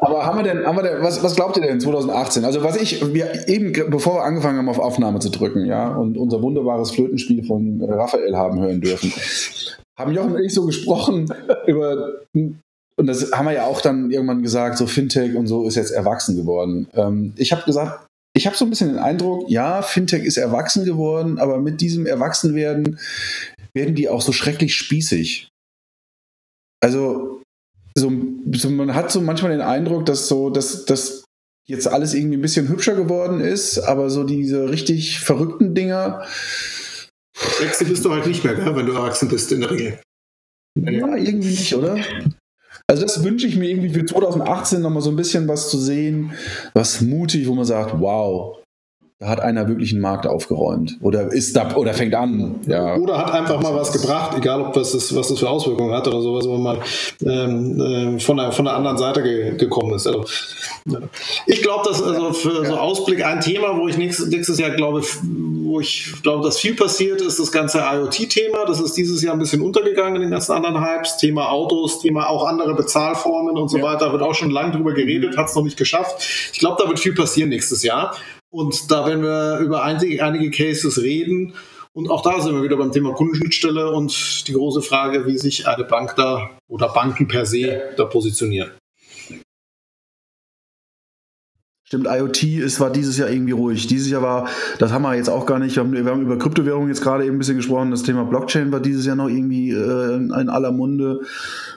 Aber 0.00 0.18
aber 0.18 0.26
haben 0.26 0.38
wir 0.38 0.42
denn, 0.42 0.66
haben 0.66 0.76
wir 0.76 0.82
denn 0.82 1.02
was, 1.02 1.22
was 1.22 1.36
glaubt 1.36 1.56
ihr 1.56 1.62
denn 1.62 1.80
2018? 1.80 2.44
Also 2.44 2.62
was 2.62 2.76
ich, 2.76 3.14
wir 3.14 3.48
eben, 3.48 3.72
bevor 3.90 4.16
wir 4.16 4.24
angefangen 4.24 4.58
haben, 4.58 4.68
auf 4.68 4.78
Aufnahme 4.78 5.20
zu 5.20 5.30
drücken, 5.30 5.64
ja, 5.64 5.94
und 5.94 6.16
unser 6.16 6.42
wunderbares 6.42 6.90
Flötenspiel 6.90 7.44
von 7.44 7.80
Raphael 7.82 8.36
haben 8.36 8.60
hören 8.60 8.80
dürfen, 8.80 9.12
haben 9.96 10.12
Jochen 10.12 10.34
und 10.34 10.42
ich 10.42 10.54
so 10.54 10.66
gesprochen 10.66 11.32
über, 11.66 12.14
und 12.98 13.06
das 13.06 13.30
haben 13.32 13.46
wir 13.46 13.52
ja 13.52 13.66
auch 13.66 13.80
dann 13.80 14.10
irgendwann 14.10 14.42
gesagt, 14.42 14.76
so 14.76 14.86
Fintech 14.86 15.36
und 15.36 15.46
so 15.46 15.66
ist 15.68 15.76
jetzt 15.76 15.92
erwachsen 15.92 16.36
geworden. 16.36 16.88
Ähm, 16.94 17.32
ich 17.36 17.52
habe 17.52 17.62
gesagt, 17.62 18.06
ich 18.36 18.46
habe 18.46 18.56
so 18.56 18.64
ein 18.64 18.70
bisschen 18.70 18.88
den 18.88 18.98
Eindruck, 18.98 19.48
ja, 19.48 19.82
Fintech 19.82 20.24
ist 20.24 20.36
erwachsen 20.36 20.84
geworden, 20.84 21.38
aber 21.38 21.58
mit 21.58 21.80
diesem 21.80 22.06
Erwachsenwerden 22.06 22.98
werden 23.72 23.94
die 23.94 24.08
auch 24.08 24.20
so 24.20 24.32
schrecklich 24.32 24.74
spießig. 24.74 25.48
Also, 26.80 27.42
so, 27.96 28.12
so, 28.52 28.70
man 28.70 28.94
hat 28.94 29.12
so 29.12 29.20
manchmal 29.20 29.52
den 29.52 29.60
Eindruck, 29.60 30.04
dass 30.06 30.26
so, 30.26 30.50
dass, 30.50 30.84
dass 30.84 31.24
jetzt 31.68 31.86
alles 31.86 32.14
irgendwie 32.14 32.36
ein 32.36 32.42
bisschen 32.42 32.68
hübscher 32.68 32.96
geworden 32.96 33.40
ist, 33.40 33.78
aber 33.78 34.10
so 34.10 34.24
diese 34.24 34.70
richtig 34.70 35.20
verrückten 35.20 35.74
Dinger. 35.74 36.26
Sexy 37.36 37.84
bist 37.84 38.04
du 38.04 38.10
halt 38.10 38.26
nicht 38.26 38.42
mehr, 38.42 38.56
wenn 38.74 38.86
du 38.86 38.92
erwachsen 38.92 39.28
bist 39.28 39.52
in 39.52 39.60
der 39.60 39.70
Regel. 39.70 40.00
Ja, 40.76 41.14
irgendwie 41.16 41.50
nicht, 41.50 41.74
oder? 41.74 41.96
Also 42.90 43.02
das 43.02 43.22
wünsche 43.22 43.46
ich 43.46 43.56
mir 43.56 43.68
irgendwie 43.68 43.90
für 43.90 44.06
2018 44.06 44.80
nochmal 44.80 45.02
so 45.02 45.10
ein 45.10 45.16
bisschen 45.16 45.46
was 45.46 45.68
zu 45.68 45.78
sehen, 45.78 46.32
was 46.72 47.02
mutig, 47.02 47.46
wo 47.46 47.54
man 47.54 47.66
sagt, 47.66 48.00
wow, 48.00 48.57
da 49.20 49.26
hat 49.26 49.40
einer 49.40 49.66
wirklich 49.66 49.90
einen 49.90 50.00
Markt 50.00 50.28
aufgeräumt 50.28 50.96
oder 51.00 51.32
ist 51.32 51.56
da 51.56 51.74
oder 51.74 51.92
fängt 51.92 52.14
an. 52.14 52.60
Ja. 52.68 52.94
Oder 52.94 53.18
hat 53.18 53.32
einfach 53.32 53.60
mal 53.60 53.74
was 53.74 53.92
gebracht, 53.92 54.38
egal 54.38 54.60
ob 54.60 54.74
das 54.74 54.94
ist, 54.94 55.12
was 55.16 55.26
das 55.26 55.40
für 55.40 55.50
Auswirkungen 55.50 55.92
hat 55.92 56.06
oder 56.06 56.20
sowas, 56.22 56.46
wo 56.46 56.56
man 56.56 56.78
ähm, 57.24 57.80
äh, 57.80 58.20
von, 58.20 58.36
der, 58.36 58.52
von 58.52 58.66
der 58.66 58.74
anderen 58.74 58.96
Seite 58.96 59.24
ge 59.24 59.56
gekommen 59.56 59.94
ist. 59.94 60.06
Also. 60.06 60.24
Ich 61.46 61.62
glaube, 61.62 61.88
dass 61.88 62.00
also 62.00 62.32
für 62.32 62.64
so 62.64 62.76
Ausblick 62.76 63.24
ein 63.24 63.40
Thema, 63.40 63.76
wo 63.76 63.88
ich 63.88 63.98
nächstes, 63.98 64.28
nächstes 64.28 64.56
Jahr 64.60 64.70
glaube, 64.70 65.02
wo 65.64 65.80
ich 65.80 66.12
glaube, 66.22 66.44
dass 66.44 66.60
viel 66.60 66.76
passiert, 66.76 67.20
ist 67.20 67.40
das 67.40 67.50
ganze 67.50 67.80
IoT-Thema. 67.80 68.66
Das 68.66 68.80
ist 68.80 68.96
dieses 68.96 69.20
Jahr 69.20 69.34
ein 69.34 69.40
bisschen 69.40 69.62
untergegangen 69.62 70.14
in 70.14 70.22
den 70.22 70.30
ganzen 70.30 70.52
anderen 70.52 70.80
Hypes. 70.80 71.16
Thema 71.16 71.50
Autos, 71.50 71.98
Thema 71.98 72.28
auch 72.28 72.46
andere 72.46 72.74
Bezahlformen 72.76 73.56
und 73.56 73.68
so 73.68 73.78
ja. 73.78 73.82
weiter. 73.82 74.12
Wird 74.12 74.22
auch 74.22 74.34
schon 74.34 74.50
lange 74.50 74.70
drüber 74.70 74.94
geredet, 74.94 75.36
hat 75.36 75.48
es 75.48 75.56
noch 75.56 75.64
nicht 75.64 75.76
geschafft. 75.76 76.24
Ich 76.52 76.60
glaube, 76.60 76.80
da 76.80 76.88
wird 76.88 77.00
viel 77.00 77.14
passieren 77.14 77.48
nächstes 77.48 77.82
Jahr. 77.82 78.14
Und 78.50 78.90
da 78.90 79.06
werden 79.06 79.22
wir 79.22 79.58
über 79.58 79.82
einige, 79.82 80.50
Cases 80.50 81.02
reden. 81.02 81.54
Und 81.92 82.10
auch 82.10 82.22
da 82.22 82.40
sind 82.40 82.54
wir 82.54 82.62
wieder 82.62 82.76
beim 82.76 82.92
Thema 82.92 83.12
Kundenschnittstelle 83.12 83.90
und 83.90 84.46
die 84.46 84.52
große 84.52 84.82
Frage, 84.82 85.26
wie 85.26 85.36
sich 85.38 85.66
eine 85.66 85.84
Bank 85.84 86.14
da 86.16 86.50
oder 86.68 86.88
Banken 86.88 87.28
per 87.28 87.44
se 87.44 87.94
da 87.96 88.04
positionieren. 88.04 88.70
Stimmt, 91.88 92.06
IoT 92.06 92.42
ist, 92.42 92.80
war 92.80 92.92
dieses 92.92 93.16
Jahr 93.16 93.30
irgendwie 93.30 93.52
ruhig. 93.52 93.86
Dieses 93.86 94.10
Jahr 94.10 94.20
war, 94.20 94.46
das 94.78 94.92
haben 94.92 95.00
wir 95.00 95.14
jetzt 95.14 95.30
auch 95.30 95.46
gar 95.46 95.58
nicht, 95.58 95.74
wir 95.74 95.82
haben, 95.82 95.92
wir 95.92 96.04
haben 96.04 96.20
über 96.20 96.36
Kryptowährungen 96.36 96.90
jetzt 96.90 97.00
gerade 97.00 97.24
eben 97.24 97.36
ein 97.36 97.38
bisschen 97.38 97.56
gesprochen, 97.56 97.90
das 97.90 98.02
Thema 98.02 98.24
Blockchain 98.24 98.70
war 98.70 98.80
dieses 98.80 99.06
Jahr 99.06 99.16
noch 99.16 99.28
irgendwie 99.30 99.70
äh, 99.70 100.16
in 100.16 100.50
aller 100.50 100.70
Munde. 100.70 101.22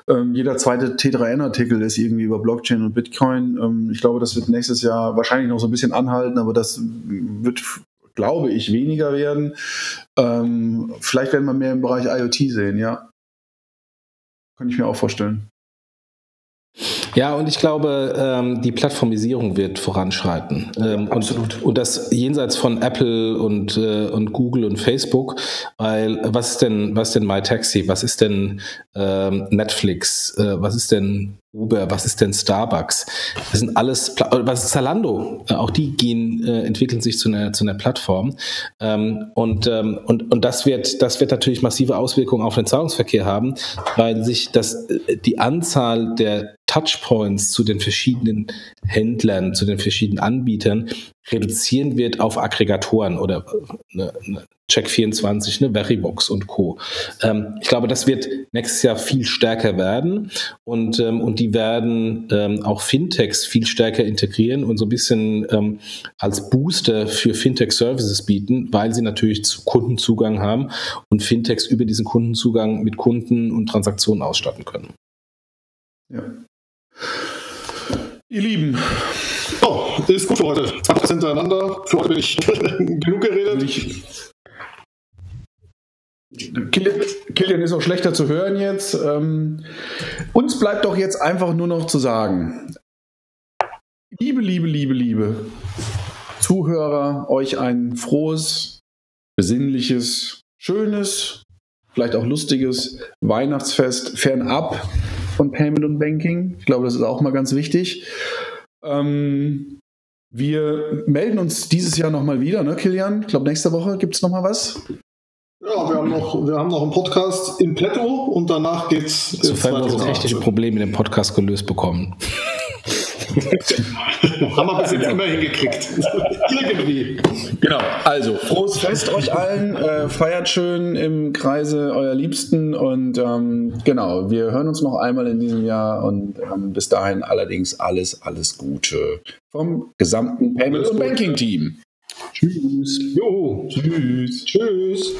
Ähm, 0.09 0.35
jeder 0.35 0.57
zweite 0.57 0.97
T3N-Artikel 0.97 1.81
ist 1.81 1.97
irgendwie 1.97 2.23
über 2.23 2.39
Blockchain 2.39 2.81
und 2.83 2.93
Bitcoin. 2.93 3.57
Ähm, 3.57 3.89
ich 3.89 4.01
glaube, 4.01 4.19
das 4.19 4.35
wird 4.35 4.49
nächstes 4.49 4.81
Jahr 4.81 5.15
wahrscheinlich 5.15 5.47
noch 5.47 5.59
so 5.59 5.67
ein 5.67 5.71
bisschen 5.71 5.93
anhalten, 5.93 6.37
aber 6.37 6.51
das 6.51 6.81
wird, 6.83 7.63
glaube 8.13 8.51
ich, 8.51 8.73
weniger 8.73 9.13
werden. 9.13 9.55
Ähm, 10.17 10.93
vielleicht 10.99 11.31
werden 11.31 11.45
wir 11.45 11.53
mehr 11.53 11.71
im 11.71 11.81
Bereich 11.81 12.03
IoT 12.03 12.35
sehen, 12.51 12.77
ja. 12.77 13.09
Kann 14.57 14.67
ich 14.67 14.77
mir 14.77 14.87
auch 14.87 14.97
vorstellen. 14.97 15.47
Ja, 17.15 17.35
und 17.35 17.47
ich 17.47 17.57
glaube, 17.57 18.13
ähm, 18.17 18.61
die 18.61 18.71
Plattformisierung 18.71 19.57
wird 19.57 19.79
voranschreiten. 19.79 20.71
Ähm, 20.77 21.11
Absolut. 21.11 21.55
Und, 21.55 21.63
und, 21.63 21.77
das 21.77 22.09
jenseits 22.11 22.55
von 22.55 22.81
Apple 22.81 23.37
und, 23.37 23.77
äh, 23.77 24.07
und 24.07 24.31
Google 24.33 24.65
und 24.65 24.77
Facebook, 24.77 25.35
weil 25.77 26.19
was 26.23 26.51
ist 26.51 26.61
denn, 26.61 26.95
was 26.95 27.09
ist 27.09 27.15
denn 27.15 27.25
MyTaxi, 27.25 27.87
was 27.87 28.03
ist 28.03 28.21
denn 28.21 28.61
ähm, 28.95 29.47
Netflix, 29.49 30.35
äh, 30.37 30.61
was 30.61 30.75
ist 30.75 30.91
denn 30.91 31.37
Uber, 31.53 31.91
was 31.91 32.05
ist 32.05 32.21
denn 32.21 32.33
Starbucks? 32.33 33.05
Das 33.51 33.59
sind 33.59 33.75
alles, 33.75 34.15
was 34.17 34.63
ist 34.63 34.71
Zalando? 34.71 35.43
Auch 35.49 35.69
die 35.69 35.91
gehen, 35.97 36.45
äh, 36.45 36.61
entwickeln 36.61 37.01
sich 37.01 37.19
zu 37.19 37.27
einer, 37.27 37.51
zu 37.51 37.65
einer 37.65 37.73
Plattform. 37.73 38.37
Ähm, 38.79 39.31
und, 39.35 39.67
ähm, 39.67 39.99
und, 40.05 40.31
und 40.31 40.45
das 40.45 40.65
wird, 40.65 41.01
das 41.01 41.19
wird 41.19 41.31
natürlich 41.31 41.61
massive 41.61 41.97
Auswirkungen 41.97 42.43
auf 42.43 42.55
den 42.55 42.65
Zahlungsverkehr 42.65 43.25
haben, 43.25 43.55
weil 43.97 44.23
sich 44.23 44.51
das, 44.51 44.85
äh, 44.89 45.17
die 45.17 45.39
Anzahl 45.39 46.15
der 46.15 46.55
Touchpoints 47.01 47.51
zu 47.51 47.63
den 47.63 47.79
verschiedenen 47.79 48.47
Händlern, 48.85 49.53
zu 49.53 49.65
den 49.65 49.79
verschiedenen 49.79 50.19
Anbietern 50.19 50.89
reduzieren 51.29 51.97
wird 51.97 52.19
auf 52.19 52.37
Aggregatoren 52.37 53.19
oder 53.19 53.45
eine, 53.93 54.13
eine 54.25 54.43
Check24, 54.71 55.63
eine 55.63 55.73
Veribox 55.73 56.29
und 56.29 56.47
Co. 56.47 56.79
Ähm, 57.21 57.57
ich 57.61 57.67
glaube, 57.67 57.87
das 57.87 58.07
wird 58.07 58.27
nächstes 58.51 58.81
Jahr 58.83 58.95
viel 58.95 59.25
stärker 59.25 59.77
werden 59.77 60.31
und, 60.63 60.99
ähm, 60.99 61.21
und 61.21 61.39
die 61.39 61.53
werden 61.53 62.27
ähm, 62.31 62.63
auch 62.63 62.81
Fintechs 62.81 63.45
viel 63.45 63.65
stärker 63.65 64.03
integrieren 64.03 64.63
und 64.63 64.77
so 64.77 64.85
ein 64.85 64.89
bisschen 64.89 65.45
ähm, 65.51 65.79
als 66.17 66.49
Booster 66.49 67.07
für 67.07 67.33
Fintech-Services 67.33 68.25
bieten, 68.25 68.69
weil 68.71 68.93
sie 68.93 69.01
natürlich 69.01 69.43
zu 69.43 69.63
Kundenzugang 69.63 70.39
haben 70.39 70.71
und 71.09 71.21
Fintechs 71.21 71.65
über 71.67 71.85
diesen 71.85 72.05
Kundenzugang 72.05 72.83
mit 72.83 72.97
Kunden 72.97 73.51
und 73.51 73.67
Transaktionen 73.67 74.23
ausstatten 74.23 74.65
können. 74.65 74.93
Ja. 76.09 76.23
Ihr 78.29 78.41
Lieben, 78.41 78.77
Oh, 79.61 79.87
ist 80.07 80.27
gut 80.27 80.37
für 80.37 80.45
heute. 80.45 80.81
20 80.81 81.09
hintereinander. 81.09 81.81
Für 81.85 81.99
heute 81.99 82.09
bin 82.09 82.17
ich 82.17 82.37
genug 82.37 83.21
geredet. 83.21 83.63
Ich, 83.63 84.03
Kilian 86.71 87.61
ist 87.61 87.73
auch 87.73 87.81
schlechter 87.81 88.13
zu 88.13 88.27
hören 88.27 88.57
jetzt. 88.57 88.93
Ähm, 88.93 89.63
uns 90.33 90.59
bleibt 90.59 90.85
doch 90.85 90.97
jetzt 90.97 91.21
einfach 91.21 91.53
nur 91.53 91.67
noch 91.67 91.87
zu 91.87 91.99
sagen, 91.99 92.73
liebe, 94.19 94.41
liebe, 94.41 94.67
liebe, 94.67 94.93
liebe 94.93 95.45
Zuhörer, 96.39 97.29
euch 97.29 97.59
ein 97.59 97.95
frohes, 97.95 98.79
besinnliches, 99.37 100.41
schönes, 100.57 101.43
vielleicht 101.93 102.15
auch 102.15 102.25
lustiges 102.25 102.99
Weihnachtsfest 103.21 104.17
fernab 104.17 104.81
von 105.35 105.51
Payment 105.51 105.85
und 105.85 105.99
Banking. 105.99 106.55
Ich 106.59 106.65
glaube, 106.65 106.85
das 106.85 106.95
ist 106.95 107.01
auch 107.01 107.21
mal 107.21 107.31
ganz 107.31 107.55
wichtig. 107.55 108.05
Ähm, 108.83 109.79
wir 110.33 111.03
melden 111.07 111.39
uns 111.39 111.67
dieses 111.67 111.97
Jahr 111.97 112.09
nochmal 112.09 112.39
wieder, 112.39 112.63
ne, 112.63 112.75
Kilian? 112.75 113.21
Ich 113.21 113.27
glaube, 113.27 113.47
nächste 113.49 113.71
Woche 113.71 113.97
gibt 113.97 114.15
es 114.15 114.21
nochmal 114.21 114.43
was. 114.43 114.81
Ja, 115.63 115.89
wir 115.89 115.95
haben, 115.95 116.09
noch, 116.09 116.47
wir 116.47 116.55
haben 116.55 116.69
noch 116.69 116.81
einen 116.81 116.91
Podcast 116.91 117.61
in 117.61 117.75
petto 117.75 118.01
und 118.01 118.49
danach 118.49 118.89
geht's. 118.89 119.31
Sofern 119.31 119.75
wir 119.75 119.83
unsere 119.83 120.05
technische 120.05 120.39
Probleme 120.39 120.81
in 120.81 120.87
dem 120.87 120.91
Podcast 120.91 121.35
gelöst 121.35 121.67
bekommen. 121.67 122.15
Haben 124.55 124.67
wir 124.67 124.81
bis 124.81 124.91
jetzt 124.91 125.07
immer 125.07 125.23
hingekriegt. 125.23 125.89
Irgendwie. 126.69 127.17
Genau, 127.61 127.79
also 128.03 128.35
frohes 128.35 128.77
Fest 128.77 129.13
euch 129.13 129.33
allen. 129.33 129.75
Äh, 129.75 130.09
feiert 130.09 130.49
schön 130.49 130.95
im 130.95 131.33
Kreise 131.33 131.93
eurer 131.95 132.15
Liebsten 132.15 132.73
und 132.73 133.17
ähm, 133.17 133.73
genau, 133.85 134.29
wir 134.29 134.51
hören 134.51 134.67
uns 134.67 134.81
noch 134.81 134.97
einmal 134.97 135.27
in 135.27 135.39
diesem 135.39 135.65
Jahr 135.65 136.03
und 136.03 136.39
ähm, 136.39 136.73
bis 136.73 136.89
dahin 136.89 137.23
allerdings 137.23 137.79
alles, 137.79 138.21
alles 138.21 138.57
Gute 138.57 139.21
vom 139.51 139.93
gesamten 139.97 140.55
Payment- 140.55 140.87
und 140.87 140.99
Banking-Team. 140.99 141.77
Tschüss. 142.33 143.15
Jo. 143.15 143.67
Tschüss. 143.69 144.45
Tschüss. 144.45 145.13